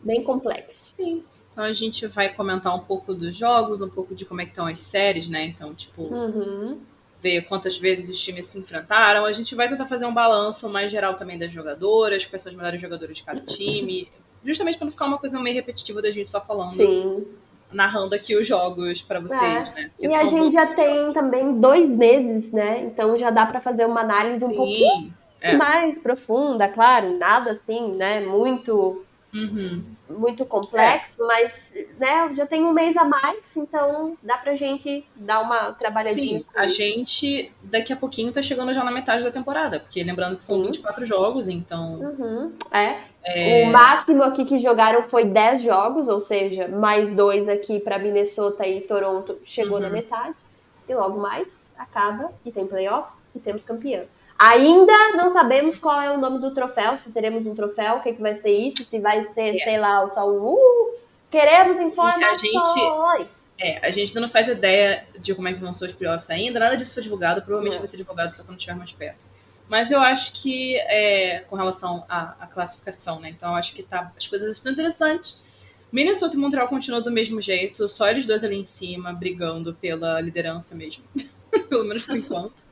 Bem 0.00 0.24
complexo. 0.24 0.94
Sim. 0.94 1.22
Então 1.52 1.64
a 1.64 1.72
gente 1.74 2.06
vai 2.06 2.32
comentar 2.32 2.74
um 2.74 2.80
pouco 2.80 3.12
dos 3.12 3.36
jogos, 3.36 3.82
um 3.82 3.90
pouco 3.90 4.14
de 4.14 4.24
como 4.24 4.40
é 4.40 4.44
que 4.44 4.52
estão 4.52 4.66
as 4.66 4.80
séries, 4.80 5.28
né? 5.28 5.44
Então, 5.44 5.74
tipo, 5.74 6.02
uhum. 6.02 6.78
Ver 7.22 7.42
quantas 7.42 7.76
vezes 7.76 8.08
os 8.08 8.20
times 8.20 8.46
se 8.46 8.58
enfrentaram. 8.58 9.24
A 9.24 9.32
gente 9.32 9.54
vai 9.54 9.68
tentar 9.68 9.86
fazer 9.86 10.06
um 10.06 10.14
balanço 10.14 10.68
mais 10.68 10.90
geral 10.90 11.14
também 11.14 11.38
das 11.38 11.52
jogadoras, 11.52 12.24
quais 12.26 12.42
são 12.42 12.50
os 12.50 12.56
melhores 12.56 12.80
jogadores 12.80 13.16
de 13.16 13.24
cada 13.24 13.40
time. 13.40 14.08
Justamente 14.44 14.78
para 14.78 14.84
não 14.84 14.92
ficar 14.92 15.06
uma 15.06 15.18
coisa 15.18 15.38
meio 15.40 15.56
repetitiva 15.56 16.00
da 16.00 16.10
gente 16.10 16.30
só 16.30 16.40
falando. 16.40 16.70
Sim. 16.70 17.26
Narrando 17.70 18.14
aqui 18.14 18.34
os 18.34 18.46
jogos 18.46 19.02
para 19.02 19.20
vocês, 19.20 19.70
é. 19.72 19.74
né? 19.74 19.90
e 20.00 20.14
a 20.14 20.24
gente 20.24 20.54
já 20.54 20.66
tem 20.66 21.12
também 21.12 21.60
dois 21.60 21.90
meses, 21.90 22.50
né? 22.50 22.80
Então 22.80 23.14
já 23.18 23.28
dá 23.28 23.44
para 23.44 23.60
fazer 23.60 23.84
uma 23.84 24.00
análise 24.00 24.46
Sim. 24.46 24.52
um 24.52 24.56
pouquinho 24.56 25.12
é. 25.38 25.54
mais 25.54 25.98
profunda, 25.98 26.66
claro, 26.66 27.18
nada 27.18 27.50
assim, 27.50 27.92
né? 27.92 28.20
Muito 28.20 29.04
Uhum. 29.32 29.84
Muito 30.08 30.46
complexo, 30.46 31.22
é. 31.22 31.26
mas 31.26 31.78
né, 31.98 32.34
já 32.34 32.46
tem 32.46 32.64
um 32.64 32.72
mês 32.72 32.96
a 32.96 33.04
mais, 33.04 33.56
então 33.56 34.16
dá 34.22 34.38
pra 34.38 34.54
gente 34.54 35.04
dar 35.14 35.40
uma 35.40 35.72
trabalhadinha. 35.72 36.38
Sim, 36.38 36.46
a 36.54 36.64
isso. 36.64 36.74
gente 36.76 37.52
daqui 37.62 37.92
a 37.92 37.96
pouquinho 37.96 38.32
tá 38.32 38.40
chegando 38.40 38.72
já 38.72 38.82
na 38.82 38.90
metade 38.90 39.24
da 39.24 39.30
temporada, 39.30 39.80
porque 39.80 40.02
lembrando 40.02 40.36
que 40.36 40.44
são 40.44 40.56
Sim. 40.56 40.66
24 40.68 41.04
jogos, 41.04 41.46
então. 41.46 42.00
Uhum. 42.00 42.52
É. 42.70 43.00
é. 43.22 43.68
O 43.68 43.72
máximo 43.72 44.22
aqui 44.22 44.46
que 44.46 44.56
jogaram 44.56 45.02
foi 45.02 45.26
10 45.26 45.62
jogos, 45.62 46.08
ou 46.08 46.20
seja, 46.20 46.66
mais 46.66 47.06
dois 47.08 47.46
aqui 47.48 47.78
para 47.78 47.98
Minnesota 47.98 48.66
e 48.66 48.80
Toronto 48.80 49.38
chegou 49.44 49.76
uhum. 49.76 49.82
na 49.82 49.90
metade. 49.90 50.34
E 50.88 50.94
logo 50.94 51.20
mais 51.20 51.68
acaba 51.76 52.32
e 52.46 52.50
tem 52.50 52.66
playoffs 52.66 53.30
e 53.34 53.38
temos 53.38 53.62
campeão. 53.62 54.06
Ainda 54.38 55.16
não 55.16 55.28
sabemos 55.30 55.76
qual 55.78 56.00
é 56.00 56.12
o 56.12 56.18
nome 56.18 56.38
do 56.38 56.54
troféu, 56.54 56.96
se 56.96 57.10
teremos 57.10 57.44
um 57.44 57.54
troféu, 57.56 57.96
o 57.96 58.00
que, 58.00 58.12
que 58.12 58.22
vai 58.22 58.34
ser 58.34 58.52
isso, 58.52 58.84
se 58.84 59.00
vai 59.00 59.20
ser, 59.22 59.56
é. 59.56 59.64
sei 59.64 59.78
lá, 59.78 60.06
só 60.10 60.30
um. 60.30 60.54
Uh, 60.54 60.94
queremos 61.28 61.80
informações! 61.80 62.38
A 62.38 63.16
gente, 63.16 63.30
é, 63.58 63.86
a 63.86 63.90
gente 63.90 64.08
ainda 64.08 64.20
não 64.20 64.28
faz 64.28 64.46
ideia 64.46 65.04
de 65.18 65.34
como 65.34 65.48
é 65.48 65.52
que 65.52 65.58
vão 65.58 65.72
ser 65.72 65.86
os 65.86 65.92
playoffs 65.92 66.30
ainda, 66.30 66.60
nada 66.60 66.76
disso 66.76 66.94
foi 66.94 67.02
divulgado, 67.02 67.42
provavelmente 67.42 67.76
é. 67.76 67.78
vai 67.78 67.88
ser 67.88 67.96
divulgado 67.96 68.32
só 68.32 68.44
quando 68.44 68.58
estiver 68.58 68.76
mais 68.76 68.92
perto. 68.92 69.26
Mas 69.68 69.90
eu 69.90 70.00
acho 70.00 70.32
que, 70.32 70.76
é, 70.76 71.40
com 71.40 71.56
relação 71.56 72.04
à, 72.08 72.36
à, 72.40 72.46
classificação, 72.46 73.18
né? 73.18 73.30
Então 73.30 73.50
eu 73.50 73.56
acho 73.56 73.74
que 73.74 73.82
tá, 73.82 74.12
as 74.16 74.26
coisas 74.26 74.56
estão 74.56 74.72
interessantes. 74.72 75.42
Minnesota 75.92 76.36
e 76.36 76.38
Montreal 76.38 76.68
continuam 76.68 77.02
do 77.02 77.10
mesmo 77.10 77.40
jeito, 77.40 77.88
só 77.88 78.08
eles 78.08 78.24
dois 78.24 78.44
ali 78.44 78.56
em 78.56 78.64
cima, 78.64 79.12
brigando 79.12 79.74
pela 79.74 80.20
liderança 80.20 80.74
mesmo. 80.74 81.02
Pelo 81.68 81.84
menos 81.84 82.04
por 82.04 82.16
enquanto. 82.16 82.68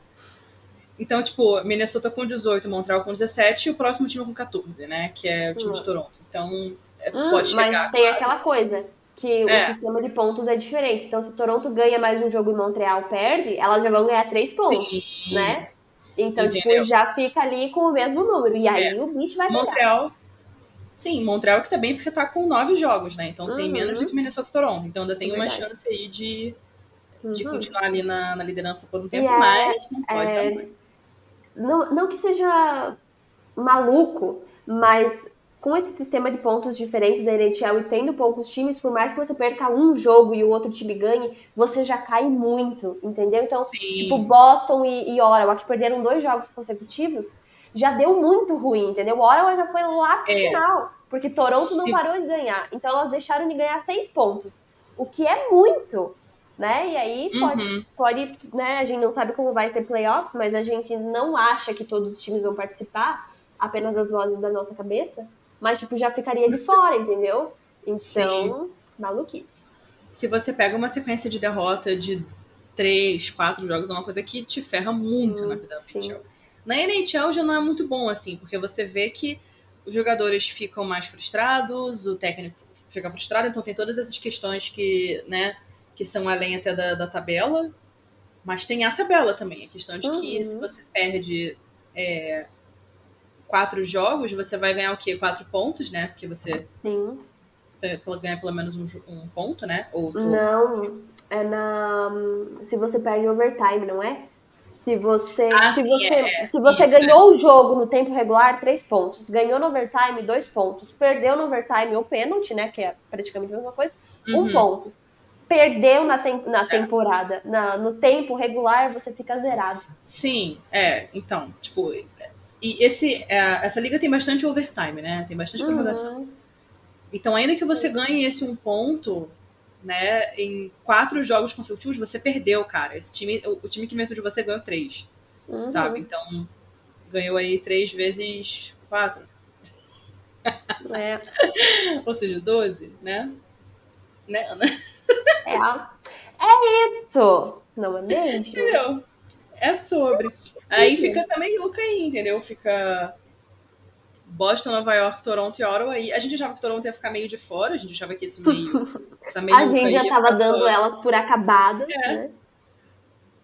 Então, 0.99 1.23
tipo, 1.23 1.63
Minnesota 1.63 2.11
com 2.11 2.25
18, 2.25 2.69
Montreal 2.69 3.05
com 3.05 3.13
17 3.13 3.69
e 3.69 3.73
o 3.73 3.75
próximo 3.75 4.09
time 4.09 4.25
com 4.25 4.33
14, 4.33 4.87
né? 4.87 5.11
Que 5.15 5.29
é 5.29 5.53
o 5.53 5.55
time 5.55 5.73
de 5.73 5.81
hum. 5.81 5.85
Toronto. 5.85 6.21
Então, 6.29 6.49
é, 7.01 7.11
hum, 7.11 7.31
pode 7.31 7.49
chegar. 7.49 7.85
Mas 7.85 7.93
tem 7.93 8.01
claro. 8.01 8.17
aquela 8.17 8.37
coisa 8.39 8.85
que 9.15 9.49
é. 9.49 9.65
o 9.65 9.75
sistema 9.75 10.03
de 10.03 10.09
pontos 10.09 10.49
é 10.49 10.57
diferente. 10.57 11.07
Então, 11.07 11.21
se 11.21 11.29
o 11.29 11.33
Toronto 11.33 11.71
ganha 11.71 11.99
mais 11.99 12.23
um 12.23 12.31
jogo 12.31 12.51
e 12.51 12.55
Montreal 12.55 13.05
perde, 13.05 13.57
elas 13.57 13.83
já 13.83 13.91
vão 13.91 14.07
ganhar 14.07 14.29
três 14.29 14.53
pontos, 14.53 15.03
Sim. 15.03 15.35
né? 15.35 15.69
Então, 16.17 16.47
tipo, 16.49 16.61
Entendeu? 16.61 16.83
tipo, 16.83 16.89
já 16.89 17.07
fica 17.15 17.41
ali 17.41 17.71
com 17.71 17.81
o 17.81 17.93
mesmo 17.93 18.25
número. 18.25 18.57
E 18.57 18.67
aí 18.67 18.97
é. 18.97 19.03
o 19.03 19.07
bicho 19.07 19.37
vai 19.37 19.51
Montreal. 19.51 20.05
Pegar. 20.05 20.27
Sim, 20.95 21.23
Montreal 21.25 21.61
que 21.61 21.69
tá 21.69 21.77
bem 21.77 21.95
porque 21.95 22.11
tá 22.11 22.27
com 22.27 22.47
nove 22.47 22.75
jogos, 22.77 23.17
né? 23.17 23.29
Então 23.29 23.47
uhum. 23.47 23.57
tem 23.57 23.71
menos 23.71 23.99
do 23.99 24.07
que 24.07 24.15
Minnesota 24.15 24.49
e 24.49 24.53
Toronto. 24.53 24.87
Então 24.87 25.03
ainda 25.03 25.15
tem 25.15 25.35
uma 25.35 25.51
chance 25.51 25.87
aí 25.87 26.09
de, 26.09 26.55
de 27.23 27.45
uhum. 27.45 27.53
continuar 27.53 27.85
ali 27.85 28.03
na, 28.03 28.35
na 28.35 28.43
liderança 28.43 28.89
por 28.91 29.01
um 29.03 29.09
tempo, 29.09 29.29
é, 29.29 29.39
mas 29.39 29.91
não 29.91 30.03
pode 30.03 30.33
é, 30.33 30.35
dar 30.35 30.55
muito 30.55 30.86
não, 31.57 31.91
não 31.91 32.09
que 32.09 32.17
seja 32.17 32.97
maluco, 33.57 34.43
mas 34.67 35.13
com 35.61 35.77
esse 35.77 35.97
sistema 35.97 36.31
de 36.31 36.39
pontos 36.39 36.77
diferentes 36.77 37.25
da 37.25 37.33
NHL 37.33 37.81
e 37.81 37.85
tendo 37.85 38.15
poucos 38.15 38.49
times, 38.49 38.79
por 38.79 38.93
mais 38.93 39.13
que 39.13 39.19
você 39.19 39.35
perca 39.35 39.69
um 39.69 39.97
jogo 39.97 40.33
e 40.33 40.45
o 40.45 40.49
outro 40.49 40.71
time 40.71 40.95
ganhe, 40.95 41.37
você 41.57 41.83
já 41.83 41.99
cai 41.99 42.25
muito, 42.29 42.97
entendeu? 43.03 43.43
Então, 43.43 43.65
Sim. 43.65 43.79
tipo, 43.79 44.17
Boston 44.19 44.85
e, 44.85 45.17
e 45.17 45.21
Ottawa, 45.21 45.57
que 45.57 45.65
perderam 45.65 46.03
dois 46.03 46.23
jogos 46.23 46.49
consecutivos, 46.51 47.41
já 47.75 47.91
deu 47.91 48.21
muito 48.21 48.55
ruim, 48.57 48.91
entendeu? 48.91 49.19
O 49.19 49.23
Ottawa 49.23 49.57
já 49.57 49.67
foi 49.67 49.83
lá 49.83 50.19
pro 50.19 50.33
é. 50.33 50.47
final, 50.47 50.93
porque 51.11 51.29
Toronto 51.29 51.75
não 51.75 51.91
parou 51.91 52.21
de 52.21 52.29
ganhar. 52.29 52.69
Então, 52.71 52.91
elas 52.91 53.11
deixaram 53.11 53.49
de 53.49 53.55
ganhar 53.55 53.81
seis 53.81 54.07
pontos, 54.07 54.77
o 54.97 55.05
que 55.05 55.27
é 55.27 55.51
muito 55.51 56.15
né? 56.59 56.93
E 56.93 56.97
aí 56.97 57.31
pode, 57.39 57.63
uhum. 57.63 57.85
pode, 57.97 58.33
né? 58.55 58.79
A 58.79 58.85
gente 58.85 59.01
não 59.01 59.13
sabe 59.13 59.33
como 59.33 59.53
vai 59.53 59.69
ser 59.69 59.83
playoffs, 59.83 60.35
mas 60.35 60.55
a 60.55 60.63
gente 60.63 60.97
não 60.97 61.37
acha 61.37 61.75
que 61.75 61.85
todos 61.85 62.09
os 62.09 62.23
times 62.23 62.43
vão 62.43 62.55
participar, 62.55 63.33
apenas 63.59 63.97
as 63.97 64.11
vozes 64.11 64.39
da 64.39 64.51
nossa 64.51 64.75
cabeça. 64.75 65.27
Mas, 65.61 65.79
tipo, 65.79 65.97
já 65.97 66.11
ficaria 66.11 66.49
de 66.49 66.59
fora, 66.59 66.97
entendeu? 67.01 67.53
Então, 67.87 67.99
Sim. 67.99 68.71
maluquice. 68.99 69.49
Se 70.13 70.27
você 70.27 70.53
pega 70.53 70.77
uma 70.77 70.89
sequência 70.89 71.29
de 71.29 71.39
derrota 71.39 71.95
de 71.95 72.25
três, 72.75 73.31
quatro 73.31 73.67
jogos 73.67 73.89
é 73.89 73.93
uma 73.93 74.03
coisa 74.03 74.23
que 74.23 74.45
te 74.45 74.63
ferra 74.63 74.93
muito 74.93 75.45
hum, 75.45 75.49
na 75.49 75.55
vida. 75.55 75.79
Na 76.65 76.77
NHL 76.77 77.33
já 77.33 77.43
não 77.43 77.55
é 77.55 77.61
muito 77.61 77.87
bom, 77.87 78.09
assim, 78.09 78.37
porque 78.37 78.59
você 78.59 78.85
vê 78.85 79.09
que 79.11 79.39
os 79.85 79.95
jogadores 79.95 80.49
ficam 80.49 80.85
mais 80.85 81.07
frustrados, 81.07 82.07
o 82.07 82.17
técnico 82.17 82.57
fica 82.89 83.11
frustrado, 83.11 83.49
então 83.49 83.63
tem 83.63 83.75
todas 83.75 83.99
essas 83.99 84.19
questões 84.19 84.69
que, 84.69 85.23
né, 85.29 85.57
que 85.97 86.05
são 86.05 86.29
além 86.29 86.55
até 86.55 86.75
da, 86.75 86.95
da 86.95 87.07
tabela, 87.07 87.71
mas 88.45 88.65
tem 88.65 88.85
a 88.85 88.95
tabela 88.95 89.35
também, 89.35 89.65
a 89.65 89.69
questão 89.69 89.99
de 89.99 90.09
que 90.09 90.39
uhum. 90.39 90.45
se 90.45 90.57
você 90.57 90.85
perde 90.93 91.59
é, 91.97 92.47
quatro 93.49 93.83
jogos, 93.83 94.33
você 94.33 94.57
vai 94.57 94.75
ganhar 94.75 94.93
o 94.93 94.97
quê? 94.97 95.17
Quatro 95.17 95.45
pontos, 95.47 95.91
né? 95.91 96.09
Porque 96.09 96.29
você 96.29 96.67
Sim. 96.83 97.19
ganha 98.23 98.39
pelo 98.39 98.53
menos 98.53 98.77
um, 98.77 98.87
um 99.09 99.27
ponto, 99.29 99.67
né? 99.67 99.89
Ou 99.93 100.13
Não, 100.13 101.01
é 101.31 101.43
na. 101.43 102.11
Se 102.63 102.77
você 102.77 102.99
perde 102.99 103.27
overtime, 103.27 103.87
não 103.87 104.03
é? 104.03 104.25
Se 104.85 104.97
você, 104.97 105.51
ah, 105.53 105.73
se 105.73 105.83
sim, 105.83 105.89
você, 105.89 106.15
é, 106.15 106.45
se 106.45 106.61
você 106.61 106.85
isso, 106.85 107.01
ganhou 107.01 107.23
é. 107.23 107.25
o 107.25 107.33
jogo 107.33 107.75
no 107.75 107.89
tempo 107.89 108.13
regular, 108.13 108.61
três 108.61 108.85
pontos. 108.85 109.29
Ganhou 109.29 109.59
no 109.59 109.67
overtime, 109.67 110.23
dois 110.23 110.47
pontos. 110.47 110.93
Perdeu 110.93 111.37
no 111.37 111.47
overtime 111.47 111.97
ou 111.97 112.05
pênalti, 112.05 112.55
né? 112.55 112.69
Que 112.69 112.83
é 112.85 112.95
praticamente 113.11 113.53
a 113.53 113.57
mesma 113.57 113.73
coisa, 113.73 113.93
uhum. 114.29 114.45
um 114.45 114.53
ponto. 114.53 114.93
Perdeu 115.49 116.05
na, 116.05 116.19
tem, 116.19 116.43
na 116.47 116.63
é. 116.63 116.67
temporada, 116.67 117.41
na, 117.45 117.77
no 117.77 117.95
tempo 117.95 118.35
regular, 118.35 118.93
você 118.93 119.13
fica 119.13 119.39
zerado. 119.39 119.81
Sim, 120.03 120.59
é. 120.73 121.09
Então, 121.15 121.55
tipo, 121.61 121.93
e 122.61 122.85
esse, 122.85 123.25
é, 123.29 123.65
essa 123.65 123.79
liga 123.79 123.99
tem 123.99 124.11
bastante 124.11 124.47
overtime, 124.47 125.03
né? 125.03 125.25
Tem 125.29 125.37
bastante 125.37 125.65
prorrogação. 125.65 126.19
Uhum. 126.19 126.29
Então, 127.13 127.37
ainda 127.37 127.55
que 127.55 127.65
você 127.65 127.89
ganhe 127.89 128.25
esse 128.25 128.45
um 128.45 128.57
ponto, 128.57 129.31
né, 129.83 130.35
em 130.35 130.73
quatro 130.83 131.23
jogos 131.23 131.53
consecutivos, 131.53 131.97
você 131.97 132.19
perdeu, 132.19 132.65
cara. 132.65 132.97
Esse 132.97 133.13
time, 133.13 133.41
o, 133.47 133.61
o 133.63 133.69
time 133.69 133.87
que 133.87 133.95
venceu 133.95 134.17
de 134.17 134.21
você 134.23 134.43
ganhou 134.43 134.61
três, 134.61 135.09
uhum. 135.49 135.71
sabe? 135.71 136.01
Então, 136.01 136.49
ganhou 137.11 137.37
aí 137.37 137.59
três 137.59 137.93
vezes 137.93 138.75
quatro. 138.89 139.23
É. 140.95 141.21
Ou 142.05 142.15
seja, 142.15 142.41
12, 142.41 142.93
né? 143.03 143.31
Né, 144.29 144.45
É. 145.47 145.57
É 146.39 147.03
isso! 147.03 147.63
Não 147.77 147.97
é 147.99 148.03
mesmo? 148.03 148.51
Entendeu? 148.51 149.05
É 149.59 149.75
sobre. 149.75 150.29
Aí 150.69 150.97
fica 150.99 151.21
essa 151.21 151.39
meiuca 151.39 151.81
aí, 151.81 152.03
entendeu? 152.07 152.41
Fica 152.43 153.15
Boston, 154.27 154.71
Nova 154.71 154.95
York, 154.95 155.23
Toronto 155.23 155.59
e 155.59 155.65
Ottawa. 155.65 155.93
Aí 155.93 156.13
a 156.13 156.19
gente 156.19 156.35
achava 156.35 156.55
que 156.55 156.61
Toronto 156.61 156.85
ia 156.85 156.93
ficar 156.93 157.11
meio 157.11 157.29
de 157.29 157.39
fora, 157.39 157.75
a 157.75 157.77
gente 157.77 157.93
achava 157.93 158.15
que 158.15 158.25
esse 158.25 158.43
meio. 158.43 158.67
Essa 159.23 159.41
a 159.41 159.67
gente 159.67 159.93
já 159.93 160.07
tava 160.09 160.33
dando 160.33 160.61
só... 160.61 160.69
elas 160.69 160.95
por 161.01 161.15
acabadas, 161.15 161.89
é. 161.89 161.99
né? 161.99 162.31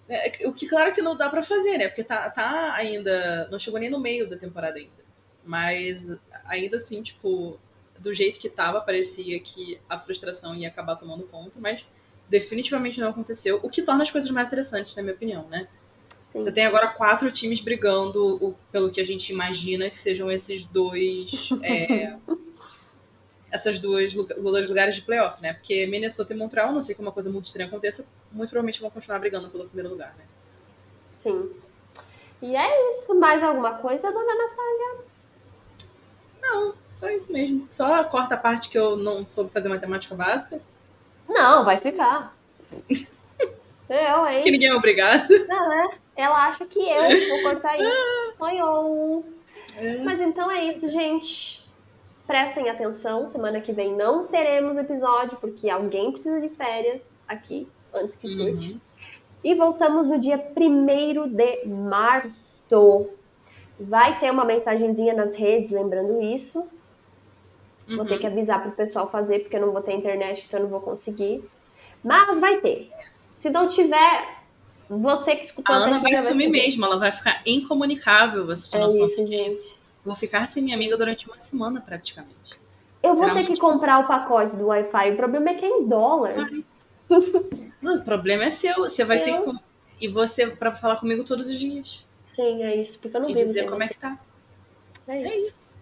É, 0.09 0.47
o 0.47 0.53
que, 0.53 0.67
claro, 0.69 0.93
que 0.93 1.01
não 1.01 1.17
dá 1.17 1.31
para 1.31 1.43
fazer, 1.43 1.79
né? 1.79 1.89
Porque 1.89 2.05
tá, 2.05 2.29
tá 2.31 2.75
ainda. 2.75 3.49
Não 3.51 3.59
chegou 3.59 3.81
nem 3.81 3.89
no 3.89 3.99
meio 3.99 4.29
da 4.29 4.37
temporada 4.37 4.79
ainda. 4.79 5.03
Mas 5.45 6.13
ainda 6.45 6.77
assim, 6.77 7.03
tipo, 7.03 7.59
do 8.03 8.13
jeito 8.13 8.41
que 8.41 8.49
tava, 8.49 8.81
parecia 8.81 9.39
que 9.41 9.81
a 9.89 9.97
frustração 9.97 10.55
ia 10.55 10.69
acabar 10.69 10.97
tomando 10.97 11.23
conta, 11.25 11.59
mas 11.61 11.85
definitivamente 12.29 13.01
não 13.01 13.09
aconteceu. 13.09 13.61
O 13.63 13.71
que 13.71 13.83
torna 13.83 14.03
as 14.03 14.11
coisas 14.11 14.31
mais 14.31 14.49
interessantes, 14.49 14.95
na 14.95 15.03
minha 15.03 15.15
opinião, 15.15 15.47
né? 15.49 15.69
Sim. 16.27 16.43
Você 16.43 16.51
tem 16.51 16.67
agora 16.67 16.89
quatro 16.89 17.31
times 17.31 17.61
brigando 17.61 18.37
o, 18.45 18.55
pelo 18.73 18.91
que 18.91 19.01
a 19.01 19.05
gente 19.05 19.33
imagina 19.33 19.89
que 19.89 19.99
sejam 19.99 20.31
esses 20.31 20.65
dois. 20.65 21.51
É, 21.63 22.17
essas 23.51 23.79
duas 23.79 24.15
dois 24.15 24.67
lugares 24.67 24.95
de 24.95 25.03
playoff, 25.03 25.43
né? 25.43 25.53
Porque 25.53 25.87
Minnesota 25.87 26.33
e 26.33 26.37
Montreal, 26.37 26.73
não 26.73 26.81
sei 26.81 26.95
que 26.95 27.03
uma 27.03 27.13
coisa 27.13 27.29
muito 27.29 27.45
estranha 27.45 27.69
aconteça, 27.69 28.07
muito 28.33 28.49
provavelmente 28.49 28.81
vão 28.81 28.89
continuar 28.89 29.19
brigando 29.19 29.51
pelo 29.51 29.67
primeiro 29.67 29.91
lugar, 29.91 30.15
né? 30.17 30.25
Sim. 31.13 31.51
E 32.41 32.57
é 32.57 32.91
isso. 32.91 33.15
Mais 33.15 33.43
alguma 33.43 33.75
coisa, 33.75 34.11
dona 34.11 34.35
Natália? 34.35 35.05
Não, 36.41 36.75
só 36.95 37.09
isso 37.11 37.33
mesmo. 37.33 37.69
Só 37.73 37.95
a 37.95 38.05
quarta 38.05 38.37
parte 38.37 38.69
que 38.69 38.79
eu 38.79 38.97
não 38.97 39.27
soube 39.29 39.51
fazer 39.51 39.69
matemática 39.69 40.15
básica. 40.15 40.61
Não, 41.29 41.65
vai 41.65 41.79
ficar. 41.79 42.37
Eu, 43.89 44.27
hein? 44.27 44.43
Que 44.43 44.51
ninguém 44.51 44.71
é 44.71 44.75
obrigado. 44.75 45.29
Não, 45.47 45.73
é. 45.73 45.91
Ela 46.17 46.47
acha 46.47 46.65
que 46.65 46.79
eu 46.79 47.29
vou 47.29 47.43
cortar 47.43 47.79
isso. 47.79 48.37
Sonhou. 48.39 49.25
É. 49.77 49.99
Mas 49.99 50.19
então 50.19 50.51
é 50.51 50.65
isso, 50.65 50.89
gente. 50.89 51.63
Prestem 52.27 52.71
atenção. 52.71 53.29
Semana 53.29 53.61
que 53.61 53.73
vem 53.73 53.95
não 53.95 54.27
teremos 54.27 54.79
episódio, 54.79 55.37
porque 55.39 55.69
alguém 55.69 56.11
precisa 56.11 56.41
de 56.41 56.49
férias 56.49 57.03
aqui, 57.29 57.69
antes 57.95 58.17
que 58.17 58.27
surte. 58.27 58.73
Uhum. 58.73 58.81
E 59.45 59.55
voltamos 59.55 60.09
no 60.09 60.19
dia 60.19 60.43
1 60.57 61.29
de 61.29 61.67
março. 61.67 63.11
Vai 63.79 64.19
ter 64.21 64.31
uma 64.31 64.45
mensagenzinha 64.45 65.13
nas 65.13 65.37
redes 65.37 65.71
lembrando 65.71 66.23
isso. 66.23 66.67
Uhum. 67.89 67.97
Vou 67.97 68.07
ter 68.07 68.15
uhum. 68.15 68.21
que 68.21 68.27
avisar 68.27 68.63
pro 68.63 68.73
pessoal 68.73 69.11
fazer, 69.11 69.41
porque 69.41 69.57
eu 69.57 69.61
não 69.61 69.73
vou 69.73 69.83
ter 69.83 69.93
internet, 69.93 70.45
então 70.47 70.61
eu 70.61 70.65
não 70.65 70.71
vou 70.71 70.81
conseguir. 70.81 71.45
Mas 72.03 72.39
vai 72.41 72.61
ter. 72.61 72.91
Se 73.39 73.51
não 73.51 73.67
tiver, 73.67 74.43
você 74.89 75.35
que 75.37 75.45
escutou 75.45 75.75
a 75.75 75.79
Ana 75.79 75.99
vai 75.99 76.17
sumir 76.17 76.49
mesmo, 76.49 76.85
ela 76.85 76.99
vai 76.99 77.13
ficar 77.13 77.43
incomunicável, 77.47 78.47
você 78.47 78.77
é 78.77 78.87
isso, 78.87 79.27
gente. 79.27 79.83
Vou 80.05 80.15
ficar 80.15 80.49
sem 80.49 80.63
minha 80.63 80.77
amiga 80.77 80.97
durante 80.97 81.27
uma 81.29 81.39
semana, 81.39 81.81
praticamente. 81.81 82.61
Eu 83.03 83.15
vou 83.15 83.33
ter 83.33 83.47
que 83.47 83.57
comprar 83.57 84.01
o 84.01 84.07
pacote 84.07 84.55
do 84.57 84.67
Wi-Fi. 84.67 85.13
O 85.13 85.17
problema 85.17 85.51
é 85.51 85.55
que 85.55 85.65
é 85.65 85.69
em 85.69 85.87
dólar. 85.87 86.51
o 87.11 88.01
problema 88.05 88.45
é 88.45 88.51
seu. 88.51 88.77
Você 88.77 89.05
vai 89.05 89.25
Deus. 89.25 89.45
ter 89.45 89.51
que. 89.51 89.73
E 90.07 90.09
você, 90.09 90.49
pra 90.49 90.75
falar 90.75 90.97
comigo 90.97 91.25
todos 91.25 91.49
os 91.49 91.59
dias. 91.59 92.05
Sim, 92.23 92.63
é 92.63 92.77
isso. 92.77 92.99
Porque 92.99 93.17
eu 93.17 93.21
não 93.21 93.31
e 93.31 93.35
dizer 93.35 93.69
como 93.69 93.83
é 93.83 93.89
que 93.89 93.99
tá. 93.99 94.19
É, 95.07 95.23
é 95.23 95.29
isso. 95.29 95.75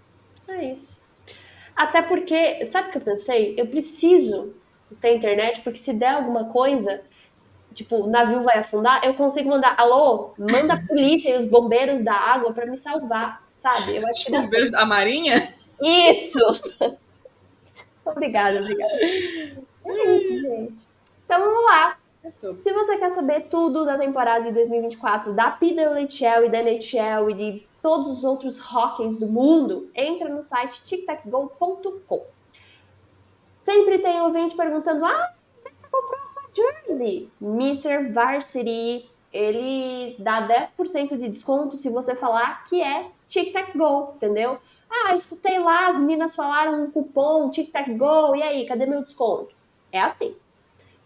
é 0.48 0.64
isso. 0.64 0.70
É 0.70 0.72
isso. 0.72 1.09
Até 1.80 2.02
porque, 2.02 2.66
sabe 2.66 2.88
o 2.88 2.92
que 2.92 2.98
eu 2.98 3.02
pensei? 3.02 3.54
Eu 3.56 3.66
preciso 3.66 4.52
ter 5.00 5.16
internet, 5.16 5.62
porque 5.62 5.78
se 5.78 5.94
der 5.94 6.10
alguma 6.10 6.44
coisa, 6.44 7.00
tipo, 7.72 7.96
o 7.96 8.06
navio 8.06 8.42
vai 8.42 8.58
afundar, 8.58 9.02
eu 9.02 9.14
consigo 9.14 9.48
mandar, 9.48 9.74
alô, 9.78 10.34
manda 10.38 10.74
a 10.74 10.76
polícia 10.86 11.30
e 11.30 11.38
os 11.38 11.46
bombeiros 11.46 12.02
da 12.02 12.12
água 12.12 12.52
para 12.52 12.66
me 12.66 12.76
salvar, 12.76 13.42
sabe? 13.56 13.96
Eu 13.96 14.06
acho 14.06 14.26
que 14.26 14.30
bombeiros 14.30 14.72
da 14.72 14.84
Marinha? 14.84 15.54
Isso! 15.80 16.60
obrigada, 18.04 18.60
obrigada. 18.60 18.92
É 19.86 20.16
isso, 20.16 20.36
gente. 20.36 20.86
Então 21.24 21.40
vamos 21.40 21.64
lá. 21.64 21.96
É 22.22 22.30
Se 22.30 22.52
você 22.52 22.98
quer 22.98 23.14
saber 23.14 23.48
tudo 23.48 23.84
da 23.84 23.96
temporada 23.96 24.44
de 24.44 24.52
2024 24.52 25.32
da 25.32 25.50
PWHL 25.50 26.44
e 26.44 26.48
da 26.50 26.58
NHL 26.58 27.30
e 27.30 27.34
de 27.34 27.66
todos 27.80 28.08
os 28.08 28.24
outros 28.24 28.58
hockeys 28.58 29.16
do 29.16 29.26
mundo, 29.26 29.90
entra 29.94 30.28
no 30.28 30.42
site 30.42 30.84
tictacgo.com. 30.84 32.26
Sempre 33.64 34.00
tem 34.00 34.20
ouvinte 34.20 34.54
perguntando: 34.54 35.04
ah, 35.06 35.32
onde 35.66 35.78
você 35.78 35.88
comprou 35.88 36.20
a 36.20 36.26
sua 36.26 36.42
jersey? 36.54 37.30
Mr. 37.40 38.12
Varsity, 38.12 39.08
ele 39.32 40.14
dá 40.18 40.46
10% 40.76 41.16
de 41.16 41.28
desconto 41.30 41.76
se 41.76 41.88
você 41.88 42.14
falar 42.14 42.64
que 42.64 42.82
é 42.82 43.10
Tic 43.26 43.50
Tac 43.50 43.76
Go, 43.76 44.12
entendeu? 44.16 44.58
Ah, 44.90 45.14
escutei 45.14 45.58
lá, 45.58 45.88
as 45.88 45.96
meninas 45.96 46.36
falaram 46.36 46.84
um 46.84 46.90
cupom 46.90 47.48
Tic 47.48 47.70
Tac 47.70 47.90
Go, 47.94 48.36
e 48.36 48.42
aí, 48.42 48.66
cadê 48.66 48.84
meu 48.84 49.02
desconto? 49.02 49.54
É 49.90 50.00
assim. 50.00 50.36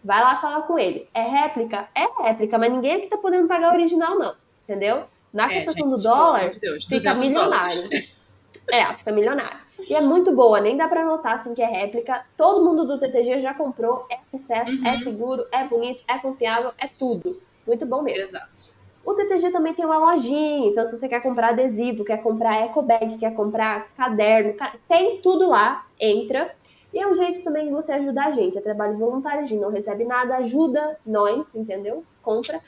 Vai 0.05 0.21
lá 0.21 0.37
falar 0.37 0.61
com 0.61 0.77
ele. 0.77 1.09
É 1.15 1.23
réplica? 1.23 1.89
É 1.95 2.05
réplica, 2.21 2.59
mas 2.59 2.71
ninguém 2.71 2.93
aqui 2.93 3.07
tá 3.07 3.17
podendo 3.17 3.47
pagar 3.47 3.71
o 3.71 3.75
original, 3.75 4.19
não. 4.19 4.35
Entendeu? 4.63 5.05
Na 5.33 5.51
é, 5.51 5.61
cotação 5.61 5.89
gente, 5.89 5.97
do 5.97 6.03
dólar, 6.03 6.49
de 6.51 6.59
Deus, 6.59 6.85
fica 6.85 7.13
milionário. 7.15 7.89
É, 8.71 8.85
fica 8.93 9.11
milionário. 9.11 9.57
E 9.89 9.95
é 9.95 10.01
muito 10.01 10.35
boa, 10.35 10.61
nem 10.61 10.77
dá 10.77 10.87
pra 10.87 11.03
notar 11.03 11.33
assim 11.33 11.55
que 11.55 11.61
é 11.61 11.65
réplica. 11.65 12.23
Todo 12.37 12.63
mundo 12.63 12.85
do 12.85 12.99
TTG 12.99 13.39
já 13.39 13.53
comprou, 13.53 14.05
é 14.09 14.17
sucesso, 14.31 14.71
é 14.71 14.75
uhum. 14.75 14.87
é 14.87 14.97
seguro, 14.97 15.47
é 15.51 15.63
bonito, 15.65 16.03
é 16.07 16.19
confiável, 16.19 16.71
é 16.77 16.87
tudo. 16.87 17.41
Muito 17.65 17.85
bom 17.85 18.03
mesmo. 18.03 18.29
Exato. 18.29 18.75
O 19.03 19.13
TTG 19.13 19.51
também 19.51 19.73
tem 19.73 19.85
uma 19.85 19.97
lojinha, 19.97 20.67
então 20.67 20.85
se 20.85 20.91
você 20.91 21.09
quer 21.09 21.21
comprar 21.21 21.49
adesivo, 21.49 22.05
quer 22.05 22.21
comprar 22.21 22.63
eco 22.63 22.81
bag, 22.81 23.17
quer 23.17 23.33
comprar 23.33 23.87
caderno, 23.97 24.55
tem 24.87 25.19
tudo 25.21 25.49
lá, 25.49 25.85
entra. 25.99 26.55
E 26.95 26.99
é 26.99 27.05
um 27.05 27.13
jeito 27.13 27.43
também 27.43 27.65
de 27.65 27.73
você 27.73 27.91
ajudar 27.91 28.27
a 28.27 28.31
gente. 28.31 28.57
É 28.57 28.61
trabalho 28.61 28.97
voluntário, 28.97 29.41
a 29.41 29.45
gente 29.45 29.59
não 29.59 29.69
recebe 29.69 30.05
nada, 30.05 30.37
ajuda 30.37 30.97
nós, 31.05 31.53
entendeu? 31.53 32.05
Compra. 32.23 32.61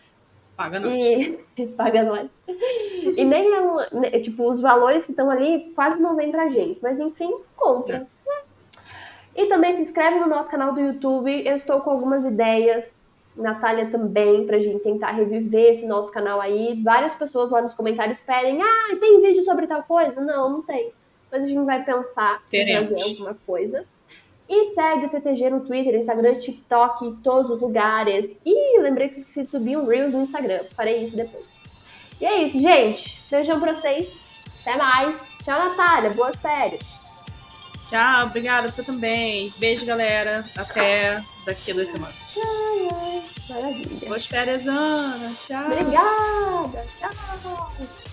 Paga 0.57 0.81
nós. 0.81 0.93
E... 0.93 1.65
Paga 1.77 2.03
nós. 2.03 2.29
E 2.45 3.23
nem 3.23 3.53
é 3.53 3.61
um. 3.61 3.77
Né, 4.01 4.09
tipo, 4.19 4.49
os 4.49 4.59
valores 4.59 5.05
que 5.05 5.11
estão 5.11 5.31
ali 5.31 5.71
quase 5.73 6.01
não 6.01 6.13
vêm 6.17 6.29
pra 6.29 6.49
gente. 6.49 6.77
Mas 6.83 6.99
enfim, 6.99 7.39
compra. 7.55 8.05
É. 8.27 9.43
E 9.43 9.45
também 9.45 9.77
se 9.77 9.81
inscreve 9.83 10.19
no 10.19 10.27
nosso 10.27 10.51
canal 10.51 10.73
do 10.73 10.81
YouTube. 10.81 11.47
Eu 11.47 11.55
estou 11.55 11.79
com 11.79 11.91
algumas 11.91 12.25
ideias. 12.25 12.91
Natália 13.33 13.89
também, 13.89 14.45
pra 14.45 14.59
gente 14.59 14.79
tentar 14.79 15.11
reviver 15.11 15.75
esse 15.75 15.85
nosso 15.85 16.11
canal 16.11 16.41
aí. 16.41 16.81
Várias 16.83 17.13
pessoas 17.15 17.49
lá 17.49 17.61
nos 17.61 17.73
comentários 17.73 18.19
pedem: 18.19 18.61
ah, 18.61 18.97
tem 18.99 19.21
vídeo 19.21 19.41
sobre 19.41 19.67
tal 19.67 19.83
coisa? 19.83 20.19
Não, 20.19 20.49
não 20.49 20.61
tem. 20.63 20.91
Mas 21.31 21.43
a 21.43 21.47
gente 21.47 21.63
vai 21.63 21.81
pensar 21.85 22.43
Teremos. 22.49 22.91
em 22.91 22.95
fazer 22.95 23.09
alguma 23.09 23.37
coisa. 23.45 23.85
E 24.49 24.73
segue 24.73 25.05
o 25.05 25.09
TTG 25.09 25.49
no 25.49 25.61
Twitter, 25.61 25.95
Instagram, 25.95 26.35
TikTok, 26.35 27.05
em 27.05 27.15
todos 27.17 27.51
os 27.51 27.59
lugares. 27.59 28.29
E 28.45 28.79
lembrei 28.79 29.09
que 29.09 29.19
se 29.19 29.45
subir 29.45 29.77
um 29.77 29.85
Reels 29.85 30.13
no 30.13 30.21
Instagram. 30.21 30.61
Farei 30.75 31.03
isso 31.03 31.15
depois. 31.15 31.45
E 32.19 32.25
é 32.25 32.43
isso, 32.43 32.59
gente. 32.59 33.23
Beijão 33.29 33.59
pra 33.59 33.73
vocês. 33.73 34.07
Até 34.61 34.77
mais. 34.77 35.37
Tchau, 35.43 35.59
Natália. 35.59 36.09
Boas 36.11 36.41
férias. 36.41 36.81
Tchau, 37.89 38.25
obrigada. 38.25 38.71
Você 38.71 38.83
também. 38.83 39.53
Beijo, 39.57 39.85
galera. 39.85 40.43
Até 40.55 41.21
daqui 41.45 41.71
a 41.71 41.73
duas 41.73 41.89
semanas. 41.89 42.15
Tchau. 42.33 43.23
Maravilha. 43.49 44.07
Boas 44.07 44.25
férias, 44.25 44.67
Ana. 44.67 45.33
Tchau. 45.45 45.65
Obrigada. 45.65 46.85
Tchau. 46.99 48.06